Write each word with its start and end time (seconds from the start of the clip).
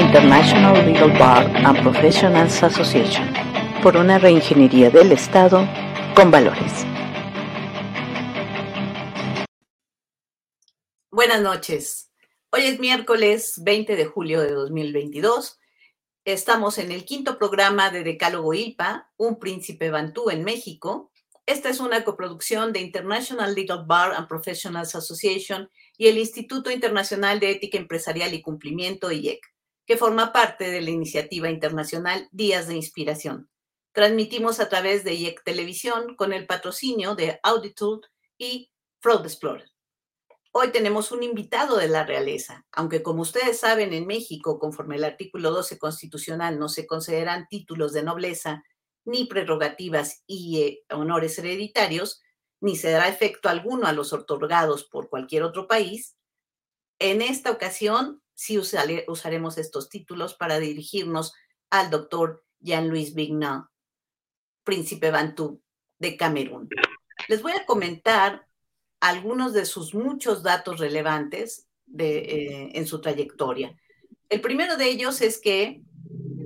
International 0.00 0.74
Legal 0.86 1.12
Bar 1.18 1.54
and 1.54 1.82
Professionals 1.82 2.62
Association, 2.62 3.28
por 3.82 3.98
una 3.98 4.18
reingeniería 4.18 4.88
del 4.88 5.12
Estado 5.12 5.68
con 6.16 6.30
valores. 6.30 6.86
Buenas 11.10 11.42
noches. 11.42 12.10
Hoy 12.50 12.62
es 12.62 12.80
miércoles 12.80 13.60
20 13.62 13.94
de 13.94 14.06
julio 14.06 14.40
de 14.40 14.52
2022. 14.52 15.58
Estamos 16.24 16.78
en 16.78 16.92
el 16.92 17.04
quinto 17.04 17.36
programa 17.36 17.90
de 17.90 18.02
Decálogo 18.02 18.54
ILPA, 18.54 19.12
Un 19.18 19.38
Príncipe 19.38 19.90
Bantú 19.90 20.30
en 20.30 20.44
México. 20.44 21.12
Esta 21.44 21.68
es 21.68 21.78
una 21.78 22.04
coproducción 22.04 22.72
de 22.72 22.80
International 22.80 23.54
Legal 23.54 23.84
Bar 23.86 24.14
and 24.14 24.28
Professionals 24.28 24.94
Association 24.94 25.70
y 25.98 26.08
el 26.08 26.16
Instituto 26.16 26.70
Internacional 26.70 27.38
de 27.38 27.50
Ética 27.50 27.76
Empresarial 27.76 28.32
y 28.32 28.40
Cumplimiento, 28.40 29.12
IEC, 29.12 29.40
que 29.90 29.96
forma 29.96 30.32
parte 30.32 30.70
de 30.70 30.80
la 30.82 30.90
iniciativa 30.90 31.50
internacional 31.50 32.28
Días 32.30 32.68
de 32.68 32.76
Inspiración. 32.76 33.50
Transmitimos 33.90 34.60
a 34.60 34.68
través 34.68 35.02
de 35.02 35.14
IEC 35.14 35.42
Televisión 35.42 36.14
con 36.14 36.32
el 36.32 36.46
patrocinio 36.46 37.16
de 37.16 37.40
Auditude 37.42 38.06
y 38.38 38.70
Fraud 39.00 39.26
Explorer. 39.26 39.68
Hoy 40.52 40.70
tenemos 40.70 41.10
un 41.10 41.24
invitado 41.24 41.76
de 41.76 41.88
la 41.88 42.06
realeza, 42.06 42.64
aunque 42.70 43.02
como 43.02 43.22
ustedes 43.22 43.58
saben 43.58 43.92
en 43.92 44.06
México, 44.06 44.60
conforme 44.60 44.94
el 44.94 45.02
artículo 45.02 45.50
12 45.50 45.76
constitucional, 45.80 46.60
no 46.60 46.68
se 46.68 46.86
consideran 46.86 47.48
títulos 47.50 47.92
de 47.92 48.04
nobleza 48.04 48.62
ni 49.04 49.24
prerrogativas 49.24 50.22
y 50.24 50.60
eh, 50.60 50.84
honores 50.94 51.36
hereditarios, 51.36 52.22
ni 52.60 52.76
se 52.76 52.92
dará 52.92 53.08
efecto 53.08 53.48
alguno 53.48 53.88
a 53.88 53.92
los 53.92 54.12
otorgados 54.12 54.84
por 54.84 55.08
cualquier 55.08 55.42
otro 55.42 55.66
país, 55.66 56.14
en 57.00 57.22
esta 57.22 57.50
ocasión 57.50 58.22
sí 58.40 58.56
usaremos 58.56 59.58
estos 59.58 59.90
títulos 59.90 60.32
para 60.32 60.58
dirigirnos 60.58 61.34
al 61.68 61.90
doctor 61.90 62.42
Jean-Louis 62.60 63.14
Vignat, 63.14 63.66
príncipe 64.64 65.10
Bantú 65.10 65.60
de 65.98 66.16
Camerún. 66.16 66.70
Les 67.28 67.42
voy 67.42 67.52
a 67.52 67.66
comentar 67.66 68.46
algunos 68.98 69.52
de 69.52 69.66
sus 69.66 69.94
muchos 69.94 70.42
datos 70.42 70.80
relevantes 70.80 71.68
de, 71.84 72.18
eh, 72.18 72.70
en 72.76 72.86
su 72.86 73.02
trayectoria. 73.02 73.78
El 74.30 74.40
primero 74.40 74.78
de 74.78 74.86
ellos 74.86 75.20
es 75.20 75.38
que 75.38 75.82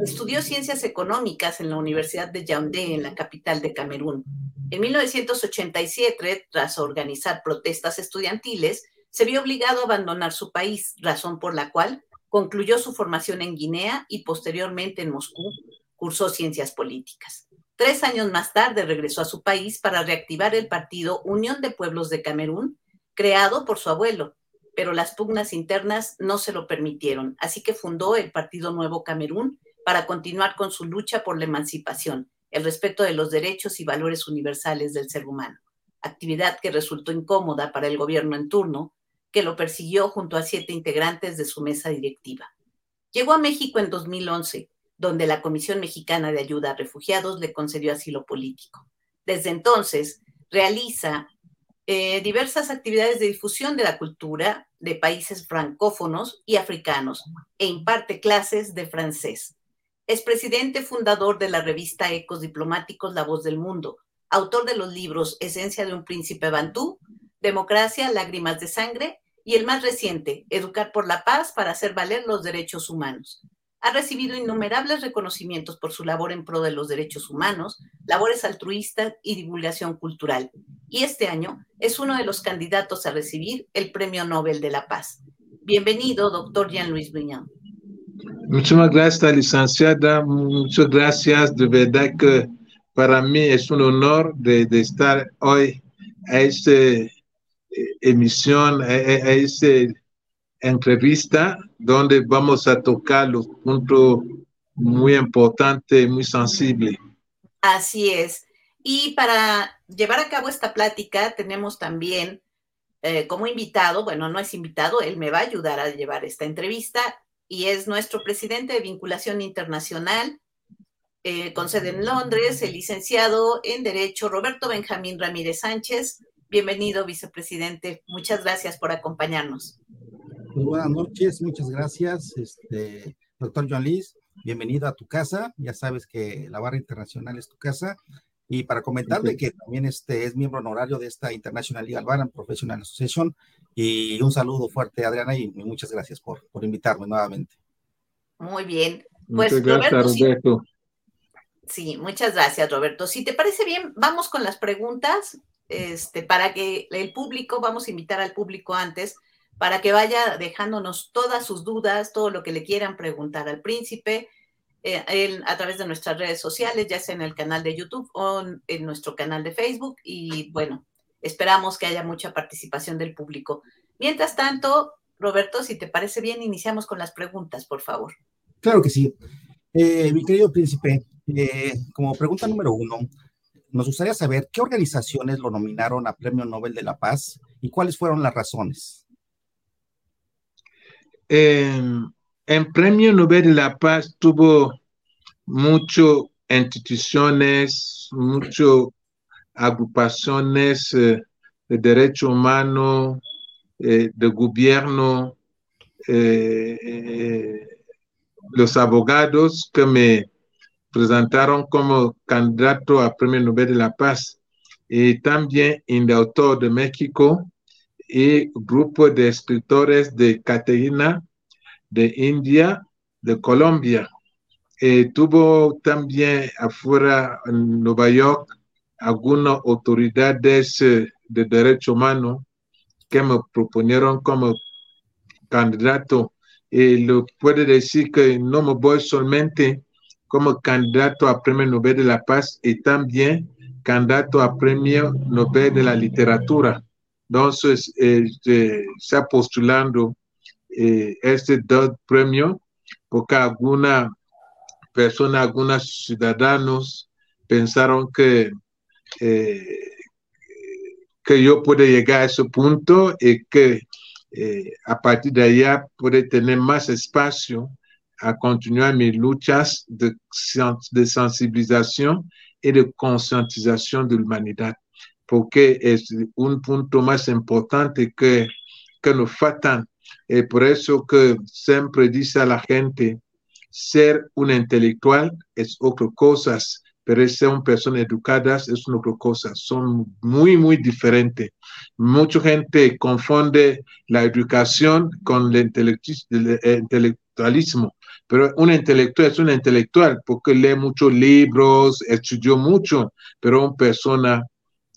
estudió 0.02 0.42
ciencias 0.42 0.82
económicas 0.82 1.60
en 1.60 1.70
la 1.70 1.76
Universidad 1.76 2.28
de 2.28 2.44
Yaoundé, 2.44 2.94
en 2.94 3.04
la 3.04 3.14
capital 3.14 3.62
de 3.62 3.72
Camerún. 3.72 4.24
En 4.72 4.80
1987, 4.80 6.48
tras 6.50 6.76
organizar 6.80 7.40
protestas 7.44 8.00
estudiantiles, 8.00 8.82
se 9.14 9.24
vio 9.24 9.42
obligado 9.42 9.80
a 9.80 9.84
abandonar 9.84 10.32
su 10.32 10.50
país, 10.50 10.96
razón 11.00 11.38
por 11.38 11.54
la 11.54 11.70
cual 11.70 12.04
concluyó 12.28 12.80
su 12.80 12.92
formación 12.92 13.42
en 13.42 13.54
Guinea 13.54 14.06
y 14.08 14.24
posteriormente 14.24 15.02
en 15.02 15.10
Moscú 15.10 15.52
cursó 15.94 16.28
ciencias 16.30 16.72
políticas. 16.72 17.46
Tres 17.76 18.02
años 18.02 18.32
más 18.32 18.52
tarde 18.52 18.84
regresó 18.84 19.20
a 19.20 19.24
su 19.24 19.44
país 19.44 19.78
para 19.78 20.02
reactivar 20.02 20.56
el 20.56 20.66
partido 20.66 21.22
Unión 21.22 21.60
de 21.60 21.70
Pueblos 21.70 22.10
de 22.10 22.22
Camerún, 22.22 22.76
creado 23.14 23.64
por 23.64 23.78
su 23.78 23.88
abuelo, 23.88 24.34
pero 24.74 24.92
las 24.92 25.14
pugnas 25.14 25.52
internas 25.52 26.16
no 26.18 26.36
se 26.36 26.50
lo 26.50 26.66
permitieron, 26.66 27.36
así 27.38 27.62
que 27.62 27.72
fundó 27.72 28.16
el 28.16 28.32
Partido 28.32 28.72
Nuevo 28.72 29.04
Camerún 29.04 29.60
para 29.84 30.08
continuar 30.08 30.56
con 30.56 30.72
su 30.72 30.86
lucha 30.86 31.22
por 31.22 31.38
la 31.38 31.44
emancipación, 31.44 32.32
el 32.50 32.64
respeto 32.64 33.04
de 33.04 33.14
los 33.14 33.30
derechos 33.30 33.78
y 33.78 33.84
valores 33.84 34.26
universales 34.26 34.92
del 34.92 35.08
ser 35.08 35.24
humano, 35.24 35.60
actividad 36.02 36.58
que 36.60 36.72
resultó 36.72 37.12
incómoda 37.12 37.70
para 37.70 37.86
el 37.86 37.96
gobierno 37.96 38.34
en 38.34 38.48
turno, 38.48 38.92
que 39.34 39.42
lo 39.42 39.56
persiguió 39.56 40.10
junto 40.10 40.36
a 40.36 40.44
siete 40.44 40.72
integrantes 40.72 41.36
de 41.36 41.44
su 41.44 41.60
mesa 41.60 41.90
directiva. 41.90 42.54
Llegó 43.10 43.32
a 43.32 43.38
México 43.38 43.80
en 43.80 43.90
2011, 43.90 44.70
donde 44.96 45.26
la 45.26 45.42
Comisión 45.42 45.80
Mexicana 45.80 46.30
de 46.30 46.38
Ayuda 46.38 46.70
a 46.70 46.76
Refugiados 46.76 47.40
le 47.40 47.52
concedió 47.52 47.92
asilo 47.92 48.24
político. 48.26 48.86
Desde 49.26 49.50
entonces, 49.50 50.22
realiza 50.50 51.28
eh, 51.88 52.20
diversas 52.20 52.70
actividades 52.70 53.18
de 53.18 53.26
difusión 53.26 53.76
de 53.76 53.82
la 53.82 53.98
cultura 53.98 54.68
de 54.78 54.94
países 54.94 55.48
francófonos 55.48 56.44
y 56.46 56.54
africanos 56.54 57.24
e 57.58 57.66
imparte 57.66 58.20
clases 58.20 58.72
de 58.72 58.86
francés. 58.86 59.56
Es 60.06 60.22
presidente 60.22 60.82
fundador 60.82 61.40
de 61.40 61.50
la 61.50 61.60
revista 61.60 62.12
Ecos 62.12 62.40
Diplomáticos 62.40 63.14
La 63.14 63.24
Voz 63.24 63.42
del 63.42 63.58
Mundo, 63.58 63.96
autor 64.30 64.64
de 64.64 64.76
los 64.76 64.92
libros 64.92 65.36
Esencia 65.40 65.84
de 65.84 65.92
un 65.92 66.04
Príncipe 66.04 66.50
Bantú, 66.50 67.00
Democracia, 67.40 68.12
Lágrimas 68.12 68.60
de 68.60 68.68
Sangre 68.68 69.20
y 69.44 69.54
el 69.54 69.66
más 69.66 69.82
reciente, 69.82 70.46
Educar 70.48 70.90
por 70.92 71.06
la 71.06 71.22
Paz 71.22 71.52
para 71.54 71.70
hacer 71.70 71.94
valer 71.94 72.24
los 72.26 72.42
derechos 72.42 72.88
humanos. 72.88 73.42
Ha 73.82 73.92
recibido 73.92 74.34
innumerables 74.34 75.02
reconocimientos 75.02 75.76
por 75.76 75.92
su 75.92 76.04
labor 76.04 76.32
en 76.32 76.46
pro 76.46 76.62
de 76.62 76.70
los 76.70 76.88
derechos 76.88 77.28
humanos, 77.28 77.78
labores 78.06 78.42
altruistas 78.44 79.12
y 79.22 79.34
divulgación 79.34 79.98
cultural. 79.98 80.50
Y 80.88 81.04
este 81.04 81.28
año 81.28 81.66
es 81.78 81.98
uno 81.98 82.16
de 82.16 82.24
los 82.24 82.40
candidatos 82.40 83.04
a 83.04 83.10
recibir 83.10 83.68
el 83.74 83.92
Premio 83.92 84.24
Nobel 84.24 84.62
de 84.62 84.70
la 84.70 84.86
Paz. 84.86 85.22
Bienvenido, 85.60 86.30
doctor 86.30 86.70
Jean-Louis 86.70 87.12
Brignant. 87.12 87.46
Muchas 88.48 88.90
gracias, 88.90 89.36
licenciada. 89.36 90.24
Muchas 90.24 90.88
gracias. 90.88 91.54
De 91.54 91.66
verdad 91.66 92.10
que 92.18 92.48
para 92.94 93.20
mí 93.20 93.40
es 93.40 93.70
un 93.70 93.82
honor 93.82 94.34
de, 94.36 94.64
de 94.64 94.80
estar 94.80 95.30
hoy 95.40 95.82
a 96.28 96.40
esta 96.40 96.70
eh, 96.70 97.13
emisión, 98.00 98.82
a, 98.82 98.86
a 98.86 99.32
esta 99.32 99.66
entrevista, 100.60 101.58
donde 101.78 102.22
vamos 102.26 102.66
a 102.66 102.80
tocar 102.80 103.28
los 103.28 103.46
puntos 103.46 104.20
muy 104.74 105.14
importantes, 105.14 106.08
muy 106.08 106.24
sensibles. 106.24 106.96
Así 107.60 108.10
es. 108.10 108.46
Y 108.82 109.14
para 109.14 109.78
llevar 109.88 110.20
a 110.20 110.28
cabo 110.28 110.48
esta 110.48 110.74
plática 110.74 111.34
tenemos 111.36 111.78
también 111.78 112.42
eh, 113.02 113.26
como 113.26 113.46
invitado, 113.46 114.04
bueno, 114.04 114.28
no 114.30 114.38
es 114.38 114.54
invitado, 114.54 115.00
él 115.02 115.16
me 115.18 115.30
va 115.30 115.38
a 115.38 115.42
ayudar 115.42 115.78
a 115.78 115.90
llevar 115.90 116.24
esta 116.24 116.46
entrevista, 116.46 117.00
y 117.46 117.66
es 117.66 117.86
nuestro 117.86 118.24
presidente 118.24 118.72
de 118.72 118.80
vinculación 118.80 119.42
internacional 119.42 120.40
eh, 121.22 121.52
con 121.52 121.68
sede 121.68 121.90
en 121.90 122.04
Londres, 122.04 122.62
el 122.62 122.72
licenciado 122.72 123.60
en 123.62 123.82
Derecho 123.82 124.30
Roberto 124.30 124.68
Benjamín 124.68 125.18
Ramírez 125.18 125.60
Sánchez. 125.60 126.24
Bienvenido, 126.50 127.04
vicepresidente. 127.04 128.02
Muchas 128.06 128.42
gracias 128.44 128.78
por 128.78 128.92
acompañarnos. 128.92 129.80
Muy 130.54 130.64
buenas 130.64 130.90
noches, 130.90 131.42
muchas 131.42 131.68
gracias, 131.68 132.36
este, 132.36 133.16
doctor 133.38 133.66
John 133.68 133.82
Liz. 133.82 134.16
Bienvenido 134.44 134.86
a 134.86 134.94
tu 134.94 135.06
casa. 135.06 135.52
Ya 135.56 135.74
sabes 135.74 136.06
que 136.06 136.48
la 136.50 136.60
barra 136.60 136.76
internacional 136.76 137.38
es 137.38 137.48
tu 137.48 137.56
casa. 137.56 137.96
Y 138.46 138.64
para 138.64 138.82
comentarle 138.82 139.36
que 139.36 139.52
también 139.52 139.86
este 139.86 140.24
es 140.24 140.36
miembro 140.36 140.60
honorario 140.60 140.98
de 140.98 141.06
esta 141.06 141.32
International 141.32 141.84
Legal 141.84 142.04
Bar 142.04 142.20
and 142.20 142.32
Professional 142.32 142.82
Association. 142.82 143.34
Y 143.74 144.20
un 144.22 144.30
saludo 144.30 144.68
fuerte, 144.68 145.04
Adriana, 145.04 145.36
y 145.36 145.48
muchas 145.48 145.90
gracias 145.90 146.20
por, 146.20 146.46
por 146.52 146.62
invitarme 146.64 147.06
nuevamente. 147.06 147.56
Muy 148.38 148.64
bien. 148.64 149.04
Pues, 149.26 149.52
muchas 149.52 149.62
gracias, 149.62 149.92
Roberto. 149.92 150.62
Sí, 151.66 151.92
sí, 151.92 151.96
muchas 151.96 152.34
gracias, 152.34 152.70
Roberto. 152.70 153.06
Si 153.06 153.24
te 153.24 153.32
parece 153.32 153.64
bien, 153.64 153.92
vamos 153.96 154.28
con 154.28 154.42
las 154.42 154.58
preguntas, 154.58 155.38
este, 155.68 156.22
para 156.22 156.52
que 156.54 156.88
el 156.90 157.12
público, 157.12 157.60
vamos 157.60 157.86
a 157.86 157.90
invitar 157.90 158.20
al 158.20 158.32
público 158.32 158.74
antes, 158.74 159.16
para 159.58 159.80
que 159.80 159.92
vaya 159.92 160.36
dejándonos 160.36 161.12
todas 161.12 161.46
sus 161.46 161.64
dudas, 161.64 162.12
todo 162.12 162.30
lo 162.30 162.42
que 162.42 162.52
le 162.52 162.64
quieran 162.64 162.96
preguntar 162.96 163.48
al 163.48 163.60
príncipe 163.60 164.28
eh, 164.82 165.40
a 165.46 165.56
través 165.56 165.78
de 165.78 165.86
nuestras 165.86 166.18
redes 166.18 166.40
sociales, 166.40 166.86
ya 166.88 166.98
sea 167.00 167.14
en 167.14 167.22
el 167.22 167.34
canal 167.34 167.62
de 167.62 167.76
YouTube 167.76 168.10
o 168.12 168.44
en 168.66 168.84
nuestro 168.84 169.16
canal 169.16 169.42
de 169.42 169.52
Facebook. 169.52 169.96
Y 170.02 170.50
bueno, 170.50 170.84
esperamos 171.22 171.78
que 171.78 171.86
haya 171.86 172.02
mucha 172.02 172.34
participación 172.34 172.98
del 172.98 173.14
público. 173.14 173.62
Mientras 173.98 174.36
tanto, 174.36 174.92
Roberto, 175.18 175.62
si 175.62 175.78
te 175.78 175.88
parece 175.88 176.20
bien, 176.20 176.42
iniciamos 176.42 176.86
con 176.86 176.98
las 176.98 177.12
preguntas, 177.12 177.64
por 177.64 177.80
favor. 177.80 178.12
Claro 178.60 178.82
que 178.82 178.90
sí. 178.90 179.14
Eh, 179.72 180.12
mi 180.12 180.24
querido 180.24 180.52
príncipe, 180.52 181.06
eh, 181.28 181.74
como 181.94 182.12
pregunta 182.12 182.46
número 182.46 182.74
uno, 182.74 182.98
nos 183.74 183.86
gustaría 183.86 184.14
saber 184.14 184.48
qué 184.52 184.60
organizaciones 184.60 185.40
lo 185.40 185.50
nominaron 185.50 186.06
a 186.06 186.14
Premio 186.14 186.44
Nobel 186.44 186.74
de 186.74 186.84
la 186.84 186.96
Paz 186.96 187.40
y 187.60 187.70
cuáles 187.70 187.98
fueron 187.98 188.22
las 188.22 188.32
razones. 188.32 189.04
en 191.28 192.72
Premio 192.72 193.12
Nobel 193.12 193.42
de 193.42 193.54
la 193.54 193.76
Paz 193.76 194.14
tuvo 194.20 194.72
muchas 195.44 196.06
instituciones, 196.48 198.08
muchas 198.12 198.86
agrupaciones 199.54 200.94
eh, 200.94 201.20
de 201.68 201.78
derechos 201.78 202.30
humanos, 202.30 203.18
eh, 203.80 204.10
de 204.14 204.26
gobierno, 204.28 205.36
eh, 206.06 207.66
los 208.52 208.76
abogados 208.76 209.68
que 209.72 209.84
me 209.84 210.33
presentaron 210.94 211.66
como 211.66 212.16
candidato 212.24 213.00
a 213.00 213.14
Premio 213.16 213.40
Nobel 213.40 213.66
de 213.66 213.74
la 213.74 213.90
Paz 213.90 214.38
y 214.88 215.20
también 215.20 215.82
en 215.88 216.08
el 216.08 216.16
autor 216.16 216.60
de 216.60 216.70
México 216.70 217.50
y 218.08 218.50
grupo 218.54 219.10
de 219.10 219.28
escritores 219.28 220.14
de 220.14 220.40
Caterina 220.40 221.20
de 221.90 222.14
India 222.16 222.86
de 223.20 223.40
Colombia. 223.40 224.08
Eh, 224.80 225.10
tuvo 225.12 225.80
también 225.82 226.50
afuera 226.58 227.40
en 227.46 227.82
Nueva 227.82 228.08
York 228.08 228.48
algunas 228.98 229.58
autoridades 229.64 230.78
de 230.78 231.44
derechos 231.44 231.94
humanos 231.94 232.44
que 233.08 233.22
me 233.22 233.38
proponieron 233.52 234.20
como 234.20 234.54
candidato. 235.48 236.32
Y 236.70 237.04
lo 237.04 237.24
puede 237.38 237.64
decir 237.64 238.10
que 238.10 238.38
no 238.38 238.62
me 238.62 238.74
voy 238.74 239.00
solamente 239.00 239.83
como 240.34 240.60
candidato 240.60 241.28
a 241.28 241.40
Premio 241.40 241.64
Nobel 241.64 241.98
de 241.98 242.02
la 242.02 242.20
Paz 242.20 242.58
y 242.60 242.82
también 242.82 243.48
candidato 243.84 244.42
a 244.42 244.58
Premio 244.58 245.12
Nobel 245.12 245.72
de 245.72 245.84
la 245.84 245.94
Literatura. 245.94 246.82
Entonces, 247.28 247.92
eh, 247.96 248.24
está 248.98 249.26
postulando 249.26 250.16
eh, 250.76 251.16
este 251.22 251.60
dos 251.62 251.90
premios 252.04 252.56
porque 253.08 253.36
alguna 253.36 254.10
persona, 254.92 255.40
algunos 255.40 256.04
ciudadanos 256.04 257.08
pensaron 257.46 258.10
que, 258.12 258.50
eh, 259.20 259.78
que 261.22 261.42
yo 261.44 261.62
puedo 261.62 261.84
llegar 261.84 262.22
a 262.22 262.24
ese 262.24 262.42
punto 262.46 263.14
y 263.20 263.44
que 263.44 263.82
eh, 264.32 264.72
a 264.84 265.00
partir 265.00 265.32
de 265.32 265.44
allá 265.44 265.86
puede 265.96 266.24
tener 266.24 266.58
más 266.58 266.88
espacio 266.88 267.70
a 268.20 268.36
continuar 268.36 268.96
mis 268.96 269.16
luchas 269.16 269.84
de, 269.88 270.12
de 270.90 271.06
sensibilización 271.06 272.30
y 272.60 272.72
de 272.72 272.92
concientización 272.92 274.08
de 274.08 274.16
la 274.16 274.22
humanidad, 274.22 274.74
porque 275.26 275.78
es 275.80 276.08
un 276.34 276.60
punto 276.60 277.02
más 277.02 277.28
importante 277.28 278.12
que, 278.16 278.48
que 279.02 279.14
nos 279.14 279.30
faltan. 279.36 279.86
Y 280.28 280.42
por 280.42 280.64
eso 280.64 281.06
que 281.06 281.36
siempre 281.46 282.08
dice 282.08 282.40
a 282.40 282.46
la 282.46 282.60
gente, 282.60 283.20
ser 283.70 284.30
un 284.34 284.50
intelectual 284.50 285.36
es 285.54 285.76
otra 285.80 286.06
cosa, 286.14 286.58
pero 287.04 287.28
ser 287.28 287.48
una 287.48 287.62
persona 287.62 288.00
educada 288.00 288.56
es 288.56 288.88
otra 288.88 289.12
cosa. 289.18 289.50
Son 289.54 290.06
muy, 290.22 290.56
muy 290.56 290.76
diferentes. 290.76 291.50
Mucha 291.98 292.40
gente 292.40 292.96
confunde 292.98 293.84
la 294.08 294.22
educación 294.22 295.10
con 295.22 295.54
el 295.54 295.72
intelectualismo, 296.30 297.94
pero 298.34 298.52
un 298.56 298.72
intelectual 298.72 299.28
es 299.28 299.38
un 299.38 299.48
intelectual 299.48 300.20
porque 300.26 300.56
lee 300.56 300.74
muchos 300.74 301.12
libros, 301.12 302.02
estudió 302.02 302.56
mucho, 302.56 303.12
pero 303.38 303.64
una 303.64 303.76
persona 303.76 304.42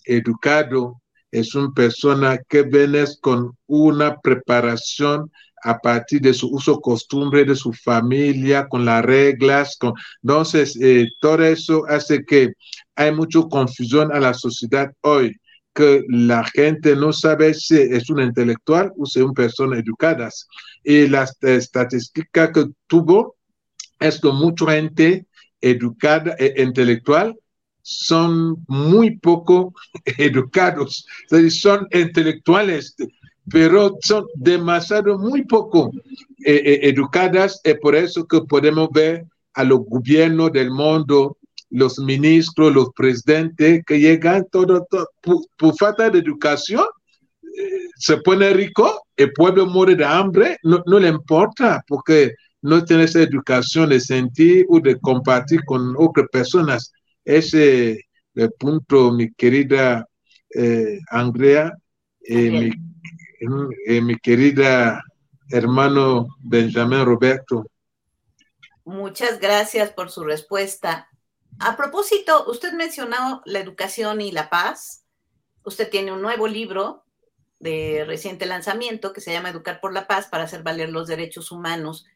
educado 0.04 1.00
es 1.30 1.54
una 1.54 1.70
persona 1.72 2.36
que 2.48 2.62
viene 2.62 3.04
con 3.20 3.56
una 3.68 4.18
preparación 4.18 5.30
a 5.62 5.78
partir 5.78 6.20
de 6.20 6.34
su 6.34 6.48
uso 6.48 6.80
costumbre 6.80 7.44
de 7.44 7.54
su 7.54 7.72
familia, 7.72 8.66
con 8.66 8.84
las 8.84 9.04
reglas. 9.04 9.76
Con... 9.78 9.92
Entonces, 10.20 10.76
eh, 10.82 11.06
todo 11.20 11.44
eso 11.44 11.84
hace 11.88 12.24
que 12.24 12.54
hay 12.96 13.12
mucha 13.12 13.42
confusión 13.42 14.12
a 14.12 14.18
la 14.18 14.34
sociedad 14.34 14.90
hoy, 15.02 15.32
que 15.78 16.02
la 16.08 16.42
gente 16.42 16.96
no 16.96 17.12
sabe 17.12 17.54
si 17.54 17.76
es 17.76 18.10
un 18.10 18.20
intelectual 18.20 18.92
o 18.98 19.06
si 19.06 19.20
es 19.20 19.24
una 19.24 19.32
persona 19.32 19.78
educada. 19.78 20.28
Y 20.82 21.06
la 21.06 21.24
estadística 21.42 22.52
que 22.52 22.66
tuvo 22.88 23.36
es 24.00 24.20
que 24.20 24.32
mucha 24.32 24.72
gente 24.72 25.26
educada 25.60 26.34
e 26.40 26.60
intelectual 26.60 27.38
son 27.82 28.56
muy 28.66 29.18
poco 29.18 29.72
educados, 30.18 31.06
son 31.50 31.86
intelectuales 31.92 32.96
pero 33.50 33.96
son 34.02 34.26
demasiado, 34.34 35.18
muy 35.18 35.42
poco 35.46 35.90
eh, 36.44 36.54
eh, 36.54 36.80
educadas 36.82 37.62
y 37.64 37.72
por 37.74 37.94
eso 37.94 38.26
que 38.26 38.42
podemos 38.42 38.90
ver 38.90 39.24
a 39.54 39.64
los 39.64 39.80
gobiernos 39.86 40.52
del 40.52 40.70
mundo, 40.70 41.37
los 41.70 41.98
ministros, 41.98 42.72
los 42.72 42.88
presidentes 42.94 43.82
que 43.86 44.00
llegan 44.00 44.46
todo, 44.50 44.86
por, 45.20 45.76
falta 45.78 46.10
de 46.10 46.18
educación, 46.18 46.86
eh, 47.42 47.88
se 47.96 48.16
pone 48.18 48.52
rico, 48.52 49.06
el 49.16 49.32
pueblo 49.32 49.66
muere 49.66 49.94
de 49.96 50.04
hambre, 50.04 50.56
no, 50.62 50.82
no 50.86 50.98
le 50.98 51.08
importa 51.08 51.82
porque 51.86 52.32
no 52.62 52.84
tiene 52.84 53.04
esa 53.04 53.22
educación 53.22 53.90
de 53.90 54.00
sentir 54.00 54.66
o 54.68 54.80
de 54.80 54.98
compartir 54.98 55.64
con 55.64 55.94
otras 55.96 56.26
personas. 56.32 56.92
Ese 57.24 57.92
es 57.92 57.98
el 58.34 58.52
punto, 58.52 59.12
mi 59.12 59.32
querida 59.32 60.06
Andrea, 61.10 61.72
mi 62.28 62.72
eh, 63.86 64.00
mi 64.00 64.16
querida 64.18 65.02
hermano 65.50 66.26
Benjamín 66.40 67.04
Roberto. 67.04 67.64
Muchas 68.84 69.38
gracias 69.38 69.90
por 69.90 70.10
su 70.10 70.24
respuesta. 70.24 71.08
A 71.58 71.76
propósito, 71.76 72.44
usted 72.48 72.72
mencionó 72.72 73.42
la 73.44 73.58
educación 73.58 74.20
y 74.20 74.32
la 74.32 74.48
paz. 74.50 75.04
Usted 75.64 75.90
tiene 75.90 76.12
un 76.12 76.22
nuevo 76.22 76.46
libro 76.46 77.04
de 77.58 78.04
reciente 78.06 78.46
lanzamiento 78.46 79.12
que 79.12 79.20
se 79.20 79.32
llama 79.32 79.50
Educar 79.50 79.80
por 79.80 79.92
la 79.92 80.06
Paz 80.06 80.28
para 80.28 80.44
hacer 80.44 80.62
valer 80.62 80.90
los 80.90 81.08
derechos 81.08 81.50
humanos. 81.50 82.06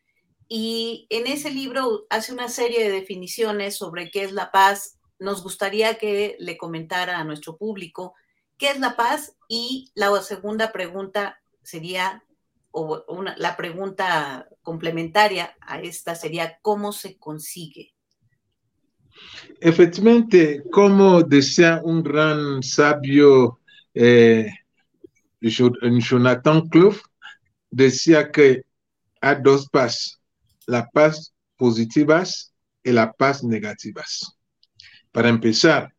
Y 0.48 1.06
en 1.10 1.26
ese 1.26 1.50
libro 1.50 2.06
hace 2.10 2.32
una 2.32 2.48
serie 2.48 2.84
de 2.84 2.90
definiciones 2.90 3.76
sobre 3.76 4.10
qué 4.10 4.22
es 4.22 4.32
la 4.32 4.52
paz. 4.52 4.98
Nos 5.18 5.42
gustaría 5.42 5.98
que 5.98 6.36
le 6.38 6.56
comentara 6.56 7.18
a 7.18 7.24
nuestro 7.24 7.56
público 7.56 8.14
¿Qué 8.62 8.70
es 8.70 8.78
la 8.78 8.94
paz? 8.94 9.34
Y 9.48 9.90
la 9.96 10.22
segunda 10.22 10.70
pregunta 10.70 11.42
sería, 11.64 12.22
o 12.70 13.04
la 13.36 13.56
pregunta 13.56 14.48
complementaria 14.62 15.56
a 15.60 15.80
esta 15.80 16.14
sería, 16.14 16.60
¿cómo 16.62 16.92
se 16.92 17.18
consigue? 17.18 17.91
Efectivamente, 19.60 20.64
como 20.70 21.22
decía 21.22 21.80
un 21.84 22.02
gran 22.02 22.62
sabio, 22.62 23.60
eh, 23.94 24.46
Jonathan 25.40 26.68
Clough, 26.68 27.00
decía 27.70 28.30
que 28.30 28.62
hay 29.20 29.36
dos 29.42 29.68
paz, 29.68 30.20
la 30.66 30.88
paz 30.88 31.32
positivas 31.56 32.52
y 32.82 32.90
la 32.90 33.12
paz 33.12 33.44
negativas. 33.44 34.36
Para 35.12 35.28
empezar, 35.28 35.94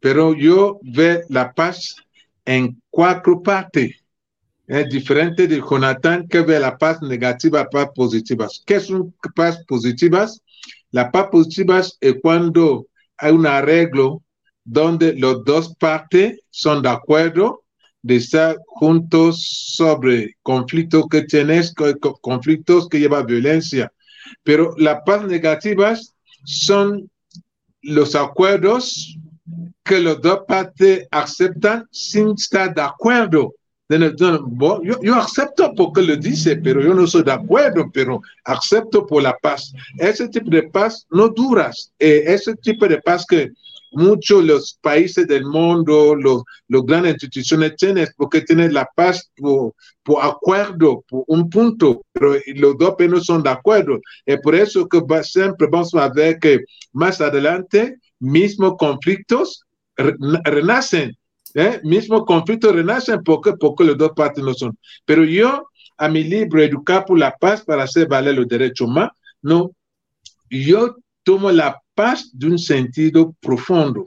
pero 0.00 0.34
yo 0.34 0.80
veo 0.82 1.20
la 1.28 1.52
paz 1.52 1.96
en 2.44 2.80
cuatro 2.90 3.42
partes. 3.42 3.96
Es 4.66 4.88
diferente 4.88 5.46
de 5.46 5.60
Jonathan 5.60 6.26
que 6.28 6.40
ve 6.40 6.58
la 6.58 6.78
paz 6.78 7.02
negativa, 7.02 7.68
paz 7.68 7.88
positiva. 7.94 8.48
¿Qué 8.64 8.80
son 8.80 9.14
paz 9.34 9.62
positivas? 9.66 10.42
La 10.92 11.10
paz 11.10 11.28
positiva 11.30 11.80
es 11.80 12.16
cuando 12.22 12.86
hay 13.16 13.32
un 13.32 13.46
arreglo 13.46 14.22
donde 14.64 15.14
las 15.14 15.42
dos 15.44 15.74
partes 15.76 16.38
son 16.50 16.82
de 16.82 16.90
acuerdo 16.90 17.64
de 18.02 18.16
estar 18.16 18.58
juntos 18.66 19.42
sobre 19.74 20.36
conflictos 20.42 21.06
que 21.10 21.22
tienes, 21.22 21.74
conflictos 22.20 22.88
que 22.88 23.00
llevan 23.00 23.26
violencia. 23.26 23.92
Pero 24.42 24.74
la 24.76 25.02
paz 25.02 25.24
negativa 25.26 25.96
son 26.44 27.10
los 27.80 28.14
acuerdos 28.14 29.16
que 29.84 29.98
las 29.98 30.20
dos 30.20 30.40
partes 30.46 31.06
aceptan 31.10 31.86
sin 31.90 32.32
estar 32.32 32.74
de 32.74 32.82
acuerdo. 32.82 33.54
Yo, 35.02 35.14
acepto 35.14 35.72
porque 35.74 36.02
lo 36.02 36.16
dice, 36.16 36.56
pero 36.56 36.80
yo 36.80 36.94
no 36.94 37.06
soy 37.06 37.22
de 37.22 37.32
acuerdo, 37.32 37.90
pero 37.92 38.20
acepto 38.44 39.06
por 39.06 39.22
la 39.22 39.36
paz. 39.42 39.72
Ese 39.98 40.28
tipo 40.28 40.50
de 40.50 40.64
paz 40.64 41.06
no 41.10 41.28
dura. 41.28 41.70
Eh, 41.98 42.24
ese 42.26 42.54
tipo 42.56 42.86
de 42.88 43.00
paz 43.00 43.26
que 43.26 43.50
muchos 43.92 44.44
los 44.44 44.78
países 44.80 45.26
del 45.28 45.44
mundo, 45.44 46.14
los, 46.14 46.42
grandes 46.68 47.14
instituciones 47.14 47.76
tienen, 47.76 48.08
porque 48.16 48.40
tienen 48.40 48.72
la 48.72 48.88
paz 48.94 49.30
por, 49.36 49.74
por 50.02 50.24
acuerdo, 50.24 51.04
por 51.08 51.24
un 51.26 51.48
punto, 51.48 52.02
pero 52.12 52.36
los 52.56 52.78
dos 52.78 52.94
no 52.98 53.20
son 53.20 53.42
de 53.42 53.50
acuerdo. 53.50 54.00
Es 54.26 54.40
por 54.40 54.54
eso 54.54 54.88
que 54.88 55.00
siempre 55.22 55.68
vamos 55.70 55.94
a 55.94 56.08
ver 56.08 56.38
que 56.38 56.60
más 56.92 57.20
adelante, 57.20 57.98
mismos 58.18 58.74
conflictos 58.78 59.64
renacen, 59.96 61.16
¿eh? 61.54 61.80
mismo 61.84 62.24
conflicto 62.24 62.72
renacen 62.72 63.22
porque, 63.22 63.52
porque 63.54 63.84
los 63.84 63.98
dos 63.98 64.12
partes 64.16 64.42
no 64.42 64.54
son. 64.54 64.76
Pero 65.04 65.24
yo, 65.24 65.68
a 65.96 66.08
mi 66.08 66.24
libro 66.24 66.62
Educar 66.62 67.04
por 67.04 67.18
la 67.18 67.36
Paz 67.36 67.62
para 67.64 67.84
hacer 67.84 68.08
valer 68.08 68.34
los 68.34 68.48
derechos 68.48 68.88
humanos, 68.88 69.12
no, 69.40 69.70
yo 70.50 70.96
tomo 71.22 71.50
la 71.50 71.80
paz 71.94 72.30
de 72.32 72.46
un 72.46 72.58
sentido 72.58 73.34
profundo. 73.40 74.06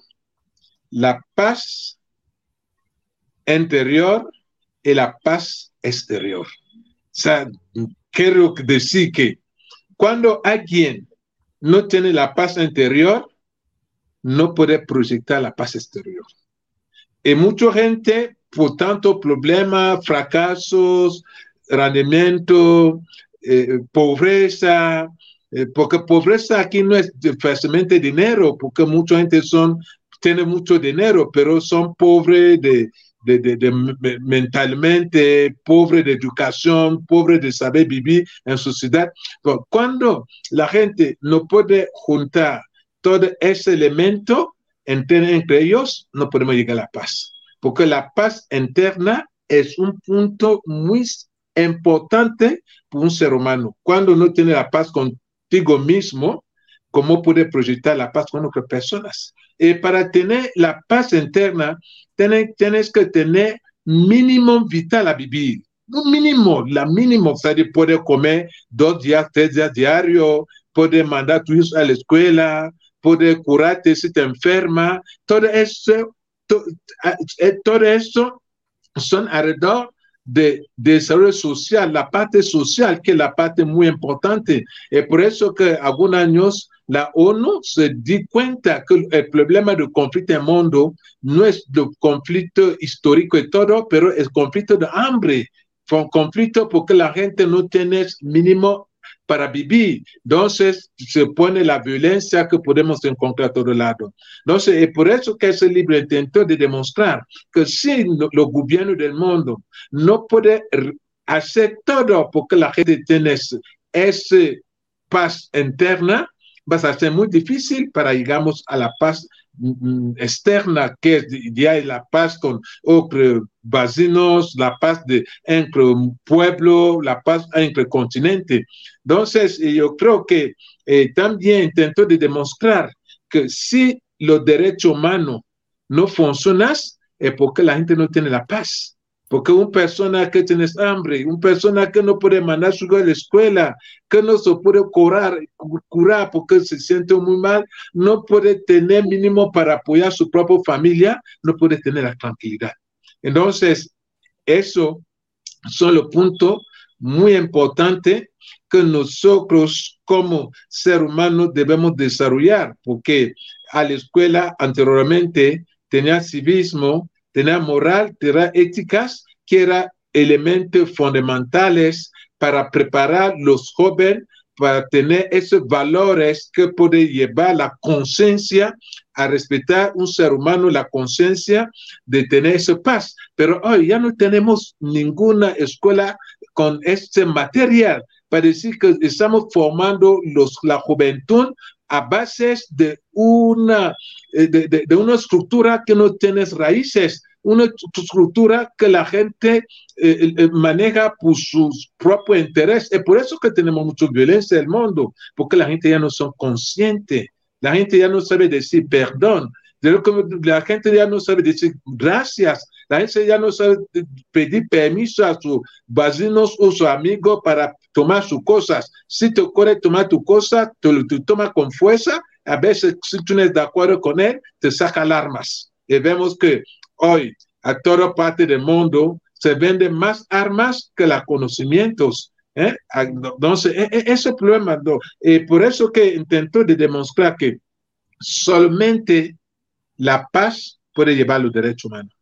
La 0.90 1.22
paz 1.34 2.00
interior 3.46 4.32
y 4.84 4.94
la 4.94 5.18
paz 5.24 5.74
exterior. 5.82 6.48
O 6.48 7.10
sea, 7.12 7.50
quiero 8.12 8.54
decir 8.66 9.12
que 9.12 9.40
cuando 9.96 10.42
alguien 10.44 11.08
no 11.60 11.88
tiene 11.88 12.12
la 12.12 12.34
paz 12.34 12.58
interior, 12.58 13.30
no 14.22 14.54
puede 14.54 14.80
proyectar 14.80 15.42
la 15.42 15.56
paz 15.56 15.76
exterior. 15.76 16.26
Y 17.26 17.36
mucha 17.36 17.74
gente, 17.74 18.38
por 18.52 18.78
tanto 18.78 19.20
problemas, 19.20 20.06
fracasos, 20.06 21.24
rendimiento, 21.70 23.02
eh, 23.42 23.80
pobreza, 23.92 25.10
Eh, 25.52 25.68
porque 25.74 26.00
pobreza 26.00 26.60
aquí 26.60 26.84
no 26.84 26.96
es 26.98 27.12
fácilmente 27.40 28.00
dinero, 28.00 28.58
porque 28.58 28.84
mucha 28.86 29.18
gente 29.20 29.42
son, 29.42 29.78
tiene 30.20 30.44
mucho 30.44 30.80
dinero, 30.80 31.30
pero 31.32 31.62
son 31.62 31.96
pobres 31.96 32.60
de, 32.62 32.90
de, 33.26 33.40
de, 33.40 33.72
mentalmente, 34.22 35.56
pobres 35.64 36.04
de 36.04 36.14
educación, 36.14 37.06
pobres 37.06 37.40
de 37.42 37.52
saber 37.52 37.88
vivir 37.88 38.26
en 38.44 38.58
sociedad. 38.58 39.10
Cuando 39.70 40.26
la 40.52 40.68
gente 40.68 41.18
no 41.22 41.48
puede 41.48 41.88
juntar 41.94 42.62
todo 43.02 43.30
ese 43.40 43.74
elemento 43.74 44.55
entre, 44.86 45.44
ellos, 45.60 46.08
no 46.14 46.30
podemos 46.30 46.56
llegar 46.56 46.78
a 46.78 46.82
la 46.82 46.90
paz. 46.92 47.34
Porque 47.60 47.86
la 47.86 48.12
paz 48.16 48.48
interna 48.52 49.30
es 49.48 49.78
un 49.80 50.00
punto 50.00 50.62
muy 50.66 51.06
importante 51.56 52.64
para 52.90 53.04
un 53.04 53.12
ser 53.12 53.34
humano. 53.34 53.76
Cuando 53.84 54.16
no 54.16 54.32
tiene 54.34 54.54
la 54.54 54.70
paz 54.70 54.92
contigo 54.92 55.80
mismo, 55.80 56.44
¿cómo 56.92 57.22
puede 57.22 57.46
proyectar 57.46 57.98
la 57.98 58.12
paz 58.12 58.26
con 58.32 58.46
otras 58.46 58.66
personas? 58.68 59.34
Y 59.58 59.76
para 59.76 60.12
tener 60.12 60.52
la 60.56 60.82
paz 60.88 61.14
interna, 61.14 61.78
tienes, 62.16 62.92
que 62.92 63.06
tener 63.06 63.60
mínimo 63.86 64.66
vital 64.68 65.08
a 65.08 65.14
vivir. 65.14 65.62
Un 65.88 66.12
mínimo, 66.12 66.66
la 66.68 66.86
mínimo, 66.86 67.32
o 67.32 67.38
sea, 67.38 67.56
puede 67.74 68.04
comer 68.04 68.50
dos 68.70 69.04
días, 69.04 69.28
tres 69.32 69.54
días 69.54 69.72
diarios, 69.72 70.42
puede 70.74 71.04
mandar 71.04 71.38
a 71.38 71.44
tu 71.44 71.54
hijo 71.54 71.78
a 71.78 71.84
la 71.84 71.94
escuela, 71.94 72.72
puede 73.06 73.38
curarte 73.44 73.96
si 73.96 74.12
te 74.12 74.22
enferma. 74.22 75.00
Todo 75.26 75.46
eso, 75.46 76.16
eh, 77.38 77.60
todo 77.64 77.84
eso 77.86 78.42
son 78.96 79.28
alrededor 79.28 79.92
de, 80.24 80.66
desarrollo 80.76 81.32
social, 81.32 81.94
la 81.94 82.10
parte 82.10 82.42
social, 82.42 83.00
que 83.04 83.12
es 83.12 83.18
la 83.18 83.36
parte 83.36 83.64
muy 83.64 83.88
importante. 83.88 84.64
Y 84.90 85.02
por 85.04 85.22
eso 85.22 85.54
que 85.54 85.76
algunos 85.76 86.20
años 86.20 86.70
la 86.88 87.12
ONU 87.14 87.60
se 87.62 87.94
dio 87.96 88.22
cuenta 88.32 88.84
que 88.88 89.08
el 89.12 89.30
problema 89.30 89.76
del 89.76 89.92
conflicto 89.92 90.34
en 90.34 90.40
el 90.40 90.46
mundo 90.46 90.96
no 91.22 91.46
es 91.46 91.64
el 91.76 91.90
conflicto 92.00 92.76
histórico 92.80 93.38
y 93.38 93.52
todo, 93.52 93.88
pero 93.88 94.12
es 94.12 94.30
conflicto 94.30 94.78
de 94.78 94.88
hambre. 94.92 95.48
Fue 95.86 96.02
un 96.02 96.10
conflicto 96.10 96.68
porque 96.68 96.96
la 96.96 97.14
gente 97.14 97.46
no 97.46 97.68
tiene 97.68 98.08
mínimo 98.22 98.90
para 99.26 99.48
vivir. 99.48 100.04
Entonces 100.24 100.92
se 100.98 101.26
pone 101.28 101.64
la 101.64 101.80
violencia 101.80 102.48
que 102.48 102.60
podemos 102.60 103.04
encontrar 103.06 103.50
a 103.50 103.54
todo 103.54 103.74
lado. 103.74 104.14
Entonces, 104.46 104.76
es 104.84 104.94
por 104.94 105.08
eso 105.08 105.38
que 105.38 105.50
ese 105.50 105.68
libro 105.68 105.98
intentó 105.98 106.46
de 106.46 106.58
demostrar 106.58 107.24
que 107.52 107.66
si 107.66 108.04
los 108.04 108.48
gobiernos 108.52 108.98
del 108.98 109.14
mundo 109.14 109.64
no 109.92 110.26
pueden 110.28 110.62
hacer 111.26 111.80
todo 111.84 112.30
porque 112.32 112.56
la 112.56 112.72
gente 112.72 113.04
tiene 113.06 113.36
esa 113.94 114.48
paz 115.10 115.50
interna, 115.54 116.30
va 116.72 116.76
a 116.78 116.98
ser 116.98 117.12
muy 117.12 117.28
difícil 117.28 117.92
para, 117.92 118.14
llegamos 118.14 118.64
a 118.68 118.78
la 118.78 118.94
paz 119.00 119.28
mm, 119.58 120.14
externa, 120.18 120.96
que 121.00 121.18
es 121.18 121.86
la 121.86 122.04
paz 122.12 122.38
con 122.40 122.60
otros 122.84 123.44
vecinos, 123.66 124.54
la 124.58 124.78
paz 124.78 125.04
de, 125.06 125.26
entre 125.44 125.84
pueblo, 126.24 127.02
la 127.02 127.22
paz 127.22 127.48
entre 127.54 127.88
continente. 127.88 128.66
Entonces, 129.04 129.58
yo 129.60 129.96
creo 129.96 130.26
que 130.26 130.54
eh, 130.86 131.14
también 131.14 131.64
intentó 131.64 132.06
de 132.06 132.18
demostrar 132.18 132.92
que 133.30 133.50
si 133.50 134.02
los 134.20 134.46
derechos 134.46 134.94
humanos 134.94 135.42
no 135.90 136.08
funcionan, 136.08 136.76
es 137.20 137.34
porque 137.38 137.64
la 137.64 137.76
gente 137.76 137.96
no 137.96 138.08
tiene 138.08 138.30
la 138.30 138.46
paz. 138.46 138.96
Porque 139.28 139.52
una 139.52 139.72
persona 139.72 140.30
que 140.30 140.44
tiene 140.44 140.68
hambre, 140.78 141.26
una 141.26 141.40
persona 141.40 141.92
que 141.92 142.04
no 142.04 142.20
puede 142.20 142.42
mandar 142.42 142.74
su 142.74 142.86
hijo 142.86 142.98
a 142.98 143.00
la 143.04 143.12
escuela, 143.12 143.76
que 144.08 144.22
no 144.22 144.38
se 144.38 144.56
puede 144.58 144.84
curar, 144.92 145.40
curar 145.90 146.30
porque 146.32 146.60
se 146.60 146.80
siente 146.80 147.16
muy 147.16 147.38
mal, 147.38 147.66
no 147.94 148.24
puede 148.24 148.62
tener 148.62 149.04
mínimo 149.06 149.52
para 149.52 149.76
apoyar 149.76 150.10
a 150.10 150.12
su 150.12 150.30
propia 150.30 150.58
familia, 150.64 151.22
no 151.42 151.56
puede 151.56 151.80
tener 151.80 152.04
la 152.04 152.16
tranquilidad. 152.16 152.72
Entonces, 153.26 153.90
eso 154.46 155.04
son 155.68 155.96
los 155.96 156.10
puntos 156.10 156.64
muy 157.00 157.36
importantes 157.36 158.30
que 158.70 158.84
nosotros 158.84 160.00
como 160.04 160.52
ser 160.70 161.02
humano 161.02 161.48
debemos 161.48 161.96
desarrollar, 161.96 162.76
porque 162.84 163.34
a 163.72 163.84
la 163.84 163.94
escuela 163.94 164.56
anteriormente 164.60 165.66
tenía 165.90 166.22
civismo, 166.22 167.10
tenía 167.32 167.58
moral, 167.58 168.16
tenía 168.20 168.52
éticas, 168.54 169.26
que 169.44 169.64
eran 169.64 169.88
elementos 170.14 170.96
fundamentales 170.96 172.12
para 172.38 172.70
preparar 172.70 173.34
los 173.40 173.74
jóvenes 173.74 174.24
para 174.58 174.88
tener 174.88 175.28
esos 175.32 175.68
valores 175.68 176.50
que 176.54 176.70
pueden 176.70 177.08
llevar 177.08 177.56
la 177.56 177.78
conciencia 177.82 178.74
a 179.14 179.28
respetar 179.28 179.92
un 179.96 180.08
ser 180.08 180.34
humano, 180.34 180.70
la 180.70 180.88
conciencia 180.90 181.70
de 182.06 182.26
tener 182.26 182.56
esa 182.56 182.80
paz. 182.80 183.16
Pero 183.36 183.62
hoy 183.64 183.88
ya 183.88 184.00
no 184.00 184.14
tenemos 184.14 184.76
ninguna 184.80 185.52
escuela 185.52 186.18
con 186.54 186.80
este 186.84 187.26
material 187.26 188.04
para 188.30 188.48
decir 188.48 188.78
que 188.80 188.96
estamos 189.02 189.46
formando 189.54 190.20
los, 190.24 190.58
la 190.64 190.80
juventud 190.80 191.54
a 191.88 192.02
bases 192.02 192.68
de 192.70 193.00
una, 193.12 193.94
eh, 194.34 194.48
de, 194.48 194.96
una 194.96 195.16
estructura 195.16 195.84
que 195.86 195.96
no 195.96 196.14
tiene 196.16 196.46
raíces, 196.46 197.22
una 197.46 197.66
estructura 197.96 198.74
que 198.76 198.88
la 198.88 199.06
gente 199.06 199.58
eh, 199.98 200.34
eh, 200.36 200.50
maneja 200.52 201.14
por 201.20 201.36
sus 201.38 201.92
propios 201.96 202.40
intereses. 202.40 202.92
Es 202.92 203.04
por 203.04 203.20
eso 203.20 203.38
que 203.38 203.52
tenemos 203.52 203.86
mucha 203.86 204.08
violencia 204.12 204.58
en 204.58 204.64
el 204.64 204.70
mundo, 204.70 205.14
porque 205.36 205.56
la 205.56 205.68
gente 205.68 205.90
ya 205.90 206.00
no 206.00 206.10
son 206.10 206.32
conscientes, 206.38 207.28
la 207.62 207.76
gente 207.76 208.00
ya 208.00 208.08
no 208.08 208.20
sabe 208.20 208.48
decir 208.48 208.88
perdón, 208.90 209.52
la 209.80 210.62
gente 210.62 210.94
ya 210.94 211.06
no 211.06 211.20
sabe 211.20 211.44
decir 211.44 211.76
gracias, 211.86 212.68
la 212.90 213.00
gente 213.00 213.28
ya 213.28 213.38
no 213.38 213.52
sabe 213.52 213.78
pedir 214.32 214.68
permiso 214.68 215.24
a 215.24 215.40
sus 215.40 215.60
vecinos 215.86 216.56
o 216.58 216.72
sus 216.72 216.88
amigos 216.88 217.42
para 217.44 217.76
tomar 217.92 218.24
sus 218.24 218.44
cosas. 218.44 218.92
Si 219.08 219.32
te 219.32 219.42
ocurre 219.42 219.76
tomar 219.76 220.08
tu 220.08 220.24
cosa, 220.24 220.72
tú 220.80 220.94
lo 220.94 221.06
tomas 221.24 221.52
con 221.52 221.72
fuerza. 221.72 222.20
A 222.46 222.58
veces, 222.58 222.96
si 223.04 223.24
tú 223.24 223.36
no 223.36 223.42
estás 223.42 223.54
de 223.56 223.62
acuerdo 223.62 224.02
con 224.02 224.20
él, 224.20 224.42
te 224.60 224.72
saca 224.72 225.04
alarmas. 225.04 225.72
Y 225.88 226.00
vemos 226.00 226.38
que 226.38 226.64
hoy, 226.98 227.36
a 227.64 227.78
toda 227.80 228.14
parte 228.14 228.46
del 228.46 228.62
mundo, 228.62 229.20
se 229.34 229.54
venden 229.54 229.94
más 229.94 230.26
armas 230.30 230.92
que 230.96 231.08
los 231.08 231.24
conocimientos. 231.24 232.34
¿eh? 232.56 232.76
Entonces, 232.94 233.76
e, 233.76 233.90
e, 233.92 234.12
ese 234.12 234.34
problema, 234.34 234.80
no. 234.84 235.00
por 235.48 235.64
eso 235.64 235.92
que 235.92 236.16
intentó 236.16 236.64
de 236.64 236.76
demostrar 236.76 237.36
que 237.36 237.60
solamente 238.20 239.36
la 239.98 240.28
paz 240.32 240.80
puede 240.94 241.16
llevar 241.16 241.42
los 241.42 241.52
derechos 241.52 241.86
humanos. 241.86 242.14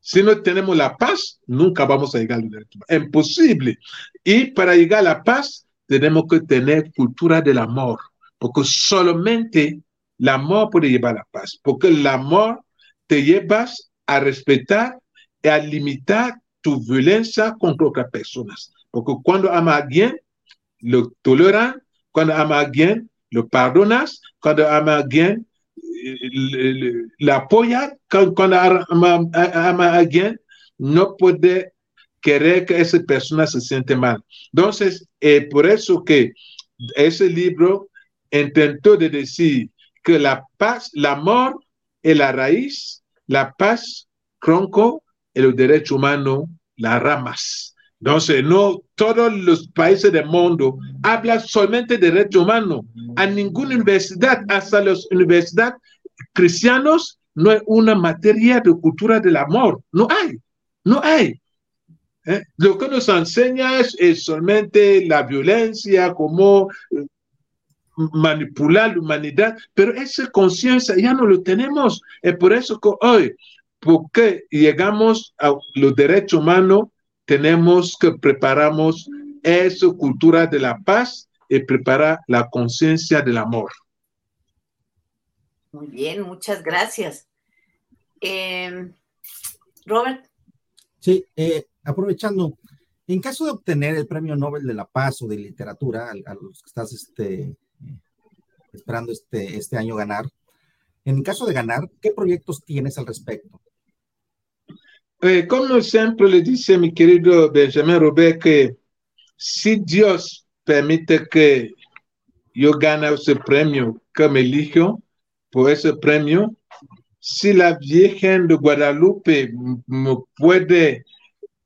Si 0.00 0.22
no 0.22 0.42
tenemos 0.42 0.76
la 0.76 0.96
paz, 0.96 1.38
nunca 1.46 1.84
vamos 1.84 2.14
a 2.14 2.18
llegar 2.18 2.38
a 2.38 2.42
los 2.42 2.50
derechos 2.50 2.76
humanos. 2.76 3.04
Imposible. 3.06 3.78
Y 4.24 4.46
para 4.46 4.74
llegar 4.74 5.00
a 5.00 5.14
la 5.14 5.22
paz, 5.22 5.66
tenemos 5.86 6.24
que 6.28 6.40
tener 6.40 6.92
cultura 6.92 7.40
del 7.40 7.58
amor, 7.58 7.98
porque 8.38 8.62
solamente 8.64 9.80
el 10.18 10.28
amor 10.28 10.70
puede 10.70 10.90
llevar 10.90 11.14
a 11.14 11.18
la 11.18 11.28
paz, 11.30 11.58
porque 11.62 11.88
el 11.88 12.06
amor 12.06 12.60
te 13.06 13.22
lleva 13.22 13.66
a 14.06 14.20
respetar 14.20 14.98
y 15.42 15.48
a 15.48 15.58
limitar 15.58 16.34
tu 16.60 16.80
violencia 16.84 17.54
contra 17.58 17.86
otras 17.86 18.10
personas. 18.10 18.72
Porque 18.90 19.12
cuando 19.22 19.52
amas 19.52 19.74
a 19.74 19.84
alguien, 19.84 20.20
lo 20.80 21.10
toleras, 21.22 21.76
cuando 22.10 22.34
amas 22.34 22.58
a 22.58 22.66
alguien, 22.66 23.10
lo 23.30 23.48
perdonas, 23.48 24.20
cuando 24.40 24.68
amas 24.68 24.94
a 24.94 24.98
alguien, 24.98 25.46
la 27.18 27.36
apoya 27.36 27.96
cuando 28.34 28.56
ama, 28.58 29.30
a 29.32 29.96
alguien, 29.96 30.40
no 30.78 31.16
puede 31.16 31.72
querer 32.20 32.66
que 32.66 32.80
esa 32.80 33.00
persona 33.00 33.46
se 33.46 33.60
siente 33.60 33.96
mal. 33.96 34.22
Entonces, 34.52 35.08
eh, 35.20 35.48
por 35.50 35.66
eso 35.66 36.04
que 36.04 36.32
ese 36.94 37.28
libro 37.28 37.88
intentó 38.30 38.96
de 38.96 39.10
decir 39.10 39.70
que 40.02 40.18
la 40.18 40.44
paz, 40.56 40.90
el 40.94 41.06
amor 41.06 41.64
es 42.02 42.16
la 42.16 42.32
raíz, 42.32 43.01
la 43.32 43.52
paz, 43.52 44.08
tronco, 44.40 45.02
y 45.34 45.40
los 45.40 45.56
derechos 45.56 45.92
humanos, 45.92 46.44
las 46.76 47.02
ramas. 47.02 47.74
Entonces, 48.00 48.44
no 48.44 48.82
todos 48.94 49.32
los 49.32 49.68
países 49.68 50.12
del 50.12 50.26
mundo 50.26 50.76
hablan 51.02 51.40
solamente 51.40 51.96
de 51.96 52.10
derechos 52.10 52.42
humanos. 52.42 52.80
A 53.16 53.26
ninguna 53.26 53.76
universidad, 53.76 54.42
hasta 54.48 54.82
las 54.82 55.06
universidades 55.10 55.74
cristianos, 56.32 57.18
no 57.34 57.50
hay 57.50 57.60
una 57.66 57.94
materia 57.94 58.60
de 58.60 58.72
cultura 58.72 59.20
del 59.20 59.36
amor. 59.36 59.80
No 59.92 60.08
hay, 60.10 60.36
no 60.84 61.00
hay. 61.02 61.40
¿Eh? 62.26 62.42
Lo 62.56 62.76
que 62.76 62.88
nos 62.88 63.08
enseña 63.08 63.80
es, 63.80 64.24
solamente 64.24 65.06
la 65.06 65.22
violencia, 65.22 66.12
cómo 66.12 66.68
eh, 66.90 67.06
manipular 67.96 68.94
la 68.94 69.00
humanidad, 69.00 69.56
pero 69.74 69.92
esa 69.94 70.30
conciencia 70.30 70.94
ya 70.96 71.14
no 71.14 71.26
lo 71.26 71.42
tenemos. 71.42 72.02
Es 72.22 72.36
por 72.36 72.52
eso 72.52 72.80
que 72.80 72.90
hoy, 73.00 73.36
porque 73.80 74.44
llegamos 74.50 75.34
a 75.38 75.54
los 75.74 75.94
derechos 75.94 76.40
humanos, 76.40 76.88
tenemos 77.24 77.96
que 78.00 78.12
preparamos 78.12 79.08
esa 79.42 79.88
cultura 79.92 80.46
de 80.46 80.58
la 80.58 80.78
paz 80.78 81.28
y 81.48 81.60
prepara 81.60 82.20
la 82.26 82.48
conciencia 82.48 83.20
del 83.20 83.38
amor. 83.38 83.70
Muy 85.72 85.86
bien, 85.86 86.22
muchas 86.22 86.62
gracias. 86.62 87.26
Em, 88.20 88.92
Robert. 89.84 90.26
Sí, 91.00 91.24
eh, 91.34 91.66
aprovechando, 91.82 92.56
en 93.06 93.20
caso 93.20 93.44
de 93.44 93.50
obtener 93.50 93.96
el 93.96 94.06
Premio 94.06 94.36
Nobel 94.36 94.64
de 94.64 94.74
la 94.74 94.84
Paz 94.84 95.22
o 95.22 95.26
de 95.26 95.36
Literatura, 95.36 96.10
a, 96.10 96.34
los 96.34 96.62
que 96.62 96.68
estás 96.68 96.92
este, 96.92 97.56
esperando 98.72 99.12
este, 99.12 99.56
este 99.56 99.76
año 99.76 99.96
ganar, 99.96 100.24
en 101.04 101.22
caso 101.22 101.46
de 101.46 101.52
ganar, 101.52 101.90
¿qué 102.00 102.12
proyectos 102.12 102.62
tienes 102.64 102.96
al 102.98 103.06
respecto? 103.06 103.60
Eh, 105.20 105.46
como 105.46 105.80
siempre 105.80 106.28
le 106.28 106.42
dice 106.42 106.78
mi 106.78 106.92
querido 106.92 107.50
Benjamin 107.50 108.00
Robert, 108.00 108.42
que 108.42 108.76
si 109.36 109.76
Dios 109.76 110.46
permite 110.64 111.26
que 111.28 111.72
yo 112.54 112.72
gane 112.72 113.12
ese 113.12 113.36
premio 113.36 114.00
que 114.14 114.28
me 114.28 114.40
elijo 114.40 115.02
por 115.50 115.70
ese 115.70 115.94
premio, 115.94 116.54
si 117.18 117.52
la 117.52 117.78
Virgen 117.78 118.48
de 118.48 118.54
Guadalupe 118.54 119.52
me 119.86 120.16
puede 120.36 121.04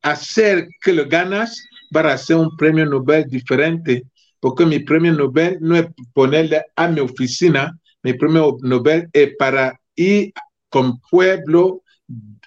hacer 0.02 0.68
que 0.82 0.92
lo 0.92 1.08
ganas 1.08 1.62
para 1.90 2.12
hacer 2.12 2.36
un 2.36 2.54
premio 2.56 2.84
Nobel 2.84 3.24
diferente, 3.26 4.04
porque 4.40 4.66
mi 4.66 4.80
premio 4.80 5.12
Nobel 5.12 5.58
no 5.60 5.76
es 5.76 5.86
ponerle 6.12 6.64
a 6.76 6.88
mi 6.88 7.00
oficina, 7.00 7.78
mi 8.02 8.14
premio 8.14 8.56
Nobel 8.60 9.08
es 9.12 9.34
para 9.38 9.78
ir 9.94 10.32
con 10.68 11.00
pueblo 11.10 11.82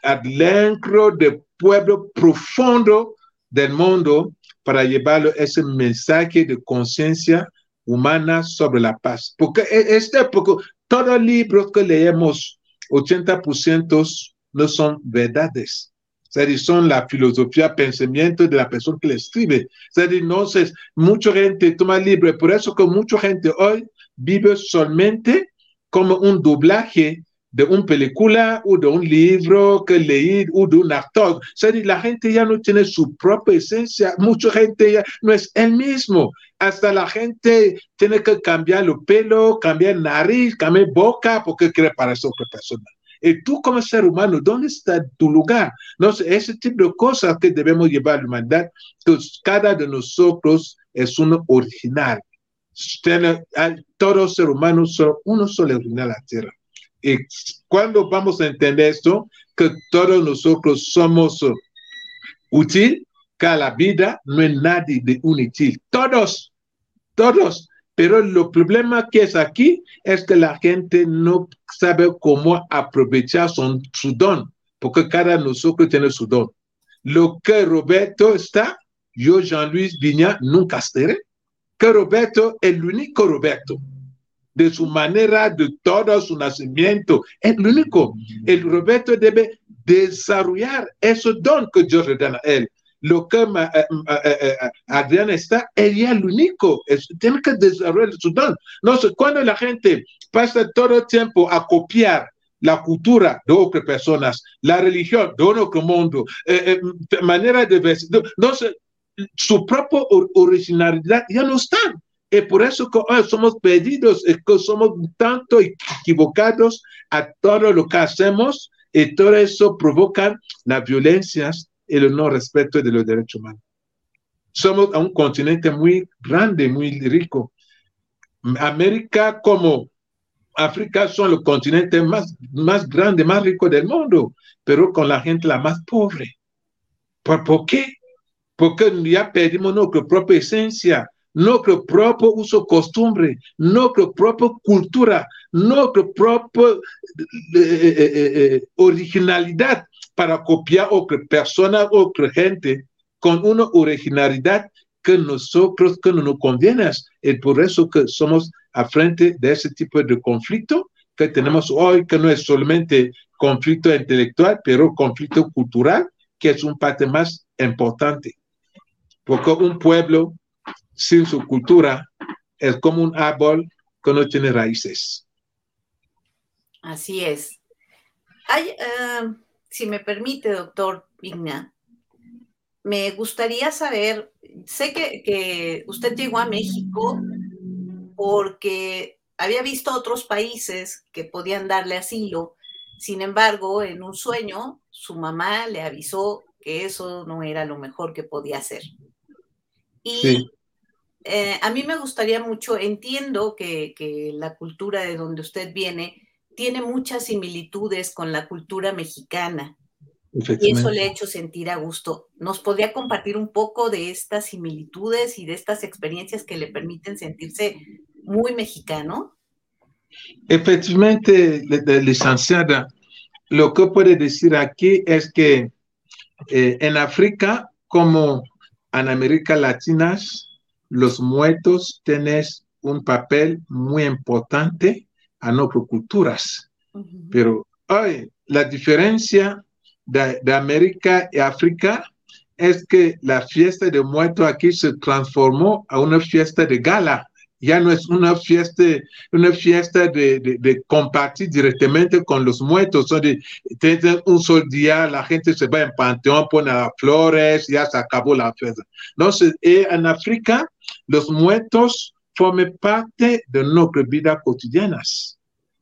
adentro 0.03 1.11
del 1.11 1.41
pueblo 1.57 2.09
profundo 2.13 3.15
del 3.49 3.73
mundo 3.73 4.33
para 4.63 4.83
llevarlo 4.83 5.33
ese 5.35 5.63
mensaje 5.63 6.45
de 6.45 6.61
conciencia 6.63 7.47
humana 7.85 8.43
sobre 8.43 8.79
la 8.79 8.97
paz. 8.97 9.33
Porque 9.37 9.61
e, 9.61 9.97
este, 9.97 10.23
porque 10.25 10.63
todos 10.87 11.07
los 11.07 11.21
libros 11.21 11.71
que 11.71 11.83
leemos, 11.83 12.59
80% 12.89 14.33
no 14.53 14.67
son 14.67 14.99
verdades. 15.03 15.91
O 16.35 16.57
son 16.57 16.87
la 16.87 17.07
filosofía, 17.07 17.75
pensamiento 17.75 18.47
de 18.47 18.55
la 18.55 18.69
persona 18.69 18.97
que 19.01 19.07
le 19.07 19.15
escribe. 19.15 19.67
O 19.97 20.01
entonces, 20.01 20.73
mucha 20.95 21.31
gente 21.31 21.71
toma 21.71 21.97
libre, 21.97 22.33
por 22.33 22.51
eso 22.51 22.75
que 22.75 22.83
mucha 22.83 23.17
gente 23.17 23.51
hoy 23.57 23.85
vive 24.15 24.55
solamente 24.55 25.49
como 25.89 26.17
un 26.17 26.41
doblaje 26.41 27.23
de 27.51 27.63
una 27.63 27.85
película 27.85 28.61
o 28.65 28.77
de 28.77 28.87
un 28.87 29.03
libro 29.03 29.83
que 29.85 29.99
leí 29.99 30.45
o 30.53 30.67
de 30.67 30.77
un 30.77 30.91
actor. 30.91 31.41
La 31.83 31.99
gente 32.01 32.31
ya 32.31 32.45
no 32.45 32.59
tiene 32.59 32.85
su 32.85 33.15
propia 33.15 33.57
esencia, 33.57 34.13
mucha 34.17 34.51
gente 34.51 34.91
ya 34.93 35.03
no 35.21 35.33
es 35.33 35.49
el 35.55 35.73
mismo. 35.73 36.31
Hasta 36.59 36.93
la 36.93 37.07
gente 37.07 37.79
tiene 37.95 38.21
que 38.21 38.39
cambiar 38.41 38.83
el 38.83 38.95
pelo, 39.05 39.59
cambiar 39.59 39.97
nariz, 39.97 40.55
cambiar 40.55 40.91
boca 40.93 41.41
porque 41.43 41.71
quiere 41.71 41.91
parecer 41.95 42.29
otra 42.31 42.45
persona. 42.51 42.83
Y 43.21 43.43
tú 43.43 43.61
como 43.61 43.81
ser 43.81 44.05
humano, 44.05 44.39
¿dónde 44.41 44.67
está 44.67 45.03
tu 45.17 45.29
lugar? 45.29 45.71
No 45.97 46.13
sé, 46.13 46.33
ese 46.33 46.55
tipo 46.57 46.85
de 46.85 46.93
cosas 46.95 47.37
que 47.39 47.51
debemos 47.51 47.89
llevar 47.89 48.19
a 48.19 48.21
la 48.21 48.27
humanidad, 48.27 48.71
cada 49.43 49.75
de 49.75 49.87
nosotros 49.87 50.77
es 50.93 51.19
uno 51.19 51.43
original. 51.47 52.19
Todos 53.97 54.35
ser 54.35 54.49
humanos 54.49 54.95
son 54.95 55.13
uno 55.25 55.47
solo 55.47 55.75
original 55.75 56.11
a 56.11 56.13
la 56.13 56.25
tierra. 56.25 56.51
Y 57.01 57.17
cuando 57.67 58.09
vamos 58.09 58.39
a 58.41 58.47
entender 58.47 58.79
esto, 58.79 59.29
que 59.55 59.71
todos 59.91 60.23
nosotros 60.23 60.91
somos 60.91 61.39
útiles, 62.51 63.03
que 63.37 63.47
la 63.47 63.71
vida 63.71 64.19
no 64.25 64.41
es 64.41 64.53
nadie 64.53 65.01
de 65.03 65.19
inútil. 65.23 65.81
Todos, 65.89 66.51
todos. 67.15 67.68
Pero 67.99 68.19
el 68.19 68.33
problema 68.51 69.09
que 69.11 69.23
es 69.23 69.35
aquí 69.35 69.83
es 70.05 70.23
que 70.23 70.37
la 70.37 70.57
gente 70.59 71.05
no 71.05 71.49
sabe 71.77 72.07
cómo 72.21 72.65
aprovechar 72.69 73.49
su, 73.49 73.81
su 73.91 74.13
don, 74.15 74.53
porque 74.79 75.09
cada 75.09 75.37
nosotros 75.37 75.89
tiene 75.89 76.09
su 76.09 76.25
don. 76.25 76.49
Lo 77.03 77.41
que 77.43 77.65
Roberto 77.65 78.33
está, 78.33 78.77
yo, 79.13 79.41
Jean-Louis 79.41 79.99
Vigna, 79.99 80.37
nunca 80.39 80.77
estaré, 80.77 81.23
que 81.77 81.91
Roberto 81.91 82.55
es 82.61 82.69
el 82.69 82.85
único 82.85 83.27
Roberto 83.27 83.81
de 84.53 84.69
su 84.69 84.85
manera, 84.85 85.49
de 85.49 85.67
todo 85.83 86.21
su 86.21 86.37
nacimiento. 86.37 87.25
Es 87.41 87.57
lo 87.57 87.69
único. 87.69 88.13
El 88.45 88.61
Roberto 88.63 89.17
debe 89.17 89.59
desarrollar 89.83 90.87
ese 91.01 91.33
don 91.41 91.67
que 91.73 91.83
Dios 91.83 92.07
le 92.07 92.15
da 92.15 92.29
a 92.29 92.39
él. 92.45 92.69
Lo 93.01 93.27
que 93.27 93.41
eh, 93.41 93.69
eh, 93.73 94.37
eh, 94.41 94.55
Adriana 94.87 95.33
está, 95.33 95.69
ella 95.75 96.11
es 96.11 96.19
lo 96.19 96.27
único. 96.27 96.81
tiene 97.19 97.41
que 97.41 97.53
desarrollar 97.53 98.13
su 98.19 98.31
don. 98.31 98.55
No 98.81 98.97
sé, 98.97 99.13
cuando 99.15 99.43
la 99.43 99.55
gente 99.55 100.03
pasa 100.31 100.69
todo 100.73 100.97
el 100.97 101.07
tiempo 101.07 101.51
a 101.51 101.65
copiar 101.65 102.29
la 102.61 102.81
cultura 102.81 103.41
de 103.45 103.53
otras 103.53 103.85
personas, 103.85 104.43
la 104.61 104.81
religión 104.81 105.33
de 105.37 105.43
otro 105.43 105.81
mundo, 105.81 106.25
manera 107.21 107.65
de 107.65 107.79
vestir, 107.79 108.21
no 108.35 108.53
sé, 108.53 108.75
su 109.35 109.65
propia 109.65 110.01
originalidad 110.35 111.23
ya 111.29 111.43
no 111.43 111.55
está. 111.55 111.77
Y 112.31 112.41
por 112.41 112.61
eso 112.61 112.89
que 112.91 113.01
somos 113.23 113.55
perdidos, 113.61 114.23
que 114.23 114.59
somos 114.59 114.91
tanto 115.17 115.59
equivocados 115.61 116.83
a 117.09 117.27
todo 117.41 117.71
lo 117.71 117.87
que 117.87 117.97
hacemos, 117.97 118.69
y 118.91 119.15
todo 119.15 119.35
eso 119.35 119.77
provoca 119.77 120.35
las 120.65 120.83
violencias 120.83 121.68
el 121.89 122.15
no 122.15 122.29
respeto 122.29 122.81
de 122.81 122.91
los 122.91 123.05
derechos 123.05 123.39
humanos. 123.39 123.61
Somos 124.51 124.89
un 124.95 125.13
continente 125.13 125.71
muy 125.71 126.07
grande, 126.19 126.67
muy 126.67 126.99
rico. 126.99 127.51
América 128.57 129.41
como 129.41 129.89
África 130.55 131.07
son 131.07 131.31
los 131.31 131.43
continentes 131.43 132.03
más, 132.03 132.35
más 132.51 132.87
grandes, 132.87 133.25
más 133.25 133.43
ricos 133.43 133.69
del 133.69 133.87
mundo, 133.87 134.33
pero 134.63 134.91
con 134.91 135.07
la 135.07 135.21
gente 135.21 135.47
la 135.47 135.59
más 135.59 135.81
pobre. 135.85 136.35
¿Por, 137.23 137.43
¿por 137.43 137.65
qué? 137.65 137.93
Porque 138.55 138.91
ya 139.03 139.31
perdimos 139.31 139.73
nuestra 139.73 140.05
propia 140.05 140.37
esencia, 140.37 141.07
nuestro 141.33 141.85
propio 141.85 142.33
uso 142.33 142.65
costumbre, 142.65 143.37
nuestra 143.57 144.11
propia 144.11 144.49
cultura, 144.63 145.27
nuestra 145.51 146.03
propia 146.13 146.67
eh, 147.55 147.57
eh, 147.57 148.31
eh, 148.35 148.63
originalidad 148.75 149.85
para 150.19 150.43
copiar 150.43 150.89
otra 150.91 151.17
persona, 151.29 151.87
otra 151.89 152.29
gente, 152.31 152.83
con 153.19 153.39
una 153.47 153.63
originalidad 153.71 154.69
que 155.01 155.17
nosotros, 155.17 155.97
que 156.03 156.11
no 156.11 156.21
nos 156.21 156.39
conviene. 156.39 156.91
Y 157.21 157.35
por 157.35 157.61
eso 157.61 157.89
que 157.89 158.05
somos 158.05 158.51
a 158.73 158.83
frente 158.89 159.37
de 159.39 159.53
ese 159.53 159.69
tipo 159.69 160.03
de 160.03 160.19
conflicto 160.19 160.91
que 161.15 161.29
tenemos 161.29 161.71
hoy, 161.71 162.05
que 162.05 162.19
no 162.19 162.29
es 162.29 162.43
solamente 162.43 163.13
conflicto 163.37 163.95
intelectual, 163.95 164.59
pero 164.65 164.93
conflicto 164.93 165.49
cultural, 165.51 166.09
que 166.37 166.49
es 166.49 166.65
un 166.65 166.77
parte 166.77 167.07
más 167.07 167.45
importante. 167.57 168.35
Porque 169.23 169.51
un 169.51 169.79
pueblo 169.79 170.33
sin 170.95 171.25
su 171.25 171.47
cultura 171.47 172.05
es 172.57 172.75
como 172.81 173.03
un 173.03 173.17
árbol 173.17 173.65
que 174.03 174.13
no 174.13 174.27
tiene 174.27 174.51
raíces. 174.51 175.25
Así 176.81 177.23
es. 177.23 177.57
Hay, 178.49 178.67
eh, 178.67 179.33
si 179.69 179.85
me 179.85 179.99
permite, 179.99 180.51
doctor 180.51 181.07
Vigna, 181.21 181.73
me 182.83 183.11
gustaría 183.11 183.71
saber, 183.71 184.33
sé 184.65 184.93
que, 184.93 185.21
que, 185.23 185.83
usted 185.87 186.15
llegó 186.15 186.39
a 186.39 186.45
México 186.45 187.19
porque 188.15 189.19
había 189.37 189.61
visto 189.61 189.93
otros 189.93 190.23
países 190.23 191.05
que 191.11 191.23
podían 191.23 191.67
darle 191.67 191.97
asilo, 191.97 192.55
sin 192.99 193.21
embargo, 193.21 193.81
en 193.81 194.03
un 194.03 194.13
sueño, 194.13 194.81
su 194.89 195.15
mamá 195.15 195.67
le 195.67 195.81
avisó 195.81 196.43
que 196.59 196.83
eso 196.83 197.25
no 197.25 197.43
era 197.43 197.63
lo 197.63 197.77
mejor 197.77 198.13
que 198.13 198.23
podía 198.23 198.57
hacer. 198.57 198.83
Y 200.03 200.49
eh, 201.23 201.57
a 201.61 201.69
mí 201.71 201.83
me 201.83 201.97
gustaría 201.97 202.41
mucho, 202.41 202.77
entiendo 202.77 203.55
que, 203.55 203.93
la 204.33 204.57
cultura 204.57 205.01
de 205.01 205.15
donde 205.15 205.41
usted 205.41 205.73
viene 205.73 206.28
tiene 206.59 206.81
muchas 206.81 207.27
similitudes 207.27 208.13
con 208.13 208.33
la 208.33 208.49
cultura 208.49 208.91
mexicana. 208.91 209.77
Y 210.33 210.71
eso 210.73 210.89
le 210.89 211.03
ha 211.03 211.05
hecho 211.05 211.25
sentir 211.25 211.69
a 211.69 211.77
gusto. 211.77 212.27
¿Nos 212.35 212.59
podría 212.59 212.91
compartir 212.91 213.37
un 213.37 213.47
poco 213.47 213.89
de 213.89 214.11
estas 214.11 214.47
similitudes 214.47 215.39
y 215.39 215.45
de 215.45 215.53
estas 215.53 215.85
experiencias 215.85 216.43
que 216.43 216.57
le 216.57 216.67
permiten 216.67 217.17
sentirse 217.17 217.77
muy 218.23 218.53
mexicano? 218.55 219.37
Efectivamente, 220.49 221.63
licenciada, 222.01 222.89
lo 223.47 223.73
que 223.73 223.87
puede 223.87 224.17
decir 224.17 224.53
aquí 224.53 225.01
es 225.05 225.31
que 225.31 225.71
eh, 226.49 226.77
en 226.81 226.97
África, 226.97 227.69
como 227.87 228.43
en 228.91 229.07
América 229.07 229.55
Latina, 229.55 230.19
los 230.89 231.21
muertos 231.21 232.01
tienen 232.03 232.43
un 232.81 233.05
papel 233.05 233.61
muy 233.69 234.03
importante 234.03 235.08
a 235.39 235.51
nuestras 235.51 235.85
culturas. 235.87 236.69
Pero 237.31 237.67
hoy 237.87 238.29
la 238.47 238.63
diferencia 238.63 239.63
de, 240.05 240.53
América 240.53 241.29
y 241.31 241.39
África 241.39 242.03
es 242.57 242.85
que 242.85 243.17
la 243.21 243.41
fiesta 243.47 243.89
de 243.89 244.01
muertos 244.01 244.45
aquí 244.45 244.71
se 244.71 244.97
transformó 244.97 245.85
a 245.87 245.99
una 245.99 246.19
fiesta 246.19 246.65
de 246.65 246.79
gala. 246.79 247.25
ya 247.61 247.79
no 247.79 247.91
es 247.91 248.07
una 248.07 248.35
fiesta, 248.35 248.83
una 249.33 249.51
fiesta 249.51 250.07
de, 250.07 250.39
de, 250.39 250.81
compartir 250.87 251.49
directamente 251.49 252.23
con 252.23 252.45
los 252.45 252.61
muertos. 252.61 253.07
Donde 253.07 253.39
un 254.25 254.39
sol 254.41 254.63
día, 254.69 255.07
la 255.07 255.23
gente 255.23 255.53
se 255.53 255.67
va 255.67 255.81
en 255.81 255.91
panteón, 255.95 256.47
pone 256.49 256.71
las 256.71 256.89
flores, 256.97 257.67
ya 257.67 257.85
se 257.85 257.97
acabó 257.97 258.33
la 258.33 258.53
fiesta. 258.53 258.81
Entonces, 259.17 259.53
eh, 259.61 259.85
en 259.89 260.05
África, 260.05 260.65
los 261.07 261.29
muertos 261.29 262.13
forman 262.39 262.77
parte 262.79 263.43
de 263.47 263.63
nuestras 263.65 264.07
vidas 264.07 264.37
cotidianas. 264.45 265.37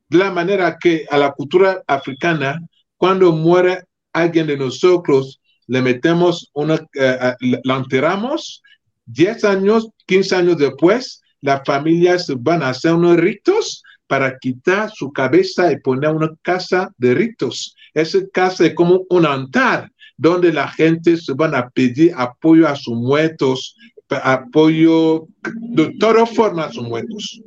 De 0.10 0.17
la 0.17 0.32
manera 0.32 0.76
que 0.82 1.06
a 1.08 1.15
la 1.20 1.32
cultura 1.32 1.84
africana, 1.86 2.60
cuando 2.98 3.32
muere 3.32 3.84
alguien 4.12 4.48
de 4.48 4.58
nosotros, 4.58 5.39
le 5.67 5.84
metemos 5.84 6.50
una, 6.54 6.74
eh, 6.74 7.36
eh, 7.41 7.62
la 7.63 7.76
enterramos, 7.76 8.63
10 9.06 9.43
años, 9.43 9.89
15 10.08 10.36
años 10.36 10.58
después, 10.58 11.22
las 11.41 11.62
familias 11.63 12.26
van 12.39 12.63
a 12.63 12.70
hacer 12.70 12.93
unos 12.93 13.17
ritos 13.17 13.84
para 14.08 14.39
quitar 14.39 14.89
su 14.89 15.12
cabeza 15.12 15.72
y 15.72 15.80
poner 15.80 16.10
una 16.10 16.32
casa 16.41 16.89
de 16.98 17.13
ritos. 17.13 17.76
Esa 17.93 18.17
casa 18.34 18.65
es 18.65 18.74
como 18.74 19.04
un 19.12 19.28
altar 19.28 19.91
donde 20.17 20.52
la 20.52 20.67
gente 20.70 21.17
se 21.17 21.34
van 21.34 21.54
a 21.54 21.70
pedir 21.70 22.13
apoyo 22.17 22.67
a 22.67 22.76
sus 22.76 22.96
muertos, 22.96 23.76
apoyo 24.10 25.28
de 25.43 25.96
todas 26.00 26.30
formas 26.34 26.70
a 26.70 26.74
sus 26.74 26.88
muertos. 26.88 27.41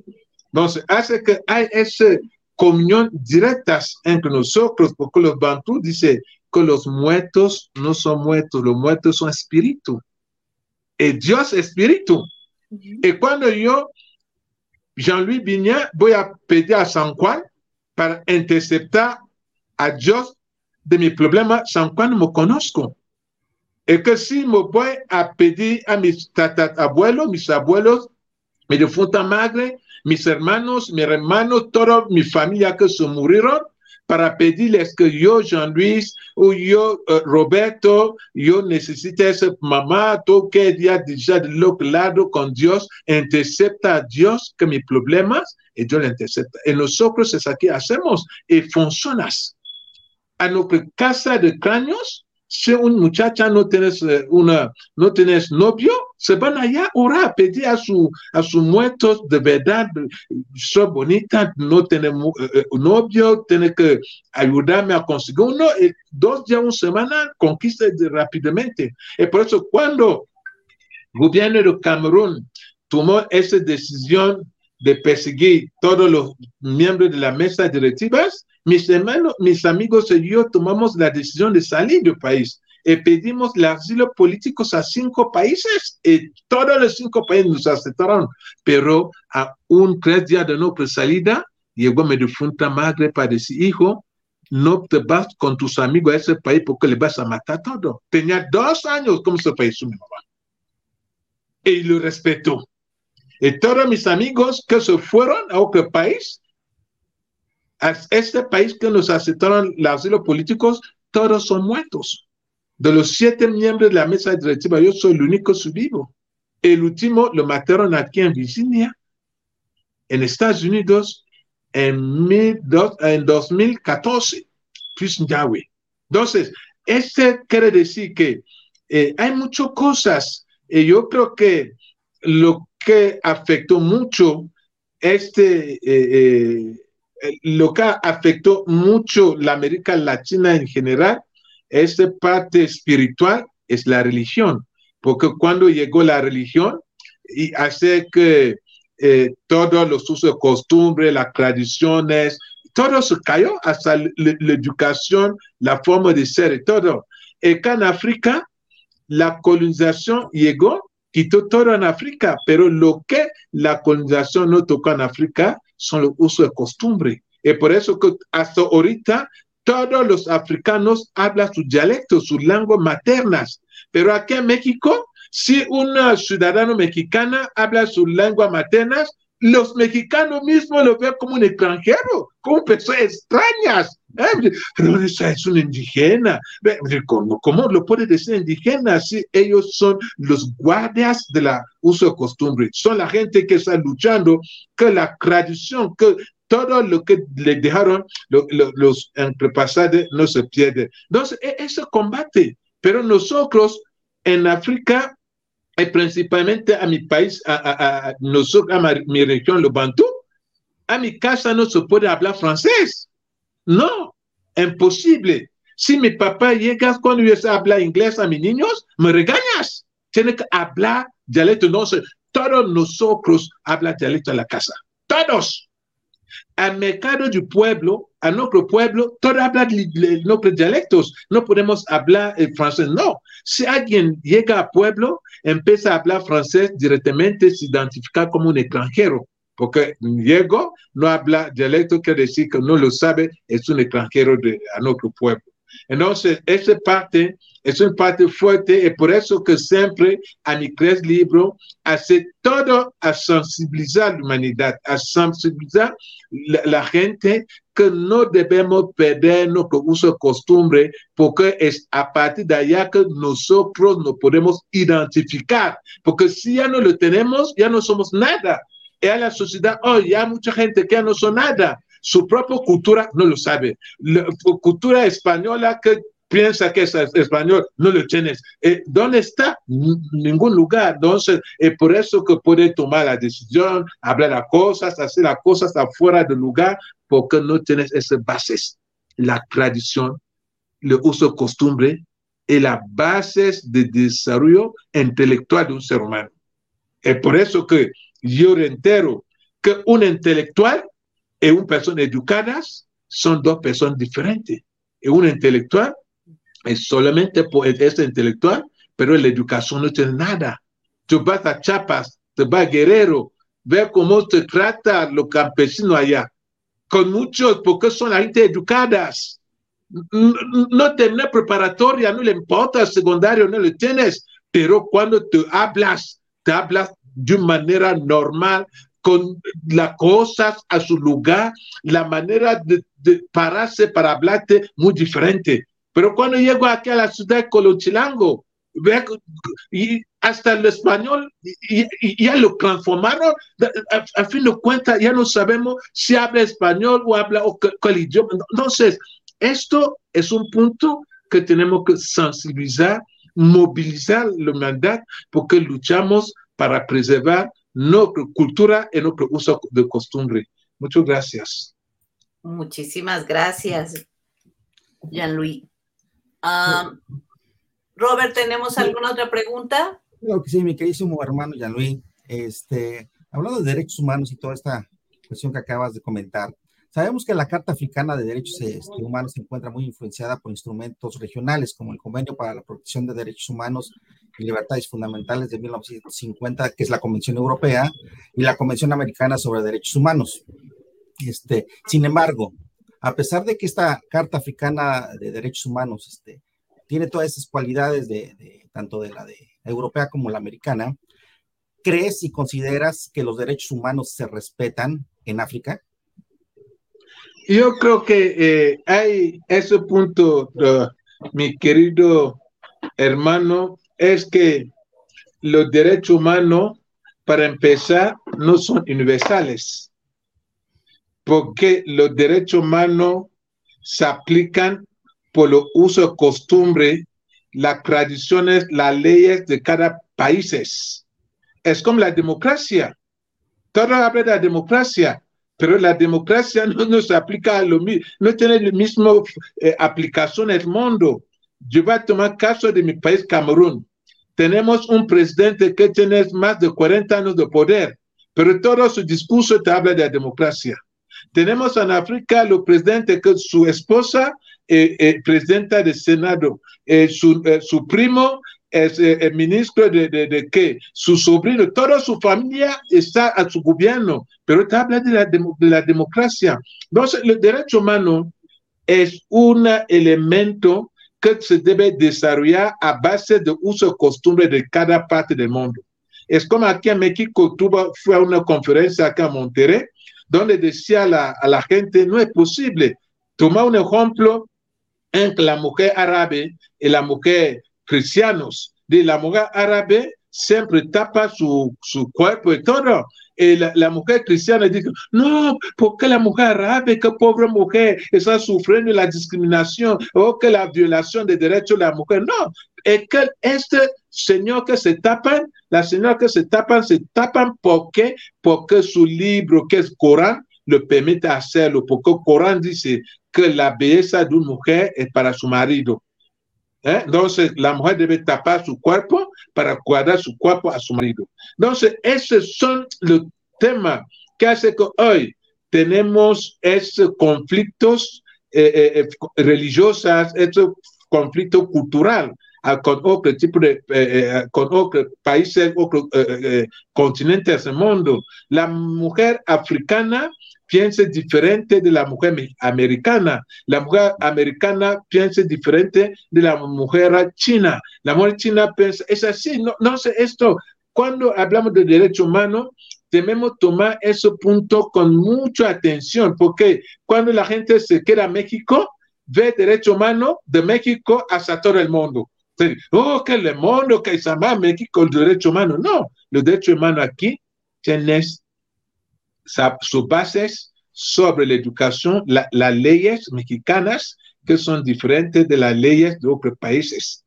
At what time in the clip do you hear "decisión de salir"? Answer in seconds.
81.11-82.03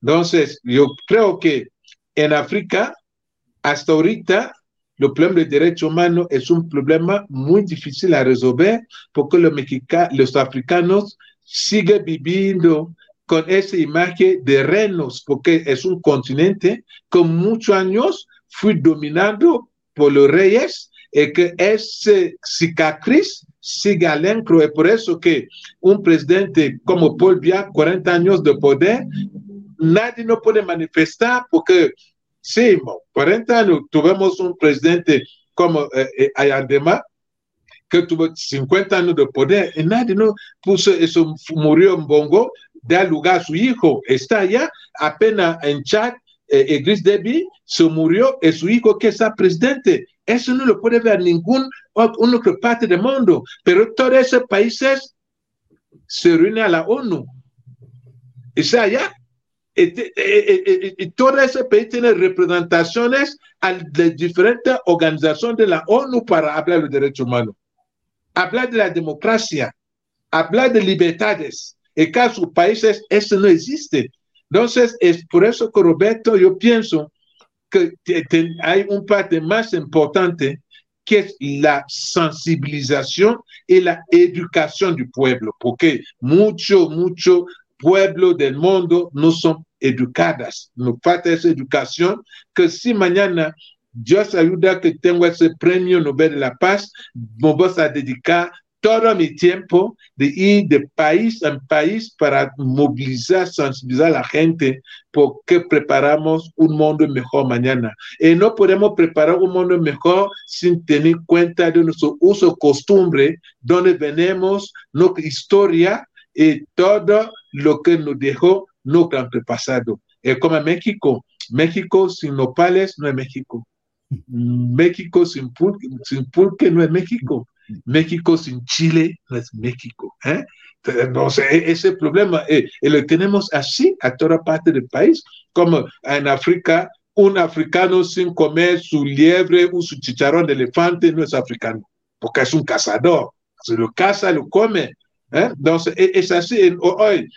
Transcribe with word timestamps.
Entonces, 0.00 0.60
yo 0.62 0.88
creo 1.06 1.38
que 1.38 1.68
en 2.14 2.32
África, 2.32 2.94
hasta 3.62 3.92
ahorita, 3.92 4.52
el 4.98 5.12
problema 5.12 5.40
del 5.40 5.48
derecho 5.48 5.88
humano 5.88 6.26
es 6.30 6.50
un 6.50 6.68
problema 6.68 7.24
muy 7.28 7.64
difícil 7.64 8.14
a 8.14 8.24
resolver 8.24 8.80
porque 9.12 9.38
los, 9.38 9.52
los 10.12 10.36
africanos 10.36 11.18
siguen 11.42 12.04
viviendo 12.04 12.94
con 13.26 13.44
esa 13.48 13.76
imagen 13.76 14.44
de 14.44 14.62
renos, 14.62 15.22
porque 15.26 15.62
es 15.66 15.84
un 15.84 16.00
continente 16.02 16.84
con 17.08 17.36
muchos 17.36 17.74
años 17.74 18.28
fue 18.48 18.74
dominado 18.74 19.70
por 19.94 20.12
los 20.12 20.30
reyes 20.30 20.91
y 21.12 21.32
que 21.32 21.54
ese 21.58 22.36
cicatriz 22.42 23.46
sigue 23.60 24.06
adentro. 24.06 24.60
Es 24.62 24.72
por 24.72 24.88
eso 24.88 25.20
que 25.20 25.46
un 25.80 26.02
presidente 26.02 26.80
como 26.84 27.16
Paul 27.16 27.38
Biya, 27.38 27.68
40 27.72 28.12
años 28.12 28.42
de 28.42 28.56
poder, 28.56 29.04
nadie 29.78 30.24
no 30.24 30.40
puede 30.40 30.62
manifestar 30.62 31.44
porque, 31.50 31.92
sí, 32.40 32.78
40 33.12 33.58
años 33.58 33.80
tuvimos 33.90 34.40
un 34.40 34.56
presidente 34.56 35.22
como 35.54 35.82
eh, 35.94 36.08
eh, 36.18 36.32
Ayandema, 36.34 37.02
que 37.88 38.02
tuvo 38.02 38.34
50 38.34 38.96
años 38.96 39.14
de 39.14 39.26
poder 39.26 39.72
y 39.76 39.84
nadie 39.84 40.14
no 40.14 40.34
puso 40.62 40.92
eso, 40.92 41.34
murió 41.54 41.94
en 41.94 42.06
Bongo, 42.06 42.50
da 42.80 43.04
lugar 43.04 43.40
a 43.40 43.44
su 43.44 43.54
hijo, 43.54 44.00
está 44.06 44.40
allá, 44.40 44.70
apenas 44.98 45.58
en 45.62 45.82
Chad, 45.84 46.14
eh, 46.48 46.80
Gris 46.82 47.02
Debbie 47.02 47.46
se 47.64 47.84
murió, 47.84 48.38
es 48.40 48.58
su 48.58 48.68
hijo 48.68 48.98
que 48.98 49.08
está 49.08 49.34
presidente. 49.34 50.06
Eso 50.26 50.54
no 50.54 50.64
lo 50.64 50.80
puede 50.80 51.00
ver 51.00 51.20
ningún 51.20 51.68
otra 51.92 52.54
parte 52.60 52.86
del 52.86 53.02
mundo, 53.02 53.42
pero 53.64 53.92
todos 53.94 54.14
esos 54.14 54.44
países 54.48 55.14
se 56.06 56.36
reúnen 56.36 56.64
a 56.64 56.68
la 56.68 56.82
ONU. 56.82 57.24
Está 58.54 58.82
allá. 58.82 59.12
Y, 59.74 61.10
todo 61.12 61.40
ese 61.40 61.64
país 61.64 61.88
tiene 61.88 62.12
representaciones 62.12 63.38
de 63.90 64.10
diferentes 64.10 64.76
organizaciones 64.86 65.56
de 65.56 65.66
la 65.66 65.82
ONU 65.86 66.24
para 66.24 66.54
hablar 66.54 66.82
de 66.82 67.00
derechos 67.00 67.26
humanos, 67.26 67.54
hablar 68.34 68.70
de 68.70 68.78
la 68.78 68.90
democracia, 68.90 69.74
hablar 70.30 70.72
de 70.72 70.82
libertades. 70.82 71.76
En 71.94 72.10
caso 72.10 72.50
países, 72.52 73.02
eso 73.08 73.38
no 73.38 73.48
existe. 73.48 74.10
Entonces, 74.50 74.96
es 75.00 75.26
por 75.28 75.44
eso 75.44 75.70
que 75.70 75.82
Roberto, 75.82 76.36
yo 76.36 76.58
pienso 76.58 77.11
que 77.72 78.48
hay 78.62 78.86
un 78.88 79.06
parte 79.06 79.40
más 79.40 79.72
importante 79.72 80.60
que 81.04 81.18
es 81.20 81.36
la 81.40 81.84
sensibilización 81.88 83.38
y 83.66 83.80
la 83.80 84.04
educación 84.10 84.96
del 84.96 85.10
pueblo, 85.10 85.54
porque 85.58 86.02
mucho, 86.20 86.88
mucho 86.90 87.46
pueblo 87.78 88.34
del 88.34 88.56
mundo 88.56 89.10
no 89.12 89.32
son 89.32 89.64
educadas, 89.80 90.70
no 90.76 90.96
falta 91.02 91.32
esa 91.32 91.48
educación, 91.48 92.22
que 92.54 92.68
si 92.68 92.94
mañana 92.94 93.54
Dios 93.92 94.34
ayuda 94.34 94.80
que 94.80 94.94
tengo 94.94 95.26
ese 95.26 95.50
premio 95.58 96.00
Nobel 96.00 96.32
de 96.32 96.36
la 96.36 96.54
Paz, 96.54 96.92
me 97.14 97.52
voy 97.52 97.70
a 97.76 97.88
dedicar 97.88 98.52
todo 98.82 99.14
mi 99.14 99.34
tiempo 99.36 99.96
de 100.16 100.26
ir 100.26 100.66
de 100.66 100.88
país 100.96 101.40
en 101.42 101.60
país 101.68 102.14
para 102.18 102.52
movilizar, 102.58 103.46
sensibilizar 103.46 104.08
a 104.08 104.18
la 104.18 104.24
gente 104.24 104.82
porque 105.12 105.60
preparamos 105.60 106.50
un 106.56 106.76
mundo 106.76 107.06
mejor 107.06 107.48
mañana. 107.48 107.94
Y 108.18 108.34
no 108.34 108.54
podemos 108.56 108.92
preparar 108.96 109.36
un 109.36 109.52
mundo 109.52 109.78
mejor 109.78 110.30
sin 110.46 110.84
tener 110.84 111.14
cuenta 111.26 111.70
de 111.70 111.84
nuestro 111.84 112.16
uso 112.18 112.56
costumbre, 112.56 113.38
donde 113.60 113.94
venimos, 113.94 114.72
nuestra 114.92 115.24
historia 115.24 116.08
y 116.34 116.64
todo 116.74 117.32
lo 117.52 117.80
que 117.82 117.96
nos 117.96 118.18
dejó 118.18 118.66
nuestro 118.82 119.20
antepasado. 119.20 120.00
Es 120.22 120.38
como 120.38 120.60
México. 120.60 121.24
México 121.50 122.08
sin 122.08 122.34
nopales 122.34 122.98
no 122.98 123.08
es 123.08 123.14
México. 123.14 123.64
México 124.26 125.24
sin 125.24 125.52
pulque, 125.52 125.86
sin 126.02 126.24
pulque 126.30 126.68
no 126.68 126.82
es 126.82 126.90
México. 126.90 127.46
México 127.84 128.36
sin 128.36 128.64
Chile 128.64 129.18
no 129.28 129.36
es 129.36 129.52
México. 129.54 130.14
¿eh? 130.24 130.44
No 131.12 131.30
sé, 131.30 131.44
e-, 131.50 131.70
ese 131.70 131.92
problema 131.92 132.44
eh, 132.48 132.68
lo 132.82 133.04
tenemos 133.06 133.52
así 133.52 133.96
a 134.00 134.14
toda 134.16 134.42
parte 134.42 134.72
del 134.72 134.86
país, 134.88 135.22
como 135.52 135.84
en 136.02 136.28
África, 136.28 136.90
un 137.14 137.38
africano 137.38 138.02
sin 138.04 138.32
comer 138.34 138.80
su 138.80 139.04
liebre 139.04 139.68
o 139.72 139.82
su 139.82 139.96
chicharrón 140.00 140.46
de 140.46 140.54
elefante 140.54 141.12
no 141.12 141.22
es 141.22 141.34
africano, 141.34 141.82
porque 142.18 142.42
es 142.42 142.54
un 142.54 142.64
cazador. 142.64 143.30
Se 143.62 143.76
lo 143.76 143.92
caza, 143.92 144.32
lo 144.32 144.48
come. 144.48 144.94
¿eh? 145.30 145.50
Entonces, 145.56 145.94
e-, 145.96 146.12
es 146.14 146.32
así. 146.32 146.74
Hoy, 146.80 147.28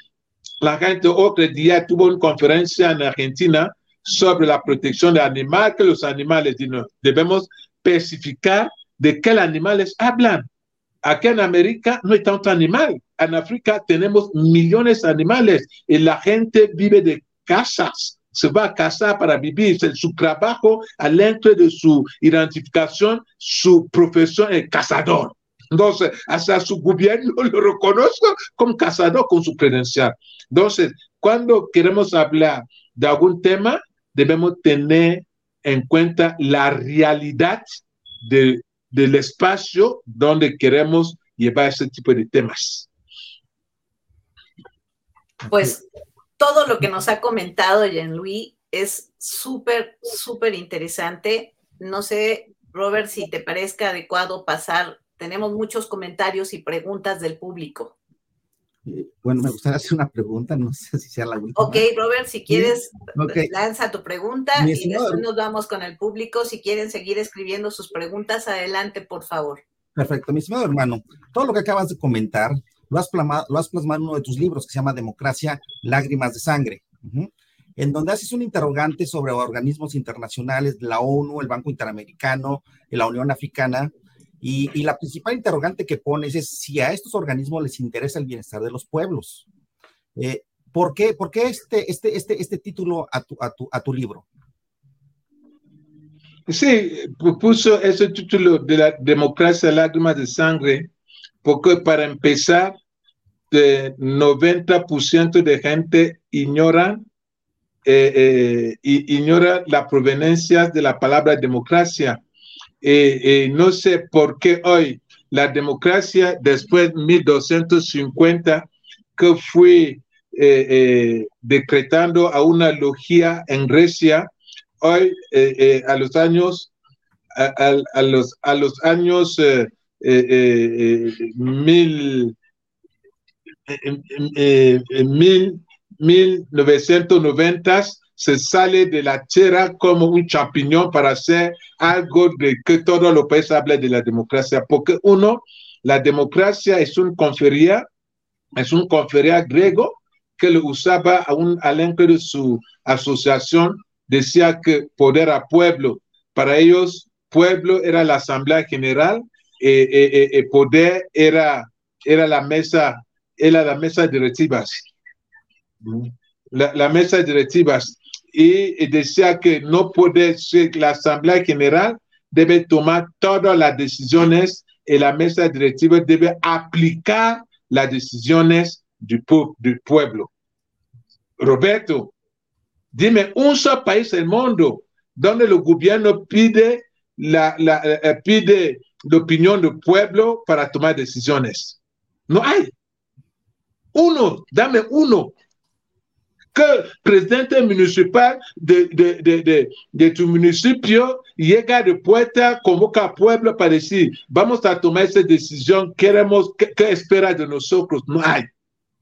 la 0.61 0.77
gente 0.77 1.07
otro 1.07 1.47
día 1.47 1.85
tuvo 1.85 2.05
una 2.05 2.17
conferencia 2.17 2.91
en 2.91 3.03
Argentina 3.03 3.69
sobre 4.01 4.47
la 4.47 4.61
protección 4.61 5.13
del 5.13 5.23
animal, 5.23 5.75
que 5.75 5.83
los 5.83 6.03
animales 6.03 6.55
debemos 7.01 7.47
especificar 7.83 8.69
de 8.97 9.19
qué 9.21 9.31
animales 9.31 9.95
hablan. 9.97 10.43
Aquí 11.01 11.27
en 11.27 11.39
América 11.39 11.99
no 12.03 12.13
hay 12.13 12.23
tanto 12.23 12.49
animal. 12.49 12.99
En 13.17 13.35
África 13.35 13.81
tenemos 13.87 14.31
millones 14.33 15.01
de 15.01 15.09
animales 15.09 15.67
y 15.87 15.99
la 15.99 16.19
gente 16.19 16.71
vive 16.73 17.01
de 17.01 17.23
casas. 17.43 18.19
Se 18.31 18.49
va 18.49 18.65
a 18.65 18.73
casar 18.73 19.17
para 19.17 19.37
vivir. 19.37 19.77
Su 19.95 20.13
trabajo, 20.13 20.83
dentro 20.99 21.53
de 21.53 21.69
su 21.69 22.03
identificación, 22.21 23.21
su 23.37 23.87
profesión 23.89 24.51
es 24.51 24.67
cazador. 24.69 25.33
Entonces, 25.71 26.11
hasta 26.27 26.59
su 26.59 26.81
gobierno 26.81 27.33
lo 27.37 27.61
reconoce 27.61 28.25
como 28.55 28.75
cazador 28.75 29.25
con 29.27 29.43
su 29.43 29.55
credencial. 29.55 30.13
Entonces, 30.49 30.93
cuando 31.19 31.69
queremos 31.71 32.13
hablar 32.13 32.63
de 32.93 33.07
algún 33.07 33.41
tema, 33.41 33.81
debemos 34.13 34.53
tener 34.61 35.23
en 35.63 35.85
cuenta 35.87 36.35
la 36.39 36.69
realidad 36.69 37.63
de 38.29 38.61
del 38.95 39.15
espacio 39.15 40.01
donde 40.05 40.57
queremos 40.57 41.17
llevar 41.35 41.67
ese 41.67 41.89
tipo 41.89 42.13
de 42.13 42.25
temas. 42.25 42.89
Pues 45.49 45.85
todo 46.37 46.65
lo 46.65 46.79
que 46.79 46.87
nos 46.87 47.09
ha 47.09 47.19
comentado 47.19 47.85
Jean-Louis 47.85 48.55
es 48.71 49.11
súper, 49.17 49.99
súper 50.01 50.53
interesante. 50.53 51.57
No 51.77 52.01
sé, 52.03 52.55
Robert, 52.71 53.09
si 53.09 53.29
te 53.29 53.41
parezca 53.41 53.89
adecuado 53.89 54.45
pasar. 54.45 55.01
Tenemos 55.17 55.51
muchos 55.51 55.87
comentarios 55.87 56.53
y 56.53 56.59
preguntas 56.59 57.19
del 57.19 57.37
público. 57.37 57.97
Bueno, 59.23 59.41
me 59.41 59.49
gustaría 59.49 59.77
hacer 59.77 59.93
una 59.93 60.07
pregunta, 60.09 60.55
no 60.55 60.71
sé 60.71 60.99
si 60.99 61.09
sea 61.09 61.25
la 61.25 61.37
última. 61.37 61.55
Ok, 61.57 61.75
Robert, 61.97 62.27
si 62.27 62.43
quieres, 62.43 62.91
lanza 63.51 63.89
tu 63.89 64.03
pregunta 64.03 64.53
y 64.67 64.89
después 64.89 65.19
nos 65.19 65.35
vamos 65.35 65.65
con 65.67 65.81
el 65.81 65.97
público. 65.97 66.45
Si 66.45 66.61
quieren 66.61 66.91
seguir 66.91 67.17
escribiendo 67.17 67.71
sus 67.71 67.91
preguntas, 67.91 68.47
adelante, 68.47 69.01
por 69.01 69.23
favor. 69.23 69.61
Perfecto, 69.93 70.33
mi 70.33 70.39
estimado 70.39 70.65
hermano, 70.65 71.03
todo 71.33 71.45
lo 71.45 71.53
que 71.53 71.61
acabas 71.61 71.87
de 71.87 71.97
comentar 71.97 72.51
lo 72.89 72.99
has, 72.99 73.09
plasmado, 73.09 73.45
lo 73.49 73.57
has 73.57 73.69
plasmado 73.69 74.01
en 74.01 74.07
uno 74.07 74.15
de 74.15 74.21
tus 74.21 74.37
libros 74.37 74.67
que 74.67 74.73
se 74.73 74.79
llama 74.79 74.93
Democracia, 74.93 75.59
Lágrimas 75.81 76.33
de 76.33 76.39
Sangre, 76.39 76.83
en 77.75 77.91
donde 77.91 78.11
haces 78.11 78.31
un 78.33 78.41
interrogante 78.41 79.05
sobre 79.05 79.31
organismos 79.31 79.95
internacionales, 79.95 80.77
la 80.81 80.99
ONU, 80.99 81.41
el 81.41 81.47
Banco 81.47 81.71
Interamericano, 81.71 82.63
la 82.89 83.07
Unión 83.07 83.31
Africana, 83.31 83.91
y, 84.47 84.83
la 84.83 84.95
principal 84.95 85.33
interrogante 85.33 85.87
que 85.87 85.97
pones 85.97 86.35
es 86.35 86.49
si 86.49 86.79
a 86.79 86.93
estos 86.93 87.15
organismos 87.15 87.63
les 87.63 87.79
interesa 87.79 88.19
el 88.19 88.27
bienestar 88.27 88.61
de 88.61 88.69
los 88.69 88.85
pueblos. 88.85 89.47
Eh, 90.15 90.43
¿Por 90.71 90.93
qué, 90.93 91.15
por 91.15 91.31
qué 91.31 91.47
este, 91.47 91.89
este, 91.89 92.15
este, 92.15 92.39
este 92.39 92.59
título 92.59 93.07
a 93.11 93.23
tu, 93.23 93.35
a, 93.39 93.49
tu, 93.49 93.67
a 93.71 93.81
tu 93.81 93.91
libro? 93.91 94.27
Sí, 96.47 96.91
puso 97.39 97.81
ese 97.81 98.09
título 98.09 98.59
de 98.59 98.77
la 98.77 98.95
democracia 98.99 99.71
lágrimas 99.71 100.15
de 100.15 100.27
sangre, 100.27 100.91
porque 101.41 101.77
para 101.77 102.05
empezar, 102.05 102.75
el 103.49 103.95
90% 103.97 105.41
de 105.41 105.59
gente 105.59 106.19
ignora, 106.29 106.99
eh, 107.83 108.11
eh, 108.15 108.77
ignora 108.83 109.63
la 109.65 109.87
proveniencia 109.87 110.69
de 110.69 110.83
la 110.83 110.99
palabra 110.99 111.35
democracia. 111.35 112.21
Eh, 112.87 113.19
eh, 113.23 113.49
no 113.49 113.71
sé 113.71 114.05
por 114.11 114.37
qué 114.37 114.61
hoy 114.63 115.01
la 115.31 115.47
democracia 115.47 116.37
después 116.39 116.93
de 116.93 117.03
1250 117.03 118.69
que 119.17 119.33
fue 119.35 119.81
eh, 120.37 120.67
eh, 120.69 121.27
decretando 121.41 122.27
a 122.27 122.43
una 122.43 122.71
logia 122.73 123.43
en 123.47 123.65
Grecia, 123.65 124.27
hoy 124.81 125.11
eh, 125.31 125.81
a 125.87 125.95
los 125.95 126.15
años, 126.15 126.71
a, 127.35 128.01
los, 128.03 128.35
a 128.43 128.53
los 128.53 128.83
años 128.83 129.39
mil, 131.35 132.35
mil, 135.05 135.57
1990 135.97 137.83
se 138.15 138.39
sale 138.39 138.85
de 138.85 139.03
la 139.03 139.23
tierra 139.25 139.73
como 139.77 140.07
un 140.07 140.25
champiñón 140.25 140.89
para 140.89 141.09
hacer 141.09 141.53
algo 141.77 142.29
de 142.39 142.55
que 142.65 142.79
todos 142.79 143.13
los 143.13 143.25
países 143.25 143.51
hablan 143.51 143.81
de 143.81 143.89
la 143.89 144.01
democracia. 144.01 144.63
Porque 144.67 144.97
uno, 145.03 145.43
la 145.83 145.99
democracia 145.99 146.79
es 146.79 146.97
un 146.97 147.13
confería, 147.13 147.85
es 148.55 148.71
un 148.71 148.87
confería 148.87 149.43
griego 149.43 149.93
que 150.37 150.49
lo 150.49 150.65
usaba 150.65 151.17
a 151.17 151.33
un 151.33 151.59
elenco 151.61 152.07
de 152.07 152.17
su 152.17 152.59
asociación, 152.85 153.75
decía 154.07 154.59
que 154.63 154.87
poder 154.95 155.29
a 155.29 155.45
pueblo. 155.47 155.99
Para 156.33 156.57
ellos, 156.57 157.09
pueblo 157.29 157.83
era 157.83 158.03
la 158.03 158.15
asamblea 158.15 158.63
general, 158.63 159.21
eh, 159.59 159.87
eh, 159.91 160.29
eh, 160.31 160.43
poder 160.49 161.09
era, 161.13 161.65
era 162.05 162.27
la 162.27 162.41
mesa, 162.41 163.01
era 163.35 163.63
la 163.63 163.75
mesa 163.75 164.07
directivas. 164.07 164.69
La, 166.51 166.73
la 166.73 166.89
mesa 166.89 167.21
directivas 167.21 167.97
y 168.35 168.87
decía 168.87 169.39
que 169.39 169.61
no 169.61 169.91
puede 169.91 170.37
ser 170.37 170.75
la 170.75 170.91
Asamblea 170.91 171.43
General 171.43 171.97
debe 172.35 172.65
tomar 172.65 173.07
todas 173.19 173.57
las 173.57 173.77
decisiones 173.77 174.65
y 174.85 174.97
la 174.97 175.13
mesa 175.13 175.47
directiva 175.47 176.01
debe 176.01 176.37
aplicar 176.41 177.41
las 177.69 177.89
decisiones 177.89 178.83
del 178.99 179.79
pueblo. 179.85 180.31
Roberto, 181.37 182.13
dime 182.91 183.31
un 183.35 183.55
solo 183.55 183.83
país 183.83 184.11
del 184.11 184.25
mundo 184.25 184.83
donde 185.13 185.45
el 185.45 185.55
gobierno 185.55 186.25
pide 186.25 186.83
la, 187.15 187.55
la 187.57 187.81
eh, 187.83 188.19
pide 188.23 188.81
la 189.03 189.17
opinión 189.17 189.61
del 189.61 189.79
pueblo 189.79 190.43
para 190.45 190.69
tomar 190.69 190.95
decisiones. 190.95 191.79
No 192.27 192.43
hay. 192.43 192.69
Uno, 193.93 194.43
dame 194.51 194.81
uno 194.89 195.31
que 196.55 196.63
presidente 197.03 197.61
municipal 197.61 198.39
de, 198.55 198.87
de, 198.87 199.21
de, 199.21 199.69
de, 199.91 200.11
tu 200.11 200.25
municipio 200.27 201.21
llega 201.35 201.83
de 201.83 201.95
puerta, 201.95 202.59
convoca 202.63 203.03
al 203.03 203.13
pueblo 203.13 203.55
para 203.57 203.71
decir, 203.71 204.11
vamos 204.29 204.65
a 204.65 204.79
tomar 204.79 205.03
esa 205.03 205.21
decisión, 205.21 205.93
queremos, 205.95 206.51
¿qué, 206.57 206.71
qué 206.75 206.91
espera 206.91 207.33
de 207.33 207.45
nosotros? 207.45 208.01
No 208.07 208.21
hay. 208.23 208.45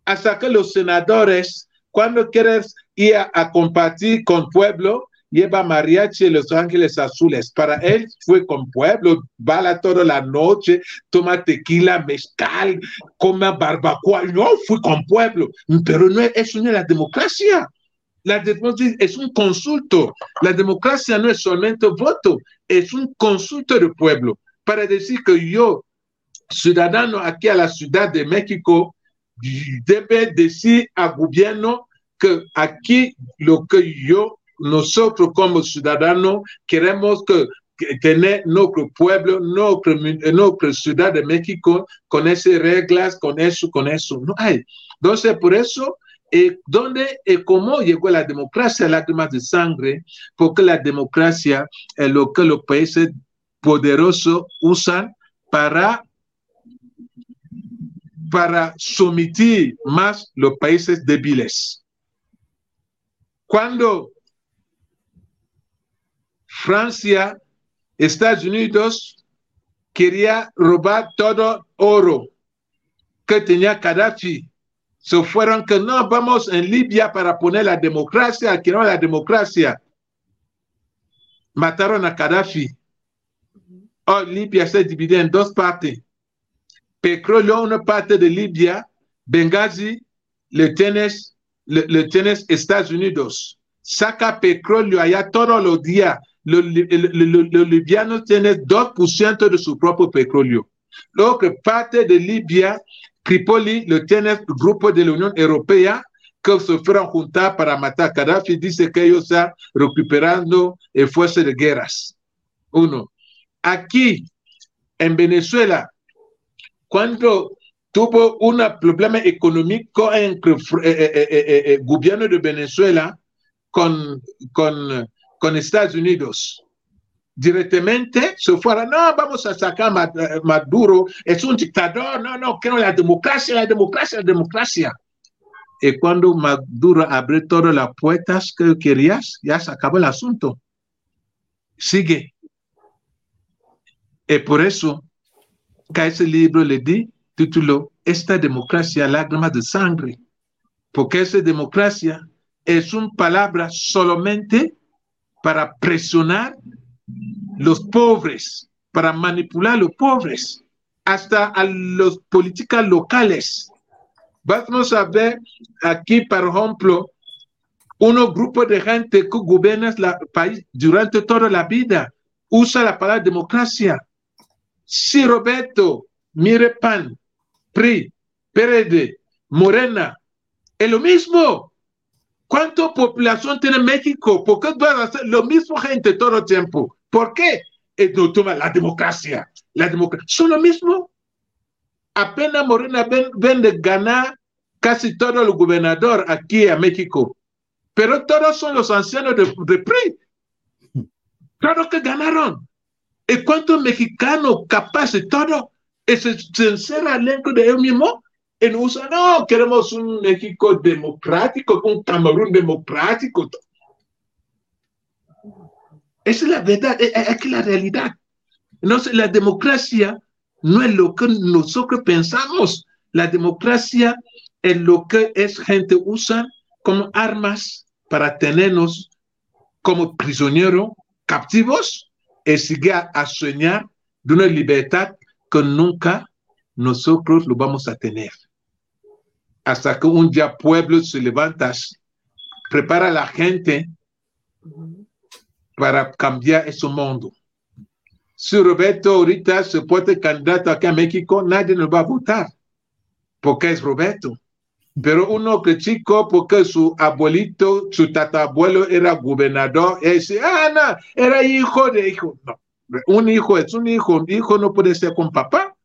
Hasta 0.03 0.37
que 0.39 0.49
los 0.49 0.73
senadores, 0.73 1.69
cuando 1.91 2.29
quieres 2.29 2.73
ir 2.95 3.15
a, 3.15 3.31
a 3.33 3.51
compartir 3.51 4.23
con 4.23 4.49
pueblo, 4.49 5.07
lleva 5.33 5.63
mariachi 5.63 6.25
y 6.25 6.29
los 6.29 6.51
ángeles 6.51 6.97
azules. 6.97 7.51
Para 7.51 7.75
él 7.77 8.07
fue 8.25 8.45
con 8.45 8.69
pueblo, 8.69 9.23
bala 9.37 9.81
toda 9.81 10.03
la 10.03 10.21
noche, 10.21 10.81
toma 11.09 11.43
tequila, 11.43 12.05
mezcal, 12.07 12.79
come 13.17 13.51
barbacoa. 13.57 14.23
No, 14.23 14.47
fue 14.67 14.79
con 14.81 15.03
pueblo. 15.05 15.49
Pero 15.83 16.09
no, 16.09 16.21
eso 16.21 16.61
no 16.61 16.69
es 16.69 16.73
la 16.73 16.83
democracia. 16.83 17.67
La 18.23 18.39
democracia 18.39 18.95
es 18.99 19.17
un 19.17 19.33
consulto. 19.33 20.13
La 20.41 20.53
democracia 20.53 21.17
no 21.17 21.29
es 21.29 21.41
solamente 21.41 21.87
voto, 21.87 22.37
es 22.67 22.93
un 22.93 23.13
consulto 23.17 23.79
del 23.79 23.93
pueblo. 23.93 24.37
Para 24.63 24.85
decir 24.85 25.19
que 25.25 25.49
yo, 25.49 25.83
ciudadano 26.49 27.17
aquí 27.17 27.47
a 27.49 27.55
la 27.55 27.67
Ciudad 27.67 28.13
de 28.13 28.25
México, 28.25 28.95
debe 29.85 30.31
decir 30.33 30.87
al 30.95 31.15
gobierno 31.15 31.87
que 32.19 32.43
aquí 32.53 33.13
lo 33.39 33.65
que 33.65 33.93
yo 34.07 34.39
nosotros 34.59 35.29
como 35.33 35.63
ciudadanos 35.63 36.41
queremos 36.65 37.23
que, 37.25 37.47
tener 38.01 38.43
nuestro 38.45 38.87
pueblo, 38.95 39.39
nuestra, 39.39 40.73
ciudad 40.73 41.11
de 41.13 41.25
México 41.25 41.87
con 42.07 42.27
esas 42.27 42.59
reglas, 42.59 43.17
con 43.19 43.39
eso, 43.39 43.69
con 43.71 43.87
eso. 43.87 44.21
No 44.25 44.33
hay. 44.37 44.63
Entonces, 45.01 45.35
por 45.39 45.53
eso, 45.53 45.97
eh, 46.31 46.59
¿dónde 46.67 47.19
y 47.25 47.37
cómo 47.43 47.81
llegó 47.81 48.09
la 48.09 48.23
democracia? 48.23 48.87
Lágrimas 48.87 49.31
de 49.31 49.41
sangre, 49.41 50.05
porque 50.35 50.61
la 50.61 50.77
democracia 50.77 51.67
es 51.95 52.09
lo 52.11 52.31
que 52.31 52.43
los 52.43 52.63
países 52.63 53.09
poderosos 53.59 54.43
usan 54.61 55.13
para 55.49 56.03
para 58.33 58.73
someter 58.77 59.75
más 59.85 60.31
los 60.33 60.57
países 60.57 61.05
débiles. 61.05 61.83
Cuando 63.45 64.09
Francia, 66.55 67.35
Estados 67.97 68.45
Unidos 68.45 69.17
quería 69.91 70.51
robar 70.55 71.09
todo 71.17 71.65
oro 71.77 72.29
que 73.25 73.41
tenía 73.41 73.75
Gaddafi. 73.75 74.47
Se 74.99 75.23
fueron 75.23 75.65
que 75.65 75.79
no, 75.79 76.07
vamos 76.07 76.47
en 76.47 76.69
Libia 76.69 77.11
para 77.11 77.37
poner 77.37 77.65
la 77.65 77.75
democracia, 77.75 78.61
quiero 78.61 78.83
la 78.83 78.97
democracia. 78.97 79.81
Mataron 81.55 82.05
a 82.05 82.11
Gaddafi. 82.11 82.69
Oh, 84.05 84.21
Libia 84.21 84.67
se 84.67 84.83
divide 84.83 85.19
en 85.19 85.29
dos 85.29 85.53
partes. 85.53 85.99
Petróleo, 87.01 87.63
una 87.63 87.81
parte 87.81 88.17
de 88.17 88.29
Libia, 88.29 88.87
Benghazi, 89.25 89.99
le 90.49 90.69
tienes, 90.75 91.35
le, 91.65 91.87
le 91.87 92.07
tienes 92.07 92.45
Estados 92.47 92.91
Unidos. 92.91 93.59
Saca 93.81 94.39
petróleo 94.39 95.01
allá 95.01 95.29
todos 95.29 95.61
los 95.61 95.81
días 95.81 96.19
los, 96.43 96.65
libianos 96.65 98.23
tienen 98.25 98.63
2% 98.65 99.49
de 99.49 99.57
su 99.57 99.77
propio 99.77 100.11
petróleo. 100.11 100.69
Luego 101.13 101.37
que 101.37 101.51
parte 101.51 102.05
de 102.05 102.19
Libia, 102.19 102.79
Tripoli, 103.23 103.85
lo 103.85 104.05
tiene 104.05 104.31
el 104.31 104.39
grupo 104.47 104.91
de 104.91 105.05
la 105.05 105.11
Unión 105.13 105.33
Europea 105.35 106.03
que 106.41 106.59
se 106.59 106.77
fueron 106.79 107.07
juntar 107.07 107.55
para 107.55 107.77
matar 107.77 108.09
a 108.09 108.13
Gaddafi. 108.13 108.57
Dice 108.57 108.91
que 108.91 109.05
ellos 109.05 109.23
están 109.23 109.51
recuperando 109.73 110.77
el 110.93 111.07
fuerza 111.07 111.41
de 111.41 111.53
guerras. 111.53 112.15
Uno. 112.71 113.11
Aquí, 113.61 114.25
en 114.97 115.15
Venezuela, 115.15 115.89
cuando 116.87 117.57
tuvo 117.91 118.37
un 118.39 118.61
problema 118.81 119.19
económico 119.19 120.11
entre 120.11 120.53
el 120.53 120.59
eh, 120.83 121.11
eh, 121.13 121.63
eh, 121.65 121.79
gobierno 121.83 122.27
de 122.27 122.39
Venezuela 122.39 123.17
con, 123.69 124.21
con 124.51 125.07
con 125.43 125.57
Estados 125.57 125.93
Unidos. 125.93 126.63
Directamente 127.35 128.33
se 128.37 128.55
fuera, 128.59 128.85
no, 128.85 129.13
vamos 129.13 129.45
a 129.45 129.53
sacar 129.53 129.91
a 129.97 130.05
eh, 130.05 130.39
Maduro, 130.41 131.05
es 131.25 131.43
un 131.43 131.57
dictador, 131.57 132.21
no, 132.21 132.37
no, 132.37 132.57
quiero 132.61 132.77
la 132.77 132.93
democracia, 132.93 133.55
la 133.55 133.65
democracia, 133.65 134.19
la 134.19 134.23
democracia. 134.23 134.93
Y 135.81 135.99
cuando 135.99 136.33
Maduro 136.33 137.05
abrió 137.09 137.45
todas 137.45 137.75
las 137.75 137.89
puertas 137.99 138.53
que 138.57 138.77
querías, 138.79 139.37
ya 139.43 139.59
se 139.59 139.69
acabó 139.69 139.97
el 139.97 140.05
asunto. 140.05 140.61
Sigue. 141.77 142.33
Y 144.25 144.39
por 144.39 144.61
eso, 144.61 145.03
que 145.93 146.07
ese 146.07 146.25
libro 146.25 146.63
le 146.63 146.79
di 146.79 147.11
título, 147.35 147.91
Esta 148.05 148.37
democracia, 148.37 149.09
lágrimas 149.09 149.51
de 149.51 149.61
sangre. 149.61 150.17
Porque 150.93 151.19
esa 151.19 151.41
democracia 151.41 152.25
es 152.63 152.93
una 152.93 153.09
palabra 153.17 153.67
solamente 153.69 154.77
para 155.43 155.75
presionar 155.75 156.55
los 157.57 157.81
pobres, 157.81 158.69
para 158.91 159.11
manipular 159.11 159.73
a 159.73 159.77
los 159.77 159.91
pobres, 159.91 160.63
hasta 161.03 161.47
a 161.47 161.65
las 161.65 162.17
políticas 162.29 162.87
locales. 162.87 163.69
Vamos 164.41 164.93
a 164.93 165.03
ver 165.03 165.37
aquí, 165.83 166.21
por 166.21 166.47
ejemplo, 166.47 167.11
un 167.99 168.15
grupo 168.33 168.65
de 168.65 168.79
gente 168.79 169.23
que 169.23 169.27
gobierna 169.29 169.89
el 169.89 170.27
país 170.29 170.65
durante 170.71 171.21
toda 171.23 171.49
la 171.49 171.65
vida 171.65 172.13
usa 172.47 172.83
la 172.83 172.97
palabra 172.97 173.21
democracia. 173.21 173.97
Si 174.85 175.25
Roberto, 175.25 176.05
mire 176.35 176.69
PAN, 176.79 177.17
PRI, 177.73 178.13
PRD, 178.53 179.17
Morena, 179.49 180.17
es 180.77 180.89
lo 180.89 181.01
mismo. 181.01 181.72
¿Cuánta 182.53 182.93
población 182.93 183.59
tiene 183.59 183.79
México? 183.79 184.43
¿Por 184.43 184.59
qué 184.59 184.75
van 184.77 184.99
a 184.99 185.03
hacer 185.05 185.21
lo 185.25 185.41
mismo 185.41 185.75
gente 185.75 186.13
todo 186.13 186.37
el 186.37 186.45
tiempo? 186.45 186.95
¿Por 187.09 187.33
qué? 187.33 187.63
toma 188.31 188.53
la 188.53 188.69
democracia. 188.69 189.51
La 189.73 189.89
democracia. 189.89 190.27
Son 190.27 190.51
lo 190.51 190.59
mismo. 190.59 191.09
Apenas 192.13 192.67
Morena 192.67 193.07
ven, 193.09 193.59
de 193.63 193.79
ganar 193.79 194.37
casi 194.79 195.17
todo 195.17 195.41
el 195.41 195.49
gobernador 195.49 196.25
aquí 196.27 196.67
en 196.67 196.79
México. 196.79 197.35
Pero 197.95 198.23
todos 198.27 198.59
son 198.59 198.75
los 198.75 198.91
ancianos 198.91 199.35
de, 199.35 199.45
de 199.45 199.77
PRI. 199.79 201.07
Todos 201.59 201.87
que 201.87 202.01
ganaron. 202.01 202.67
¿Y 203.27 203.43
cuántos 203.45 203.81
mexicanos 203.81 204.57
capaces? 204.69 205.27
Todo. 205.27 205.71
y 206.05 206.17
se 206.17 206.37
sincera 206.37 207.17
dentro 207.17 207.51
de 207.51 207.65
él 207.65 207.79
mismo, 207.79 208.22
en 208.65 208.77
USA, 208.77 209.09
no, 209.09 209.45
queremos 209.45 209.91
un 209.91 210.21
México 210.21 210.75
democrático, 210.75 211.81
un 211.83 212.01
Camerún 212.01 212.49
democrático. 212.49 213.49
Esa 216.23 216.45
es 216.45 216.49
la 216.49 216.61
verdad, 216.61 216.95
es, 216.97 217.45
la 217.45 217.61
realidad. 217.61 218.11
Entonces, 218.81 219.13
la 219.13 219.27
democracia 219.27 220.17
no 220.61 220.81
es 220.81 220.95
lo 220.95 221.13
que 221.13 221.27
nosotros 221.27 222.03
pensamos. 222.05 222.85
La 223.11 223.27
democracia 223.27 224.15
es 224.61 224.77
lo 224.77 225.07
que 225.09 225.33
es 225.35 225.59
gente 225.59 225.97
usa 226.05 226.45
como 226.83 227.09
armas 227.11 227.85
para 228.09 228.37
tenernos 228.37 229.09
como 229.81 230.15
prisioneros, 230.15 230.91
captivos, 231.25 232.09
y 232.45 232.57
seguir 232.57 232.93
a 232.93 233.25
soñar 233.25 233.85
de 234.21 234.33
una 234.35 234.45
libertad 234.45 235.15
que 235.51 235.61
nunca 235.61 236.29
nosotros 236.75 237.45
lo 237.45 237.55
vamos 237.55 237.89
a 237.89 237.95
tener. 237.95 238.31
Hasta 239.65 239.99
que 239.99 240.07
un 240.07 240.29
día 240.29 240.57
pueblo 240.57 241.01
se 241.01 241.21
levanta, 241.21 241.71
prepara 242.69 243.07
a 243.07 243.11
la 243.11 243.27
gente 243.27 243.89
para 245.75 246.11
cambiar 246.11 246.67
ese 246.67 246.87
mundo. 246.87 247.31
Si 248.35 248.61
Roberto 248.61 249.13
ahorita 249.13 249.63
se 249.63 249.81
puede 249.81 250.19
candidato 250.19 250.69
aquí 250.69 250.87
a 250.87 250.91
México, 250.91 251.41
nadie 251.43 251.75
nos 251.75 251.87
va 251.87 251.99
a 251.99 252.03
votar, 252.03 252.47
porque 253.39 253.71
es 253.71 253.81
Roberto. 253.81 254.37
Pero 255.01 255.29
uno 255.29 255.61
chico, 255.77 256.27
porque 256.27 256.65
su 256.65 256.95
abuelito, 256.99 257.87
su 257.91 258.11
tatabuelo 258.11 258.87
era 258.87 259.13
gobernador, 259.13 259.97
y 260.01 260.09
dice, 260.09 260.39
ah, 260.43 260.69
no, 260.73 260.97
era 261.15 261.41
hijo 261.41 261.89
de 261.89 262.09
hijo. 262.09 262.37
No, 262.43 262.59
un 263.07 263.29
hijo 263.29 263.57
es 263.57 263.73
un 263.73 263.87
hijo, 263.87 264.17
un 264.17 264.29
hijo 264.29 264.57
no 264.57 264.73
puede 264.73 264.93
ser 264.93 265.13
con 265.15 265.31
papá. 265.31 265.75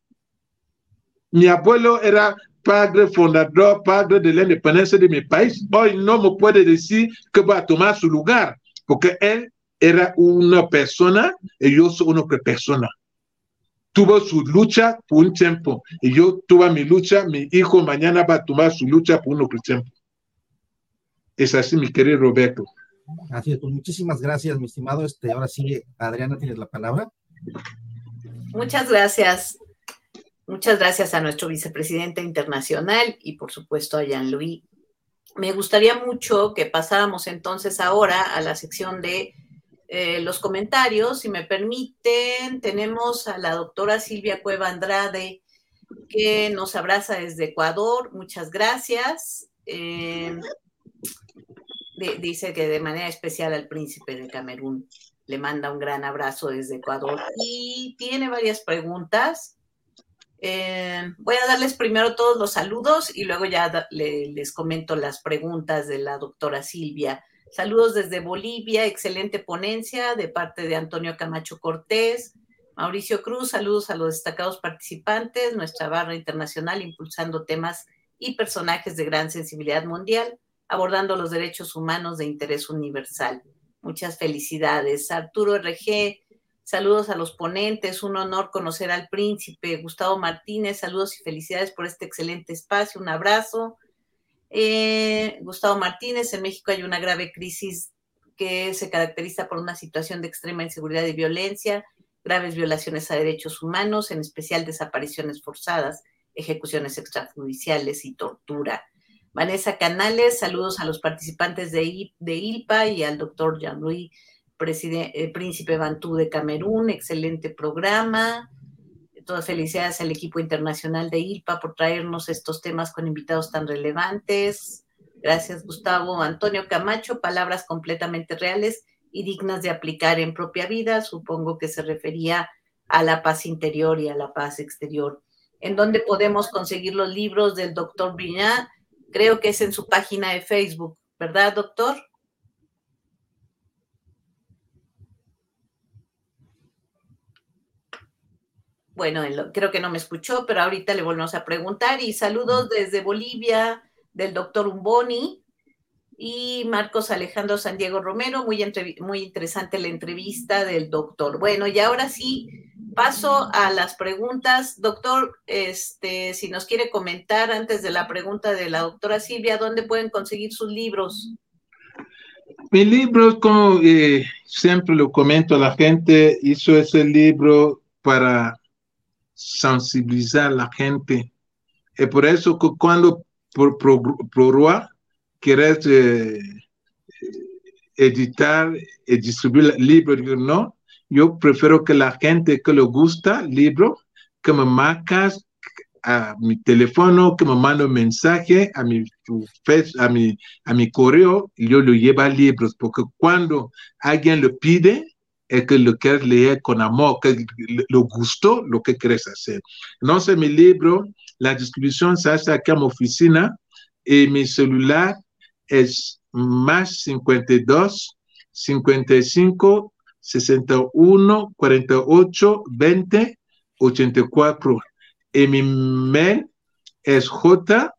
Mi 1.31 1.47
abuelo 1.47 2.03
era 2.03 2.37
padre 2.69 3.07
fundador, 3.09 3.83
padre 3.83 4.21
de 4.21 4.31
la 4.35 4.43
independencia 4.43 4.99
de 4.99 5.09
mi 5.09 5.23
país. 5.23 5.67
Hoy 5.73 5.97
no 5.97 6.23
me 6.23 6.37
puede 6.39 6.63
decir 6.63 7.09
que 7.33 7.41
va 7.41 7.59
a 7.59 7.67
tomar 7.67 7.97
su 7.97 8.09
lugar, 8.09 8.61
porque 8.85 9.17
él 9.23 9.51
era 9.81 10.13
una 10.19 10.69
persona 10.69 11.35
y 11.59 11.75
yo 11.75 11.89
soy 11.89 12.09
una 12.09 12.25
persona. 12.27 12.87
Tuvo 13.95 14.21
su 14.21 14.43
lucha 14.43 14.99
por 15.09 15.25
un 15.25 15.33
tiempo 15.33 15.83
y 16.03 16.13
yo 16.13 16.41
tuve 16.47 16.71
mi 16.71 16.85
lucha, 16.85 17.25
mi 17.25 17.49
hijo 17.53 17.83
mañana 17.83 18.23
va 18.29 18.35
a 18.35 18.45
tomar 18.45 18.71
su 18.71 18.87
lucha 18.87 19.19
por 19.23 19.35
un 19.35 19.45
otro 19.45 19.59
tiempo. 19.61 19.91
Es 21.39 21.55
así, 21.55 21.75
mi 21.75 21.91
querido 21.91 22.19
Roberto. 22.19 22.65
Así 23.31 23.53
es, 23.53 23.59
pues 23.59 23.73
muchísimas 23.73 24.21
gracias, 24.21 24.59
mi 24.59 24.67
estimado. 24.67 25.07
Este, 25.07 25.33
ahora 25.33 25.49
sí, 25.49 25.83
Adriana, 25.97 26.37
tienes 26.37 26.59
la 26.59 26.67
palabra. 26.67 27.09
Muchas 28.53 28.91
gracias. 28.91 29.57
Muchas 30.49 30.79
gracias 30.79 31.13
a 31.13 31.21
nuestro 31.21 31.49
vicepresidente 31.49 32.23
internacional 32.23 33.19
y 33.21 33.35
por 33.35 33.53
supuesto 33.53 33.99
a 33.99 34.03
Jean-Louis. 34.03 34.63
Me 35.37 35.53
gustaría 35.53 35.95
mucho 35.97 36.55
que 36.55 36.65
pasáramos 36.65 37.27
entonces 37.27 37.81
ahora 37.81 38.35
a 38.35 38.41
la 38.41 38.57
sección 38.57 39.03
de 39.03 39.35
eh, 39.89 40.23
los 40.23 40.39
comentarios. 40.39 41.21
Si 41.21 41.29
me 41.29 41.45
permiten, 41.45 42.63
tenemos 42.63 43.29
a 43.29 43.37
la 43.37 43.55
doctora 43.57 44.01
Silvia 44.01 44.43
Cueva 44.43 44.71
Andrade 44.71 45.43
que 46.09 46.49
nos 46.49 46.77
abraza 46.77 47.21
desde 47.21 47.45
Ecuador. 47.45 48.15
Muchas 48.15 48.51
gracias. 48.51 49.51
Eh, 49.67 50.35
dice 52.21 52.55
que 52.55 52.69
de 52.69 52.81
manera 52.81 53.09
especial 53.09 53.53
al 53.53 53.69
príncipe 53.69 54.17
de 54.17 54.29
Camerún 54.29 54.89
le 55.27 55.37
manda 55.37 55.71
un 55.71 55.79
gran 55.79 56.05
abrazo 56.05 56.49
desde 56.49 56.77
Ecuador 56.77 57.21
y 57.37 57.97
tiene 57.99 58.31
varias 58.31 58.61
preguntas. 58.61 59.58
Eh, 60.41 61.15
voy 61.19 61.35
a 61.37 61.47
darles 61.47 61.75
primero 61.75 62.15
todos 62.15 62.39
los 62.39 62.53
saludos 62.53 63.15
y 63.15 63.25
luego 63.25 63.45
ya 63.45 63.89
les 63.91 64.53
comento 64.53 64.95
las 64.95 65.21
preguntas 65.21 65.89
de 65.89 65.99
la 65.99 66.19
doctora 66.19 66.63
Silvia. 66.63 67.25
Saludos 67.51 67.95
desde 67.95 68.21
Bolivia, 68.21 68.87
excelente 68.87 69.39
ponencia 69.39 70.15
de 70.15 70.29
parte 70.29 70.69
de 70.69 70.77
Antonio 70.77 71.17
Camacho 71.17 71.59
Cortés. 71.59 72.35
Mauricio 72.77 73.23
Cruz, 73.23 73.51
saludos 73.51 73.91
a 73.91 73.97
los 73.97 74.15
destacados 74.15 74.59
participantes, 74.59 75.57
nuestra 75.57 75.89
barra 75.89 76.15
internacional 76.15 76.83
impulsando 76.83 77.45
temas 77.45 77.87
y 78.19 78.37
personajes 78.37 78.97
de 78.97 79.05
gran 79.05 79.31
sensibilidad 79.31 79.85
mundial, 79.85 80.39
abordando 80.69 81.17
los 81.17 81.31
derechos 81.31 81.75
humanos 81.75 82.19
de 82.19 82.27
interés 82.27 82.71
universal. 82.71 83.43
Muchas 83.81 84.19
felicidades. 84.19 85.11
Arturo 85.11 85.57
RG, 85.57 86.21
Saludos 86.71 87.09
a 87.09 87.17
los 87.17 87.33
ponentes, 87.33 88.03
un 88.03 88.19
honor 88.19 88.51
conocer 88.51 88.91
al 88.91 89.09
príncipe 89.09 89.79
Gustavo 89.79 90.19
Martínez. 90.19 90.81
Saludos 90.81 91.19
y 91.19 91.23
felicidades 91.23 91.71
por 91.71 91.87
este 91.87 92.05
excelente 92.05 92.53
espacio. 92.53 93.01
Un 93.01 93.09
abrazo. 93.09 93.79
Eh, 94.51 95.39
Gustavo 95.41 95.79
Martínez, 95.79 96.35
en 96.35 96.43
México 96.43 96.71
hay 96.71 96.83
una 96.83 97.01
grave 97.01 97.33
crisis 97.33 97.95
que 98.37 98.75
se 98.75 98.91
caracteriza 98.91 99.49
por 99.49 99.57
una 99.57 99.77
situación 99.77 100.21
de 100.21 100.29
extrema 100.29 100.63
inseguridad 100.63 101.07
y 101.07 101.15
violencia, 101.15 101.87
graves 102.23 102.55
violaciones 102.55 103.11
a 103.11 103.17
derechos 103.17 103.63
humanos, 103.63 104.11
en 104.11 104.21
especial 104.21 104.67
desapariciones 104.67 105.43
forzadas, 105.43 106.03
ejecuciones 106.35 106.99
extrajudiciales 106.99 108.05
y 108.05 108.13
tortura. 108.13 108.85
Vanessa 109.33 109.79
Canales, 109.79 110.39
saludos 110.39 110.81
a 110.81 110.85
los 110.85 111.01
participantes 111.01 111.73
de, 111.73 112.13
de 112.19 112.35
ILPA 112.35 112.89
y 112.89 113.05
al 113.05 113.17
doctor 113.17 113.59
Jean-Louis 113.59 114.11
eh, 114.61 115.31
príncipe 115.33 115.77
Bantú 115.77 116.17
de 116.17 116.29
Camerún, 116.29 116.91
excelente 116.91 117.51
programa. 117.51 118.51
Todas 119.25 119.47
felicidades 119.47 120.01
al 120.01 120.11
equipo 120.11 120.41
internacional 120.41 121.11
de 121.11 121.19
ILPA 121.19 121.61
por 121.61 121.75
traernos 121.75 122.29
estos 122.29 122.61
temas 122.61 122.93
con 122.93 123.07
invitados 123.07 123.51
tan 123.51 123.69
relevantes. 123.69 124.85
Gracias, 125.23 125.65
Gustavo. 125.65 126.23
Antonio 126.23 126.67
Camacho, 126.69 127.21
palabras 127.21 127.65
completamente 127.67 128.37
reales 128.37 128.85
y 129.13 129.25
dignas 129.25 129.63
de 129.63 129.71
aplicar 129.71 130.19
en 130.19 130.35
propia 130.35 130.67
vida. 130.67 131.03
Supongo 131.03 131.59
que 131.59 131.69
se 131.69 131.83
refería 131.83 132.49
a 132.89 133.03
la 133.03 133.23
paz 133.23 133.47
interior 133.47 134.01
y 134.01 134.09
a 134.09 134.17
la 134.17 134.33
paz 134.33 134.61
exterior. 134.61 135.23
¿En 135.61 135.77
dónde 135.77 136.01
podemos 136.01 136.49
conseguir 136.49 136.95
los 136.95 137.11
libros 137.11 137.55
del 137.55 137.75
doctor 137.75 138.15
Brignat? 138.15 138.69
Creo 139.13 139.41
que 139.41 139.51
es 139.51 139.61
en 139.61 139.73
su 139.73 139.87
página 139.87 140.33
de 140.33 140.41
Facebook, 140.41 140.97
¿verdad, 141.19 141.55
doctor? 141.55 141.97
Bueno, 148.99 149.23
creo 149.55 149.71
que 149.71 149.81
no 149.81 149.89
me 149.89 149.97
escuchó, 149.97 150.45
pero 150.45 150.61
ahorita 150.61 150.93
le 150.93 151.03
volvemos 151.03 151.35
a 151.35 151.45
preguntar. 151.45 152.03
Y 152.03 152.13
saludos 152.13 152.69
desde 152.69 153.01
Bolivia 153.01 153.83
del 154.13 154.35
doctor 154.35 154.67
Umboni 154.67 155.43
y 156.19 156.67
Marcos 156.69 157.13
Alejandro 157.13 157.57
San 157.57 157.79
Diego 157.79 158.03
Romero. 158.03 158.45
Muy, 158.45 158.75
muy 159.01 159.21
interesante 159.21 159.79
la 159.79 159.89
entrevista 159.89 160.65
del 160.65 160.91
doctor. 160.91 161.39
Bueno, 161.39 161.69
y 161.69 161.79
ahora 161.79 162.09
sí, 162.09 162.51
paso 162.95 163.49
a 163.55 163.71
las 163.71 163.95
preguntas. 163.95 164.81
Doctor, 164.81 165.39
este, 165.47 166.35
si 166.35 166.51
nos 166.51 166.67
quiere 166.67 166.91
comentar 166.91 167.53
antes 167.53 167.81
de 167.83 167.91
la 167.91 168.09
pregunta 168.09 168.53
de 168.53 168.69
la 168.69 168.81
doctora 168.81 169.21
Silvia, 169.21 169.57
¿dónde 169.57 169.85
pueden 169.85 170.11
conseguir 170.11 170.53
sus 170.53 170.73
libros? 170.73 171.33
Mi 172.73 172.85
libro, 172.85 173.39
como 173.39 173.81
eh, 173.83 174.27
siempre 174.45 174.97
lo 174.97 175.13
comento 175.13 175.55
a 175.55 175.59
la 175.59 175.77
gente, 175.77 176.37
hizo 176.43 176.77
ese 176.77 177.05
libro 177.05 177.81
para 178.03 178.59
sensibilizar 179.39 180.51
a 180.51 180.55
la 180.55 180.71
gente. 180.77 181.33
Y 181.97 182.07
por 182.07 182.27
eso 182.27 182.59
que 182.59 182.69
cuando 182.77 183.25
por, 183.55 183.79
por, 183.79 184.89
quieres 185.39 185.87
eh, 185.87 186.41
editar 187.97 188.73
y 189.07 189.17
distribuir 189.19 189.75
libros, 189.79 190.21
no, 190.39 190.77
yo 191.09 191.39
prefiero 191.39 191.85
que 191.85 191.95
la 191.95 192.19
gente 192.21 192.61
que 192.61 192.73
le 192.73 192.83
gusta 192.83 193.43
libro, 193.43 193.99
que 194.43 194.53
me 194.53 194.65
marcas 194.65 195.47
a 196.03 196.35
mi 196.41 196.61
teléfono, 196.63 197.37
que 197.37 197.45
me 197.45 197.55
manda 197.55 197.87
un 197.87 197.93
mensaje 197.93 198.71
a 198.75 198.83
mi, 198.83 199.05
a 199.99 200.09
mi, 200.09 200.37
a 200.65 200.75
mi 200.75 200.91
correo 200.91 201.51
yo 201.57 201.81
lo 201.81 201.93
llevo 201.93 202.29
libros, 202.29 202.75
porque 202.77 203.03
cuando 203.17 203.71
alguien 204.01 204.41
lo 204.41 204.57
pide, 204.59 205.17
es 205.49 205.67
que 205.67 205.79
lo 205.79 205.97
quieres 205.97 206.27
leer 206.27 206.61
con 206.63 206.81
amor, 206.81 207.19
que 207.23 207.47
le 207.57 207.99
gustó 207.99 208.63
lo 208.63 208.83
que 208.83 208.97
quieres 208.97 209.27
hacer. 209.27 209.61
Entonces, 210.01 210.37
mi 210.37 210.49
libro, 210.49 211.05
la 211.39 211.55
distribución 211.55 212.17
se 212.17 212.31
hace 212.31 212.53
aquí 212.53 212.71
en 212.71 212.79
mi 212.79 212.85
oficina 212.85 213.57
y 214.05 214.27
mi 214.29 214.47
celular 214.47 215.17
es 215.67 216.21
más 216.33 217.01
52 217.03 218.17
55 218.51 219.93
61 220.21 221.53
48 221.57 222.63
20 222.71 223.39
84. 223.79 224.79
Y 225.33 225.47
mi 225.47 225.63
mail 225.63 226.47
es 227.03 227.29
J 227.29 227.95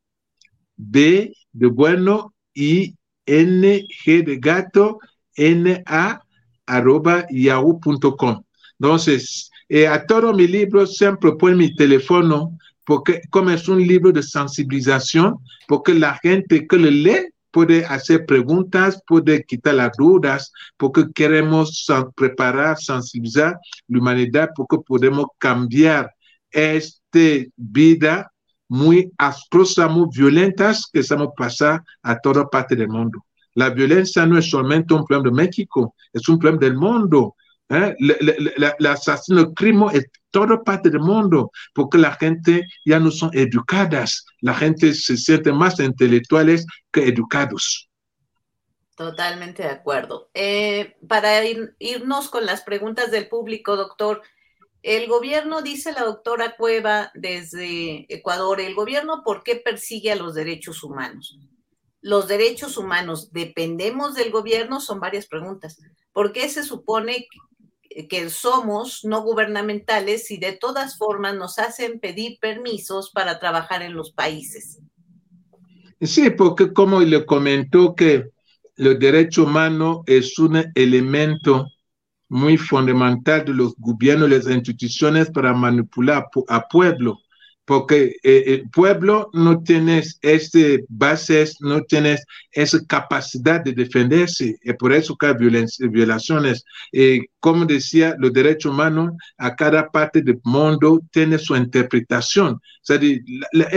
B 0.76 1.34
de 1.52 1.68
bueno 1.68 2.34
y 2.54 2.96
N 3.26 3.88
G 4.06 4.24
de 4.24 4.38
gato 4.38 5.00
N 5.36 5.84
A 5.86 6.22
arroba 6.70 7.26
yahoo.com. 7.30 8.44
Entonces, 8.80 9.50
Y 9.72 9.84
a 9.84 10.06
todos 10.06 10.36
mis 10.36 10.50
libros 10.50 10.98
siempre 10.98 11.32
pongo 11.34 11.56
mi 11.58 11.76
teléfono, 11.76 12.58
porque 12.86 13.22
como 13.30 13.52
es 13.52 13.68
un 13.68 13.86
libro 13.86 14.12
de 14.12 14.24
sensibilización, 14.24 15.36
porque 15.68 15.94
la 15.94 16.18
gente 16.24 16.66
que 16.68 16.78
lo 16.78 16.90
lee 16.90 17.30
puede 17.52 17.86
hacer 17.86 18.26
preguntas, 18.26 19.00
puede 19.06 19.44
quitar 19.44 19.76
las 19.76 19.92
dudas, 19.96 20.52
porque 20.78 21.06
queremos 21.14 21.86
preparar, 22.16 22.78
sensibilizar 22.78 23.60
la 23.88 24.00
humanidad, 24.00 24.50
porque 24.56 24.78
podemos 24.86 25.28
cambiar 25.38 26.12
esta 26.50 27.46
vida 27.56 28.32
muy 28.68 29.12
astrosa, 29.18 29.88
muy 29.88 30.08
violentas 30.16 30.88
que 30.92 31.02
estamos 31.02 31.30
pasando 31.38 31.84
a 32.02 32.20
toda 32.20 32.50
parte 32.50 32.76
del 32.76 32.88
mundo. 32.88 33.24
La 33.56 33.70
violencia 33.70 34.26
no 34.26 34.38
es 34.38 34.50
solamente 34.50 34.94
un 34.94 35.06
problema 35.06 35.30
de 35.30 35.44
México, 35.46 35.96
es 36.14 36.28
un 36.30 36.40
problema 36.40 36.60
del 36.60 36.76
mundo. 36.76 37.36
¿eh? 37.70 37.96
El 37.98 38.86
asesino, 38.86 39.42
el 39.42 39.54
crimen 39.54 39.90
es 39.94 40.06
toda 40.32 40.64
parte 40.64 40.90
del 40.90 41.02
mundo, 41.02 41.52
porque 41.74 41.98
la 41.98 42.14
gente 42.14 42.68
ya 42.86 43.00
no 43.00 43.12
son 43.12 43.32
educadas, 43.34 44.26
la 44.42 44.54
gente 44.54 44.94
se 44.94 45.18
siente 45.18 45.52
más 45.52 45.80
intelectuales 45.80 46.66
que 46.92 47.08
educados. 47.08 47.90
Totalmente 48.96 49.64
de 49.64 49.70
acuerdo. 49.70 50.30
Eh, 50.34 50.98
para 51.08 51.42
irnos 51.80 52.30
con 52.30 52.46
las 52.46 52.64
preguntas 52.64 53.12
del 53.12 53.30
público, 53.30 53.78
doctor, 53.78 54.22
el 54.84 55.08
gobierno, 55.08 55.62
dice 55.62 55.92
la 55.94 56.04
doctora 56.04 56.56
Cueva 56.58 57.12
desde 57.14 58.06
Ecuador, 58.14 58.60
el 58.60 58.76
gobierno, 58.76 59.24
¿por 59.24 59.44
qué 59.44 59.56
persigue 59.56 60.12
a 60.12 60.16
los 60.16 60.36
derechos 60.36 60.84
humanos? 60.84 61.38
Los 62.02 62.28
derechos 62.28 62.78
humanos, 62.78 63.32
¿dependemos 63.32 64.16
del 64.16 64.32
gobierno? 64.32 64.80
Son 64.80 65.00
varias 65.00 65.26
preguntas. 65.26 65.80
¿Por 66.14 66.32
qué 66.32 66.48
se 66.50 66.64
supone 66.64 67.28
que 68.10 68.30
somos 68.30 69.04
no 69.04 69.22
gubernamentales 69.24 70.32
y 70.32 70.38
de 70.38 70.54
todas 70.54 70.98
formas 70.98 71.36
nos 71.36 71.60
hacen 71.60 72.00
pedir 72.00 72.38
permisos 72.40 73.12
para 73.12 73.40
trabajar 73.40 73.82
en 73.82 73.94
los 73.94 74.12
países? 74.12 74.80
Sí, 76.02 76.30
porque 76.30 76.72
como 76.72 77.02
le 77.02 77.26
comentó 77.26 77.96
que 77.96 78.30
los 78.78 78.98
derechos 78.98 79.46
humanos 79.46 80.00
es 80.06 80.40
un 80.40 80.64
elemento 80.76 81.68
muy 82.30 82.58
fundamental 82.58 83.44
de 83.44 83.54
los 83.54 83.74
gobiernos 83.78 84.30
las 84.30 84.48
instituciones 84.48 85.30
para 85.32 85.52
manipular 85.54 86.28
a 86.48 86.68
pueblo, 86.68 87.20
porque 87.70 88.16
eh, 88.24 88.44
el 88.48 88.70
pueblo 88.72 89.30
no 89.32 89.62
tiene 89.62 90.02
este 90.24 90.86
bases, 90.90 91.58
no 91.60 91.84
tiene 91.84 92.18
esa 92.52 92.84
capacidad 92.88 93.64
de 93.64 93.74
defenderse, 93.74 94.58
y 94.64 94.74
por 94.74 94.92
eso 94.92 95.16
que 95.16 95.28
hay 95.28 95.36
violaciones. 95.36 96.66
Eh, 96.92 97.20
como 97.40 97.66
decía, 97.66 98.16
los 98.18 98.34
derechos 98.34 98.72
humanos 98.72 99.12
a 99.38 99.56
cada 99.56 99.88
parte 99.92 100.24
del 100.24 100.40
mundo 100.46 101.00
tiene 101.12 101.38
su 101.38 101.56
interpretación. 101.56 102.54
O 102.54 102.60
sea, 102.82 103.00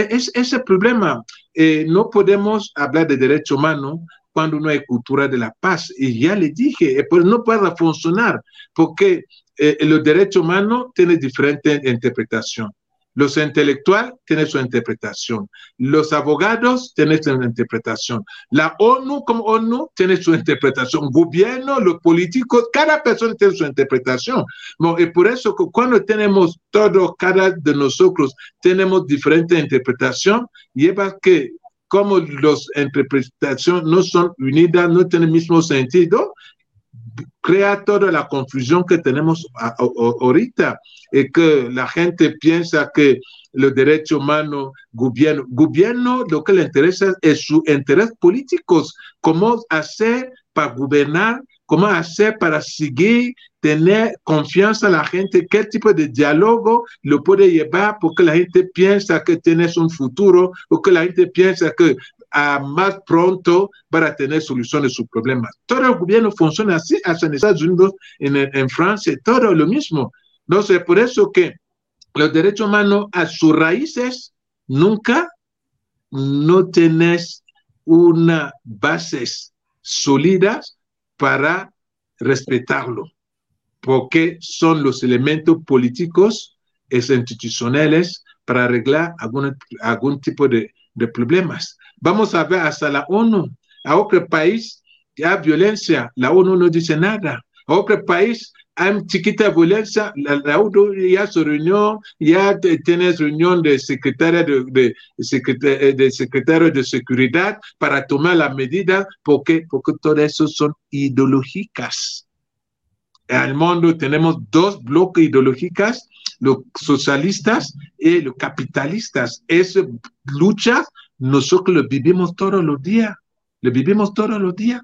es, 0.09 0.31
ese 0.33 0.61
problema, 0.61 1.23
eh, 1.53 1.85
no 1.87 2.09
podemos 2.09 2.73
hablar 2.75 3.09
de 3.09 3.19
derechos 3.19 3.59
humanos 3.59 3.99
cuando 4.33 4.59
no 4.59 4.71
hay 4.71 4.83
cultura 4.87 5.29
de 5.29 5.37
la 5.37 5.55
paz. 5.61 5.93
Y 5.99 6.19
ya 6.19 6.35
le 6.35 6.49
dije, 6.49 7.05
pues 7.11 7.27
no 7.27 7.45
puede 7.45 7.77
funcionar 7.77 8.41
porque 8.73 9.27
eh, 9.59 9.77
los 9.83 10.03
derechos 10.03 10.43
humanos 10.43 10.87
tienen 10.95 11.19
diferente 11.19 11.79
interpretación. 11.85 12.73
Los 13.15 13.37
intelectuales 13.37 14.15
tienen 14.25 14.47
su 14.47 14.59
interpretación. 14.59 15.49
Los 15.79 16.13
abogados 16.13 16.93
tienen 16.95 17.23
su 17.23 17.31
interpretación. 17.31 18.25
La 18.51 18.75
ONU 18.79 19.25
como 19.25 19.45
ONU 19.45 19.91
tiene 19.95 20.17
su 20.17 20.35
interpretación. 20.35 21.11
Gobierno, 21.11 21.79
los 21.81 22.01
políticos, 22.01 22.69
cada 22.73 23.03
persona 23.03 23.35
tiene 23.35 23.55
su 23.55 23.65
interpretación. 23.65 24.45
y 24.99 25.07
por 25.07 25.27
eso 25.27 25.55
cuando 25.55 26.03
tenemos 26.05 26.59
todo, 26.71 27.15
cada 27.19 27.51
de 27.51 27.75
nosotros 27.75 28.35
tenemos 28.61 29.07
diferente 29.07 29.59
interpretación, 29.59 30.47
lleva 30.75 31.17
que 31.21 31.53
como 31.93 32.21
las 32.21 32.67
interpretaciones 32.75 33.83
no 33.85 34.03
son 34.03 34.33
unidas, 34.39 34.89
no 34.89 35.07
tienen 35.07 35.29
el 35.29 35.33
mismo 35.35 35.61
sentido, 35.61 36.33
crea 37.41 37.85
toda 37.85 38.11
la 38.13 38.29
confusión 38.29 38.85
que 38.87 38.99
tenemos 38.99 39.47
ahorita 40.21 40.79
y 41.13 41.31
que 41.31 41.69
la 41.71 41.87
gente 41.87 42.37
piensa 42.41 42.91
que 42.95 43.21
los 43.53 43.75
derechos 43.75 44.19
humanos, 44.19 44.71
gobierno, 44.93 45.45
gobierno 45.49 46.25
lo 46.29 46.43
que 46.43 46.55
le 46.55 46.63
interesa 46.63 47.15
es 47.21 47.45
su 47.45 47.63
interés 47.67 48.13
políticos, 48.19 48.95
cómo 49.21 49.63
hacer 49.69 50.33
para 50.53 50.73
gobernar, 50.73 51.43
cómo 51.67 51.87
hacer 51.87 52.39
para 52.39 52.61
seguir, 52.61 53.35
tener 53.61 54.19
confianza 54.25 54.87
en 54.87 54.93
la 54.93 55.05
gente, 55.05 55.47
qué 55.49 55.65
tipo 55.65 55.93
de 55.93 56.09
diálogo 56.09 56.85
lo 57.03 57.23
puede 57.23 57.51
llevar 57.51 57.97
porque 58.01 58.23
la 58.23 58.35
gente 58.35 58.65
piensa 58.75 59.23
que 59.23 59.37
tienes 59.37 59.77
un 59.77 59.89
futuro 59.89 60.51
o 60.69 60.83
que 60.83 60.91
la 60.91 61.03
gente 61.03 61.27
piensa 61.29 61.73
que 61.77 61.97
a 62.33 62.59
más 62.59 62.99
pronto 63.07 63.71
para 63.91 64.17
tener 64.17 64.41
soluciones 64.43 64.93
a 64.93 64.95
sus 64.95 65.09
problemas. 65.09 65.51
Todo 65.67 65.87
el 65.87 65.99
gobierno 65.99 66.31
funciona 66.33 66.77
así, 66.77 67.01
hasta 67.05 67.27
en 67.27 67.35
Estados 67.35 67.63
Unidos, 67.63 67.93
en, 68.19 68.37
en 68.37 68.69
Francia, 68.69 69.17
todo 69.23 69.55
lo 69.55 69.67
mismo. 69.67 70.13
Sé, 70.63 70.81
por 70.81 70.99
eso 70.99 71.31
que 71.33 71.55
los 72.15 72.33
derechos 72.33 72.69
humanos 72.69 73.07
a 73.13 73.27
sus 73.27 73.55
raíces 73.57 74.35
nunca 74.67 75.31
no 76.11 76.69
tenés 76.69 77.43
una 77.85 78.53
bases 78.65 79.53
sólidas 79.81 80.77
para 81.17 81.73
respetarlo, 82.19 83.11
porque 83.81 84.37
son 84.41 84.83
los 84.83 85.03
elementos 85.03 85.59
políticos 85.65 86.59
e 86.91 86.99
institucionales 86.99 88.25
para 88.45 88.65
arreglar 88.65 89.15
algún, 89.19 89.57
algún 89.81 90.21
tipo 90.21 90.49
de, 90.49 90.75
de 90.95 91.09
problemas. 91.09 91.79
Vamos 92.03 92.35
a 92.35 92.43
ver 92.43 92.59
hasta 92.59 92.91
la 92.91 93.07
ONU. 93.09 93.49
A 93.85 93.97
otro 93.97 94.27
país 94.27 94.83
hay 95.25 95.41
violencia, 95.41 96.11
la 96.17 96.33
ONU 96.33 96.57
no 96.57 96.69
dice 96.69 96.97
nada. 96.97 97.41
A 97.69 97.75
otro 97.75 98.05
país 98.05 98.53
hay 98.75 99.07
chiquita 99.07 99.51
violencia, 99.51 100.13
la, 100.17 100.59
ONU 100.59 100.95
ya 100.95 101.29
se 101.29 101.45
reunió, 101.45 102.01
ya 102.19 102.59
tienes 102.85 103.21
reunión 103.21 103.63
de 103.63 103.79
secretaria 103.79 104.43
de, 104.43 104.65
de, 104.67 104.95
eh, 105.19 105.95
de, 105.97 106.11
secretario 106.11 106.73
de 106.73 106.83
seguridad 106.83 107.61
para 107.79 108.05
tomar 108.05 108.37
la 108.37 108.53
medida, 108.53 109.07
porque, 109.23 109.65
porque 109.71 109.93
todo 110.03 110.17
eso 110.17 110.49
son 110.49 110.73
ideológicas. 110.91 112.27
El 113.29 113.55
mundo 113.55 113.97
tenemos 113.97 114.39
dos 114.51 114.83
bloques 114.83 115.27
ideológicos, 115.27 116.09
los 116.41 116.59
socialistas 116.75 117.73
y 117.97 118.23
los 118.23 118.35
capitalistas. 118.35 119.45
Esa 119.47 119.87
lucha 120.25 120.85
nosotros 121.23 121.77
lo 121.77 121.89
vivimos 121.89 122.35
todos 122.35 122.65
los 122.65 122.83
días, 122.83 123.15
lo 123.61 123.71
vivimos 123.71 124.13
todos 124.13 124.41
los 124.41 124.57
días. 124.57 124.83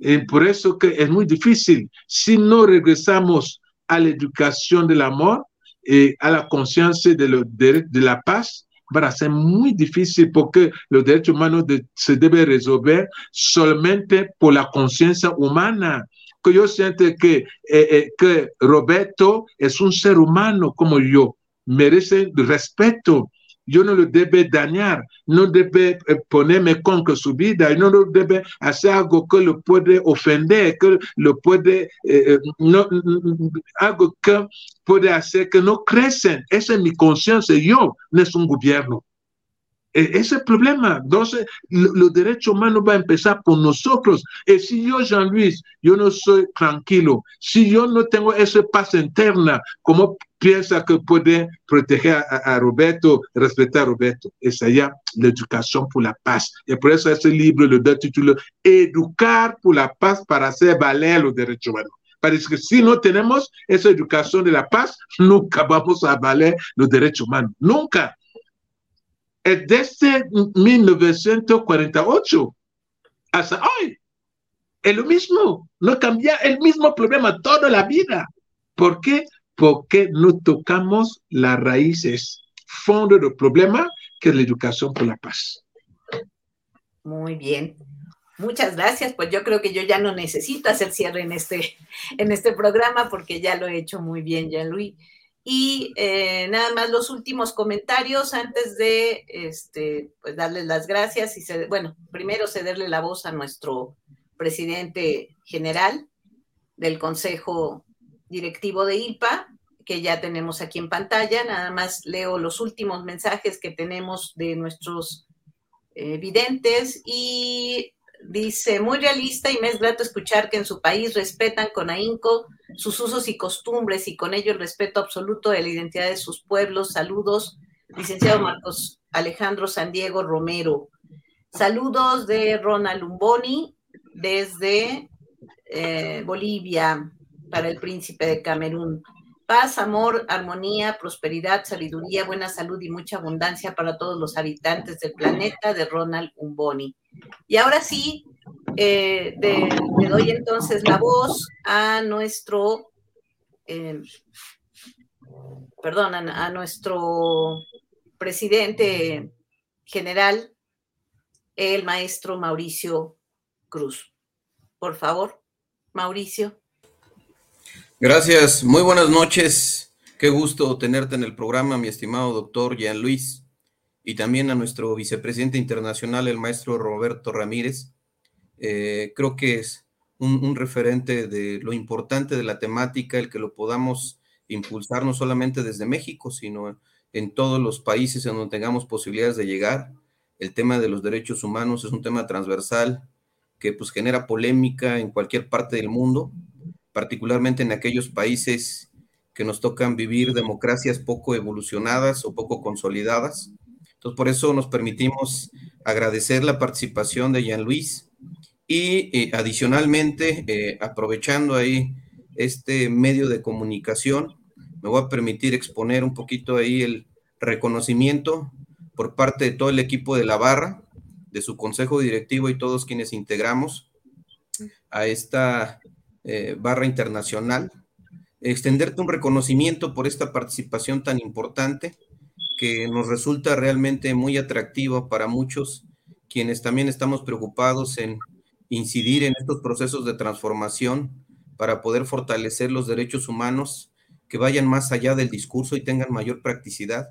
Y 0.00 0.18
por 0.26 0.46
eso 0.46 0.76
que 0.76 0.88
es 0.88 1.08
muy 1.08 1.24
difícil. 1.24 1.90
Si 2.06 2.36
no 2.36 2.66
regresamos 2.66 3.62
a 3.88 3.98
la 3.98 4.10
educación 4.10 4.86
del 4.86 5.00
amor, 5.00 5.46
y 5.82 6.14
a 6.18 6.30
la 6.30 6.48
conciencia 6.48 7.14
de, 7.14 7.44
de, 7.88 8.00
la 8.00 8.20
paz, 8.20 8.68
va 8.94 9.08
a 9.08 9.12
ser 9.12 9.30
muy 9.30 9.72
difícil 9.72 10.30
porque 10.30 10.70
los 10.90 11.02
derechos 11.02 11.34
humanos 11.34 11.64
se 11.94 12.16
deben 12.16 12.46
resolver 12.46 13.08
solamente 13.32 14.28
por 14.36 14.52
la 14.52 14.68
conciencia 14.70 15.30
humana. 15.30 16.04
Que 16.42 16.52
yo 16.52 16.68
siento 16.68 17.04
que, 17.18 17.36
eh, 17.36 17.46
eh, 17.70 18.10
que 18.18 18.50
Roberto 18.60 19.46
es 19.56 19.80
un 19.80 19.92
ser 19.92 20.18
humano 20.18 20.74
como 20.74 21.00
yo, 21.00 21.36
merece 21.64 22.30
respeto 22.34 23.30
yo 23.70 23.84
no 23.84 23.94
lo 23.94 24.06
debe 24.06 24.48
dañar, 24.50 25.04
no 25.26 25.46
debe 25.46 25.98
eh, 26.08 26.16
ponerme 26.28 26.82
contra 26.82 27.14
su 27.14 27.34
vida, 27.34 27.72
no 27.76 27.88
lo 27.88 28.04
debe 28.04 28.42
hacer 28.58 28.92
algo 28.92 29.26
que 29.28 29.40
lo 29.40 29.60
puede 29.60 30.00
ofender, 30.04 30.76
que 30.78 30.98
lo 31.16 31.38
puede, 31.38 31.82
eh, 32.04 32.34
eh, 32.34 32.38
no, 32.58 32.88
algo 33.76 34.16
que 34.20 34.46
puede 34.84 35.10
hacer 35.10 35.48
que 35.48 35.62
no 35.62 35.84
crecen. 35.84 36.44
Esa 36.50 36.74
es 36.74 36.80
mi 36.80 36.92
conciencia, 36.94 37.56
yo 37.56 37.96
no 38.10 38.22
es 38.22 38.34
un 38.34 38.46
gobierno. 38.46 39.04
E, 39.92 40.02
ese 40.02 40.18
es 40.18 40.32
el 40.32 40.44
problema. 40.44 41.00
Entonces, 41.02 41.46
los 41.68 42.12
derechos 42.12 42.54
humanos 42.54 42.84
van 42.84 42.96
a 42.96 43.00
empezar 43.00 43.42
por 43.42 43.58
nosotros. 43.58 44.22
Y 44.46 44.58
si 44.58 44.84
yo, 44.86 45.00
Jean-Luis, 45.00 45.62
yo 45.82 45.96
no 45.96 46.10
soy 46.10 46.46
tranquilo, 46.54 47.22
si 47.38 47.70
yo 47.70 47.86
no 47.86 48.04
tengo 48.06 48.32
esa 48.34 48.62
paz 48.62 48.94
interna, 48.94 49.60
¿cómo 49.82 50.16
piensa 50.38 50.84
que 50.84 50.98
puede 50.98 51.48
proteger 51.66 52.24
a, 52.28 52.58
Roberto, 52.58 53.20
respetar 53.34 53.82
a 53.82 53.86
Roberto? 53.86 54.30
Es 54.40 54.62
allá 54.62 54.92
la 55.14 55.28
educación 55.28 55.88
por 55.88 56.02
la 56.02 56.16
paz. 56.22 56.52
Y 56.66 56.76
por 56.76 56.92
eso 56.92 57.10
ese 57.10 57.28
libro 57.28 57.66
le 57.66 57.80
da 57.80 57.96
título 57.96 58.36
Educar 58.62 59.58
por 59.60 59.74
la 59.74 59.92
paz 59.92 60.24
para 60.26 60.48
hacer 60.48 60.78
valer 60.78 61.22
los 61.22 61.34
derechos 61.34 61.72
humanos. 61.72 61.92
Parece 62.20 62.48
que 62.48 62.58
si 62.58 62.82
no 62.82 63.00
tenemos 63.00 63.50
esa 63.66 63.88
educación 63.88 64.44
de 64.44 64.52
la 64.52 64.68
paz, 64.68 64.96
nunca 65.18 65.64
vamos 65.64 66.04
a 66.04 66.16
valer 66.16 66.54
los 66.76 66.88
derechos 66.90 67.26
humanos. 67.26 67.52
Nunca 67.58 68.14
desde 69.44 70.24
1948 70.54 72.56
hasta 73.32 73.62
hoy. 73.62 73.98
Es 74.82 74.96
lo 74.96 75.04
mismo, 75.04 75.68
no 75.78 75.98
cambia 75.98 76.36
el 76.36 76.58
mismo 76.60 76.94
problema 76.94 77.38
toda 77.42 77.68
la 77.68 77.82
vida. 77.84 78.26
¿Por 78.74 78.98
qué? 79.00 79.26
porque 79.60 80.08
no 80.10 80.38
tocamos 80.38 81.20
las 81.28 81.60
raíces, 81.60 82.44
fondo 82.66 83.18
del 83.18 83.34
problema, 83.34 83.90
que 84.18 84.30
es 84.30 84.34
la 84.34 84.40
educación 84.40 84.94
por 84.94 85.06
la 85.06 85.18
paz. 85.18 85.62
Muy 87.04 87.34
bien. 87.34 87.76
Muchas 88.38 88.74
gracias. 88.74 89.12
Pues 89.12 89.28
yo 89.28 89.44
creo 89.44 89.60
que 89.60 89.74
yo 89.74 89.82
ya 89.82 89.98
no 89.98 90.14
necesito 90.14 90.70
hacer 90.70 90.92
cierre 90.92 91.20
en 91.20 91.32
este, 91.32 91.76
en 92.16 92.32
este 92.32 92.54
programa 92.54 93.10
porque 93.10 93.42
ya 93.42 93.56
lo 93.56 93.68
he 93.68 93.76
hecho 93.76 94.00
muy 94.00 94.22
bien, 94.22 94.50
ya 94.50 94.64
Luis. 94.64 94.94
Y 95.42 95.92
eh, 95.96 96.48
nada 96.48 96.74
más 96.74 96.90
los 96.90 97.08
últimos 97.08 97.52
comentarios 97.52 98.34
antes 98.34 98.76
de 98.76 99.24
este, 99.28 100.12
pues 100.20 100.36
darles 100.36 100.66
las 100.66 100.86
gracias 100.86 101.36
y 101.38 101.44
bueno, 101.66 101.96
primero 102.10 102.46
cederle 102.46 102.88
la 102.88 103.00
voz 103.00 103.24
a 103.24 103.32
nuestro 103.32 103.96
presidente 104.36 105.36
general 105.44 106.08
del 106.76 106.98
Consejo 106.98 107.84
Directivo 108.28 108.84
de 108.84 108.96
IPA, 108.96 109.48
que 109.84 110.02
ya 110.02 110.20
tenemos 110.20 110.60
aquí 110.60 110.78
en 110.78 110.88
pantalla. 110.88 111.42
Nada 111.44 111.70
más 111.70 112.04
leo 112.04 112.38
los 112.38 112.60
últimos 112.60 113.04
mensajes 113.04 113.58
que 113.58 113.70
tenemos 113.70 114.32
de 114.36 114.56
nuestros 114.56 115.26
eh, 115.94 116.18
videntes 116.18 117.02
y 117.04 117.92
Dice, 118.22 118.80
muy 118.80 118.98
realista 118.98 119.50
y 119.50 119.58
me 119.58 119.68
es 119.68 119.78
grato 119.78 120.02
escuchar 120.02 120.50
que 120.50 120.58
en 120.58 120.64
su 120.64 120.80
país 120.80 121.14
respetan 121.14 121.68
con 121.74 121.90
ahínco 121.90 122.46
sus 122.76 123.00
usos 123.00 123.28
y 123.28 123.36
costumbres 123.36 124.06
y 124.08 124.16
con 124.16 124.34
ello 124.34 124.52
el 124.52 124.58
respeto 124.58 125.00
absoluto 125.00 125.50
de 125.50 125.62
la 125.62 125.68
identidad 125.68 126.08
de 126.08 126.16
sus 126.16 126.42
pueblos. 126.42 126.92
Saludos, 126.92 127.58
licenciado 127.88 128.40
Marcos 128.40 129.00
Alejandro 129.10 129.66
San 129.66 129.90
Diego 129.92 130.22
Romero. 130.22 130.88
Saludos 131.52 132.26
de 132.26 132.58
Ronald 132.58 133.00
Lumboni 133.00 133.74
desde 134.14 135.10
eh, 135.66 136.22
Bolivia 136.24 137.10
para 137.50 137.68
el 137.68 137.78
príncipe 137.80 138.26
de 138.26 138.42
Camerún. 138.42 139.02
Paz, 139.50 139.78
amor, 139.78 140.26
armonía, 140.28 140.96
prosperidad, 140.96 141.64
sabiduría, 141.64 142.22
buena 142.22 142.48
salud 142.48 142.80
y 142.80 142.88
mucha 142.88 143.16
abundancia 143.16 143.74
para 143.74 143.98
todos 143.98 144.16
los 144.16 144.36
habitantes 144.36 145.00
del 145.00 145.12
planeta 145.12 145.74
de 145.74 145.86
Ronald 145.86 146.30
Umboni. 146.36 146.94
Y 147.48 147.56
ahora 147.56 147.80
sí, 147.80 148.24
eh, 148.76 149.34
le 149.98 150.08
doy 150.08 150.30
entonces 150.30 150.88
la 150.88 150.98
voz 150.98 151.48
a 151.64 152.00
nuestro, 152.02 152.92
eh, 153.66 154.00
perdón, 155.82 156.14
a, 156.14 156.48
nuestro 156.50 157.56
presidente 158.18 159.32
general, 159.82 160.52
el 161.56 161.82
maestro 161.82 162.38
Mauricio 162.38 163.16
Cruz. 163.68 164.14
Por 164.78 164.94
favor, 164.94 165.42
Mauricio. 165.92 166.59
Gracias, 168.02 168.64
muy 168.64 168.80
buenas 168.80 169.10
noches. 169.10 169.94
Qué 170.18 170.30
gusto 170.30 170.78
tenerte 170.78 171.16
en 171.16 171.22
el 171.22 171.36
programa, 171.36 171.76
mi 171.76 171.86
estimado 171.86 172.32
doctor 172.32 172.78
Jean 172.78 173.02
Luis, 173.02 173.44
y 174.02 174.14
también 174.14 174.50
a 174.50 174.54
nuestro 174.54 174.94
vicepresidente 174.94 175.58
internacional, 175.58 176.26
el 176.26 176.38
maestro 176.38 176.78
Roberto 176.78 177.30
Ramírez. 177.30 177.92
Eh, 178.56 179.12
creo 179.14 179.36
que 179.36 179.56
es 179.56 179.86
un, 180.16 180.56
referente 180.56 181.26
de 181.26 181.60
lo 181.62 181.74
importante 181.74 182.38
de 182.38 182.42
la 182.42 182.58
temática, 182.58 183.18
el 183.18 183.28
que 183.28 183.38
lo 183.38 183.52
podamos 183.52 184.18
impulsar 184.48 185.04
no 185.04 185.12
solamente 185.12 185.62
desde 185.62 185.84
México, 185.84 186.30
sino 186.30 186.80
en 187.12 187.34
todos 187.34 187.60
los 187.60 187.80
países 187.80 188.24
en 188.24 188.34
donde 188.36 188.56
tengamos 188.56 188.86
posibilidades 188.86 189.36
de 189.36 189.44
llegar. 189.44 189.92
El 190.38 190.54
tema 190.54 190.78
de 190.78 190.88
los 190.88 191.02
derechos 191.02 191.44
humanos 191.44 191.84
es 191.84 191.92
un 191.92 192.00
tema 192.00 192.26
transversal 192.26 193.06
que 193.58 193.74
pues 193.74 193.90
genera 193.90 194.26
polémica 194.26 195.00
en 195.00 195.10
cualquier 195.10 195.50
parte 195.50 195.76
del 195.76 195.90
mundo 195.90 196.32
particularmente 196.92 197.62
en 197.62 197.72
aquellos 197.72 198.08
países 198.08 198.90
que 199.34 199.44
nos 199.44 199.60
tocan 199.60 199.96
vivir 199.96 200.32
democracias 200.32 200.98
poco 200.98 201.34
evolucionadas 201.34 202.24
o 202.24 202.34
poco 202.34 202.60
consolidadas. 202.60 203.52
Entonces, 203.94 204.16
por 204.16 204.28
eso 204.28 204.52
nos 204.52 204.66
permitimos 204.66 205.50
agradecer 205.84 206.44
la 206.44 206.58
participación 206.58 207.32
de 207.32 207.44
Jean 207.44 207.62
Luis 207.62 208.10
y 208.66 209.10
eh, 209.12 209.30
adicionalmente, 209.34 210.44
eh, 210.46 210.78
aprovechando 210.80 211.54
ahí 211.54 211.94
este 212.36 212.88
medio 212.88 213.28
de 213.28 213.42
comunicación, 213.42 214.36
me 214.82 214.88
voy 214.88 215.02
a 215.02 215.08
permitir 215.08 215.54
exponer 215.54 216.04
un 216.04 216.14
poquito 216.14 216.56
ahí 216.56 216.82
el 216.82 217.06
reconocimiento 217.40 218.52
por 218.94 219.14
parte 219.14 219.46
de 219.46 219.50
todo 219.52 219.70
el 219.70 219.78
equipo 219.78 220.16
de 220.16 220.24
la 220.24 220.36
barra, 220.36 220.82
de 221.30 221.42
su 221.42 221.56
consejo 221.56 222.00
directivo 222.00 222.48
y 222.48 222.58
todos 222.58 222.86
quienes 222.86 223.12
integramos 223.12 223.90
a 224.90 225.06
esta 225.06 225.79
eh, 226.24 226.56
barra 226.58 226.86
internacional, 226.86 227.70
extenderte 228.40 229.00
un 229.00 229.08
reconocimiento 229.08 229.94
por 229.94 230.06
esta 230.06 230.32
participación 230.32 231.02
tan 231.02 231.18
importante 231.18 231.94
que 232.58 232.88
nos 232.88 233.08
resulta 233.08 233.56
realmente 233.56 234.14
muy 234.14 234.36
atractivo 234.36 235.08
para 235.08 235.26
muchos 235.26 235.86
quienes 236.28 236.62
también 236.62 236.88
estamos 236.88 237.22
preocupados 237.22 237.98
en 237.98 238.18
incidir 238.68 239.24
en 239.24 239.34
estos 239.38 239.60
procesos 239.60 240.04
de 240.04 240.14
transformación 240.14 241.10
para 241.56 241.82
poder 241.82 242.06
fortalecer 242.06 242.70
los 242.70 242.86
derechos 242.86 243.28
humanos 243.28 243.90
que 244.28 244.38
vayan 244.38 244.66
más 244.66 244.92
allá 244.92 245.14
del 245.14 245.28
discurso 245.28 245.76
y 245.76 245.82
tengan 245.82 246.12
mayor 246.12 246.40
practicidad 246.40 247.08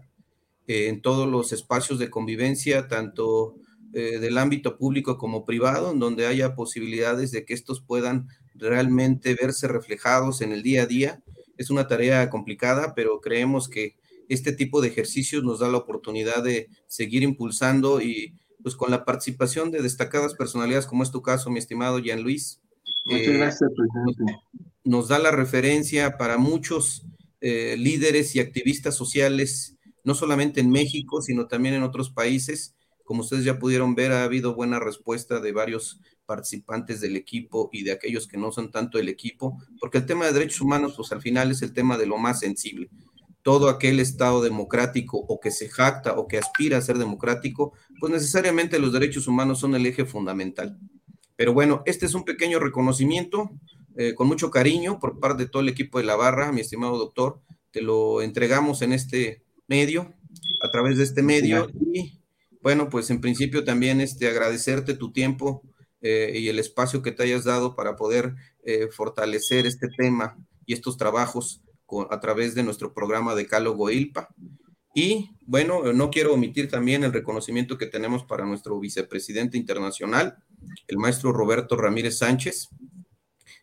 eh, 0.67 0.87
en 0.87 1.01
todos 1.01 1.27
los 1.27 1.51
espacios 1.51 1.99
de 1.99 2.09
convivencia, 2.09 2.87
tanto 2.87 3.55
eh, 3.93 4.19
del 4.19 4.37
ámbito 4.37 4.77
público 4.77 5.17
como 5.17 5.43
privado, 5.43 5.91
en 5.91 5.99
donde 5.99 6.27
haya 6.27 6.55
posibilidades 6.55 7.31
de 7.31 7.43
que 7.43 7.53
estos 7.53 7.81
puedan 7.81 8.27
realmente 8.59 9.35
verse 9.35 9.67
reflejados 9.67 10.41
en 10.41 10.51
el 10.51 10.63
día 10.63 10.83
a 10.83 10.85
día. 10.85 11.23
Es 11.57 11.69
una 11.69 11.87
tarea 11.87 12.29
complicada, 12.29 12.93
pero 12.95 13.21
creemos 13.21 13.67
que 13.67 13.97
este 14.29 14.53
tipo 14.53 14.81
de 14.81 14.89
ejercicios 14.89 15.43
nos 15.43 15.59
da 15.59 15.69
la 15.69 15.77
oportunidad 15.77 16.43
de 16.43 16.69
seguir 16.87 17.23
impulsando 17.23 18.01
y 18.01 18.35
pues 18.61 18.75
con 18.75 18.91
la 18.91 19.05
participación 19.05 19.71
de 19.71 19.81
destacadas 19.81 20.35
personalidades 20.35 20.85
como 20.85 21.03
es 21.03 21.11
tu 21.11 21.21
caso, 21.21 21.49
mi 21.49 21.59
estimado 21.59 21.99
Jean 21.99 22.21
Luis. 22.21 22.61
Muchas 23.05 23.27
eh, 23.27 23.37
gracias, 23.37 23.71
presidente. 23.75 24.39
Nos 24.83 25.07
da 25.07 25.19
la 25.19 25.31
referencia 25.31 26.17
para 26.17 26.37
muchos 26.37 27.05
eh, 27.41 27.75
líderes 27.77 28.35
y 28.35 28.39
activistas 28.39 28.95
sociales, 28.95 29.77
no 30.03 30.13
solamente 30.13 30.59
en 30.59 30.69
México, 30.69 31.21
sino 31.21 31.47
también 31.47 31.75
en 31.75 31.83
otros 31.83 32.09
países, 32.09 32.75
como 33.09 33.21
ustedes 33.21 33.43
ya 33.43 33.57
pudieron 33.57 33.95
ver, 33.95 34.11
ha 34.11 34.23
habido 34.23 34.53
buena 34.53 34.79
respuesta 34.79 35.39
de 35.39 35.51
varios 35.51 35.99
participantes 36.29 37.01
del 37.01 37.15
equipo 37.15 37.71
y 37.73 37.83
de 37.83 37.91
aquellos 37.91 38.27
que 38.27 38.37
no 38.37 38.51
son 38.51 38.69
tanto 38.69 38.99
el 38.99 39.09
equipo, 39.09 39.57
porque 39.79 39.97
el 39.97 40.05
tema 40.05 40.27
de 40.27 40.33
derechos 40.33 40.61
humanos, 40.61 40.93
pues 40.95 41.11
al 41.11 41.23
final 41.23 41.49
es 41.49 41.63
el 41.63 41.73
tema 41.73 41.97
de 41.97 42.05
lo 42.05 42.19
más 42.19 42.39
sensible. 42.39 42.87
Todo 43.41 43.67
aquel 43.67 43.99
Estado 43.99 44.43
democrático 44.43 45.17
o 45.17 45.39
que 45.39 45.49
se 45.49 45.69
jacta 45.69 46.19
o 46.19 46.27
que 46.27 46.37
aspira 46.37 46.77
a 46.77 46.81
ser 46.81 46.99
democrático, 46.99 47.73
pues 47.99 48.13
necesariamente 48.13 48.77
los 48.77 48.93
derechos 48.93 49.27
humanos 49.27 49.59
son 49.59 49.73
el 49.73 49.87
eje 49.87 50.05
fundamental. 50.05 50.77
Pero 51.35 51.51
bueno, 51.51 51.81
este 51.87 52.05
es 52.05 52.13
un 52.13 52.25
pequeño 52.25 52.59
reconocimiento 52.59 53.49
eh, 53.97 54.13
con 54.13 54.27
mucho 54.27 54.51
cariño 54.51 54.99
por 54.99 55.19
parte 55.19 55.45
de 55.45 55.49
todo 55.49 55.63
el 55.63 55.69
equipo 55.69 55.97
de 55.97 56.05
la 56.05 56.15
barra, 56.15 56.51
mi 56.51 56.61
estimado 56.61 56.95
doctor. 56.99 57.41
Te 57.71 57.81
lo 57.81 58.21
entregamos 58.21 58.83
en 58.83 58.93
este 58.93 59.41
medio, 59.67 60.13
a 60.61 60.69
través 60.69 60.99
de 60.99 61.05
este 61.05 61.23
medio. 61.23 61.71
Y 61.91 62.19
bueno, 62.61 62.89
pues 62.89 63.09
en 63.09 63.19
principio 63.19 63.63
también 63.63 63.99
este, 63.99 64.27
agradecerte 64.27 64.93
tu 64.93 65.11
tiempo 65.11 65.63
eh, 66.01 66.31
y 66.35 66.47
el 66.47 66.59
espacio 66.59 67.01
que 67.01 67.11
te 67.11 67.23
hayas 67.23 67.43
dado 67.43 67.75
para 67.75 67.95
poder 67.95 68.35
eh, 68.63 68.87
fortalecer 68.91 69.65
este 69.65 69.87
tema 69.97 70.37
y 70.65 70.73
estos 70.73 70.97
trabajos 70.97 71.61
a 72.09 72.19
través 72.19 72.55
de 72.55 72.63
nuestro 72.63 72.93
programa 72.93 73.35
de 73.35 73.47
Cálogo 73.47 73.89
ILPA. 73.89 74.29
Y 74.93 75.31
bueno, 75.45 75.93
no 75.93 76.09
quiero 76.09 76.33
omitir 76.33 76.69
también 76.69 77.03
el 77.03 77.13
reconocimiento 77.13 77.77
que 77.77 77.85
tenemos 77.85 78.23
para 78.23 78.45
nuestro 78.45 78.79
vicepresidente 78.79 79.57
internacional, 79.57 80.37
el 80.87 80.97
maestro 80.97 81.31
Roberto 81.31 81.75
Ramírez 81.75 82.17
Sánchez, 82.17 82.69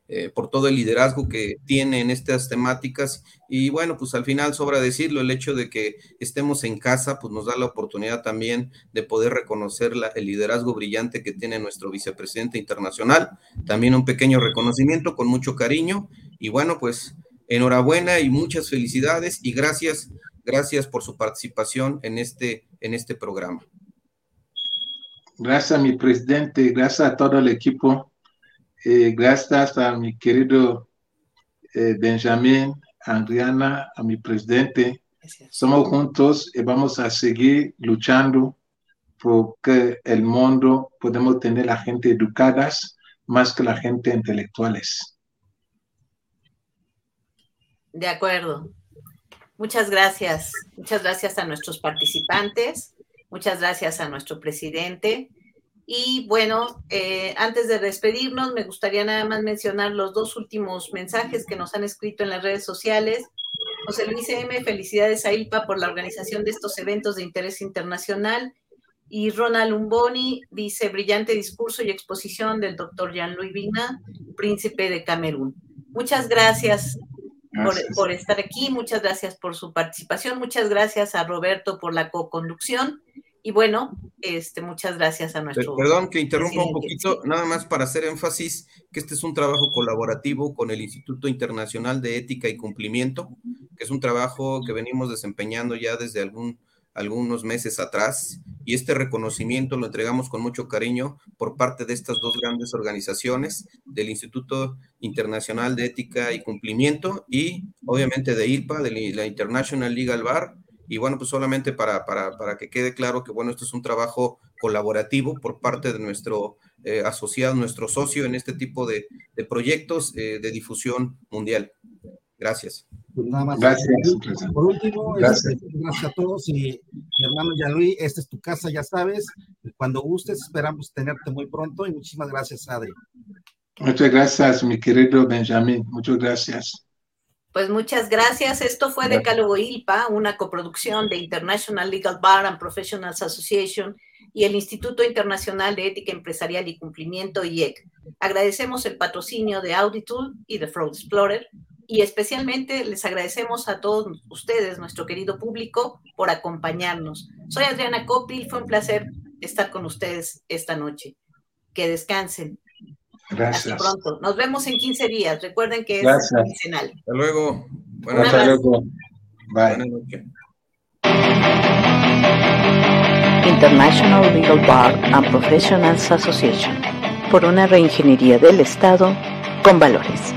eh, 0.09 0.31
por 0.31 0.51
todo 0.51 0.69
el 0.69 0.77
liderazgo 0.77 1.29
que 1.29 1.57
tiene 1.65 2.01
en 2.01 2.11
estas 2.11 2.49
temáticas. 2.49 3.25
Y 3.49 3.71
bueno, 3.71 3.97
pues 3.97 4.15
al 4.15 4.25
final 4.25 4.55
sobra 4.55 4.81
decirlo, 4.81 5.21
el 5.21 5.31
hecho 5.33 5.55
de 5.55 5.69
que 5.69 5.97
estemos 6.21 6.63
en 6.63 6.79
casa, 6.79 7.19
pues 7.19 7.33
nos 7.33 7.47
da 7.47 7.57
la 7.57 7.67
oportunidad 7.67 8.23
también 8.23 8.71
de 8.93 9.03
poder 9.03 9.33
reconocer 9.33 9.93
el 10.15 10.27
liderazgo 10.27 10.75
brillante 10.75 11.25
que 11.25 11.33
tiene 11.33 11.59
nuestro 11.59 11.91
vicepresidente 11.91 12.57
internacional. 12.57 13.31
También 13.67 13.97
un 13.97 14.05
pequeño 14.05 14.39
reconocimiento 14.39 15.17
con 15.17 15.27
mucho 15.27 15.57
cariño. 15.57 16.09
Y 16.39 16.51
bueno, 16.51 16.79
pues 16.79 17.17
enhorabuena 17.49 18.21
y 18.21 18.31
muchas 18.31 18.71
felicidades 18.71 19.41
y 19.43 19.53
gracias, 19.53 20.11
gracias 20.45 20.87
por 20.87 21.03
su 21.03 21.17
participación 21.17 21.99
en 22.03 22.19
este, 22.19 22.67
en 22.81 22.95
este 22.95 23.15
programa. 23.15 23.65
Gracias 25.39 25.81
mi 25.81 25.97
presidente, 25.97 26.71
gracias 26.71 27.09
a 27.09 27.17
todo 27.17 27.39
el 27.39 27.49
equipo 27.49 28.13
eh, 28.85 29.15
gracias 29.17 29.77
a 29.79 29.97
mi 29.97 30.17
querido 30.17 30.89
eh, 31.75 31.97
Benjamín, 31.99 32.75
Adriana, 33.05 33.91
a 33.95 34.03
mi 34.03 34.17
presidente. 34.17 35.03
Somos 35.51 35.89
juntos 35.89 36.51
y 36.55 36.63
vamos 36.63 36.99
a 36.99 37.11
seguir 37.11 37.75
luchando 37.79 38.57
porque 39.19 39.99
el 40.05 40.23
mundo 40.23 40.93
podemos 41.01 41.41
tener 41.41 41.67
la 41.67 41.79
gente 41.79 42.11
educadas 42.11 42.97
más 43.27 43.53
que 43.53 43.63
la 43.63 43.77
gente 43.77 44.11
intelectuales. 44.11 45.19
De 47.93 48.09
acuerdo. 48.09 48.71
Muchas 49.59 49.91
gracias. 49.91 50.53
Muchas 50.77 51.03
gracias 51.03 51.39
a 51.39 51.47
nuestros 51.47 51.79
participantes. 51.79 52.95
Muchas 53.31 53.61
gracias 53.61 54.01
a 54.01 54.09
nuestro 54.09 54.39
presidente. 54.39 55.31
Y 55.89 56.27
bueno, 56.29 56.83
eh, 56.91 57.33
antes 57.37 57.69
de 57.69 57.79
despedirnos, 57.79 58.53
me 58.53 58.65
gustaría 58.65 59.05
nada 59.05 59.25
más 59.25 59.43
mencionar 59.43 59.93
los 59.93 60.13
dos 60.13 60.37
últimos 60.37 60.93
mensajes 60.93 61.47
que 61.47 61.55
nos 61.55 61.75
han 61.77 61.85
escrito 61.85 62.25
en 62.25 62.31
las 62.31 62.43
redes 62.43 62.65
sociales. 62.65 63.25
José 63.87 64.09
Luis 64.09 64.29
M., 64.29 64.65
felicidades 64.65 65.25
a 65.25 65.33
ILPA 65.33 65.65
por 65.65 65.79
la 65.79 65.87
organización 65.87 66.43
de 66.43 66.51
estos 66.51 66.77
eventos 66.79 67.15
de 67.15 67.23
interés 67.23 67.61
internacional. 67.61 68.53
Y 69.09 69.31
Ronald 69.31 69.73
Umboni 69.73 70.43
dice, 70.51 70.89
brillante 70.89 71.35
discurso 71.35 71.85
y 71.85 71.91
exposición 71.91 72.61
del 72.61 72.75
doctor 72.75 73.13
Jean-Louis 73.13 73.53
Vigna, 73.53 74.03
príncipe 74.37 74.91
de 74.91 75.05
Camerún. 75.05 75.55
Muchas 75.91 76.29
gracias 76.29 76.99
por, 77.95 78.11
estar 78.11 78.41
aquí, 78.41 78.71
muchas 78.71 79.03
gracias 79.03 79.37
por 79.37 79.55
su 79.55 79.73
participación, 79.73 80.41
muchas 80.41 80.69
gracias 80.69 81.15
a 81.15 81.25
Roberto 81.25 81.79
por 81.79 81.95
la 81.95 82.11
co-conducción 82.11 83.01
y 83.47 83.53
bueno, 83.53 83.97
este, 84.23 84.61
muchas 84.61 84.99
gracias 84.99 85.37
a 85.37 85.41
nuestro. 85.41 85.77
Perdón 85.77 86.11
que 86.11 86.19
interrumpa 86.19 86.65
un 86.65 86.73
poquito, 86.73 87.21
nada 87.25 87.45
más 87.45 87.65
para 87.65 87.85
hacer 87.85 88.03
énfasis 88.03 88.67
que 88.91 88.99
este 88.99 89.15
es 89.15 89.23
un 89.23 89.35
trabajo 89.35 89.71
colaborativo 89.73 90.53
con 90.53 90.73
el 90.73 90.81
Instituto 90.81 91.29
Internacional 91.29 92.03
de 92.03 92.17
Ética 92.17 92.49
y 92.49 92.57
Cumplimiento, 92.57 93.29
que 93.77 93.85
es 93.85 93.91
un 93.93 94.01
trabajo 94.01 94.63
que 94.67 94.73
venimos 94.73 95.11
desempeñando 95.11 95.77
ya 95.77 95.97
desde 95.97 96.23
algún 96.23 96.59
algunos 96.93 97.45
meses 97.45 97.79
atrás 97.79 98.41
y 98.65 98.75
este 98.75 98.95
reconocimiento 98.95 99.77
lo 99.77 99.87
entregamos 99.87 100.29
con 100.29 100.41
mucho 100.41 100.67
cariño 100.67 101.19
por 101.37 101.57
parte 101.57 101.85
de 101.85 101.93
estas 101.93 102.19
dos 102.21 102.41
grandes 102.41 102.75
organizaciones, 102.75 103.69
del 103.85 104.09
Instituto 104.09 104.77
Internacional 104.99 105.77
de 105.77 105.85
Ética 105.85 106.33
y 106.33 106.43
Cumplimiento 106.43 107.27
y 107.29 107.65
obviamente 107.85 108.35
de 108.35 108.49
ILPA, 108.49 108.83
de 108.83 109.13
la 109.15 109.27
International 109.27 109.95
Legal 109.95 110.25
Bar. 110.25 110.57
Y 110.89 110.99
bueno, 110.99 111.19
pues 111.19 111.31
solamente 111.31 111.73
para, 111.73 112.05
para, 112.05 112.37
para 112.37 112.57
que 112.57 112.71
quede 112.71 112.95
claro 112.95 113.25
que 113.25 113.33
bueno, 113.33 113.51
esto 113.51 113.65
es 113.65 113.75
un 113.75 113.83
trabajo 113.83 114.39
colaborativo 114.61 115.35
por 115.35 115.61
parte 115.61 115.93
de 115.93 115.99
nuestro 115.99 116.59
eh, 116.85 117.03
asociado, 117.05 117.55
nuestro 117.55 117.89
socio 117.89 118.25
en 118.25 118.35
este 118.35 118.53
tipo 118.53 118.87
de, 118.87 119.07
de 119.35 119.45
proyectos 119.45 120.17
eh, 120.17 120.39
de 120.41 120.51
difusión 120.51 121.19
mundial. 121.31 121.73
Gracias. 122.39 122.87
Pues 123.15 123.27
nada 123.29 123.45
más. 123.45 123.59
Gracias. 123.59 123.89
Por 124.53 124.67
último, 124.67 125.17
este, 125.17 125.57
gracias. 125.73 126.05
a 126.05 126.13
todos 126.15 126.49
y 126.49 126.53
mi 126.53 127.25
hermano 127.25 127.51
Yaluí, 127.57 127.97
esta 127.99 128.21
es 128.21 128.29
tu 128.29 128.39
casa, 128.41 128.71
ya 128.71 128.83
sabes. 128.83 129.27
Cuando 129.77 130.03
gustes, 130.03 130.43
esperamos 130.43 130.93
tenerte 130.93 131.31
muy 131.31 131.47
pronto 131.47 131.87
y 131.87 131.93
muchísimas 131.93 132.29
gracias, 132.29 132.69
Adri. 132.69 132.93
Muchas 133.81 134.11
gracias, 134.11 134.65
mi 134.65 134.79
querido 134.79 135.27
Benjamín. 135.27 135.83
Muchas 135.89 136.19
gracias. 136.19 136.86
Pues 137.57 137.71
muchas 137.71 138.11
gracias. 138.11 138.61
Esto 138.61 138.91
fue 138.91 139.09
de 139.09 139.17
Decálogo 139.17 139.57
ILPA, 139.57 140.09
una 140.09 140.37
coproducción 140.37 141.09
de 141.09 141.17
International 141.17 141.91
Legal 141.91 142.19
Bar 142.21 142.45
and 142.45 142.59
Professionals 142.59 143.23
Association 143.23 143.97
y 144.35 144.45
el 144.45 144.55
Instituto 144.55 145.03
Internacional 145.03 145.75
de 145.75 145.87
Ética 145.87 146.13
Empresarial 146.13 146.69
y 146.69 146.77
Cumplimiento, 146.77 147.45
IEC. 147.45 147.89
Agradecemos 148.21 148.85
el 148.85 148.99
patrocinio 148.99 149.63
de 149.63 149.73
Auditool 149.73 150.35
y 150.47 150.59
de 150.59 150.69
Fraud 150.69 150.89
Explorer 150.89 151.49
y 151.87 152.03
especialmente 152.03 152.85
les 152.85 153.07
agradecemos 153.07 153.69
a 153.69 153.81
todos 153.81 154.23
ustedes, 154.29 154.79
nuestro 154.79 155.07
querido 155.07 155.39
público, 155.39 156.03
por 156.15 156.29
acompañarnos. 156.29 157.31
Soy 157.49 157.65
Adriana 157.65 158.05
Copil, 158.05 158.51
fue 158.51 158.61
un 158.61 158.67
placer 158.67 159.07
estar 159.41 159.71
con 159.71 159.87
ustedes 159.87 160.43
esta 160.49 160.77
noche. 160.77 161.17
Que 161.73 161.89
descansen. 161.89 162.59
Gracias. 163.31 163.75
Hasta 163.75 163.99
pronto. 164.01 164.21
Nos 164.21 164.37
vemos 164.37 164.67
en 164.67 164.79
15 164.79 165.09
días. 165.09 165.43
Recuerden 165.43 165.85
que 165.85 166.01
es 166.01 166.07
quincenal. 166.45 166.93
Hasta 166.97 167.13
luego. 167.13 167.67
Buenas 167.71 168.27
Hasta 168.27 168.45
luego. 168.45 168.83
Bye. 169.49 169.77
Buenas 169.77 169.87
noches. 169.89 170.25
International 173.49 174.35
Legal 174.35 174.59
Bar 174.67 174.95
and 175.15 175.31
Professionals 175.31 176.11
Association, 176.11 176.77
por 177.31 177.45
una 177.45 177.67
reingeniería 177.67 178.39
del 178.39 178.61
Estado 178.61 179.17
con 179.63 179.79
valores. 179.79 180.35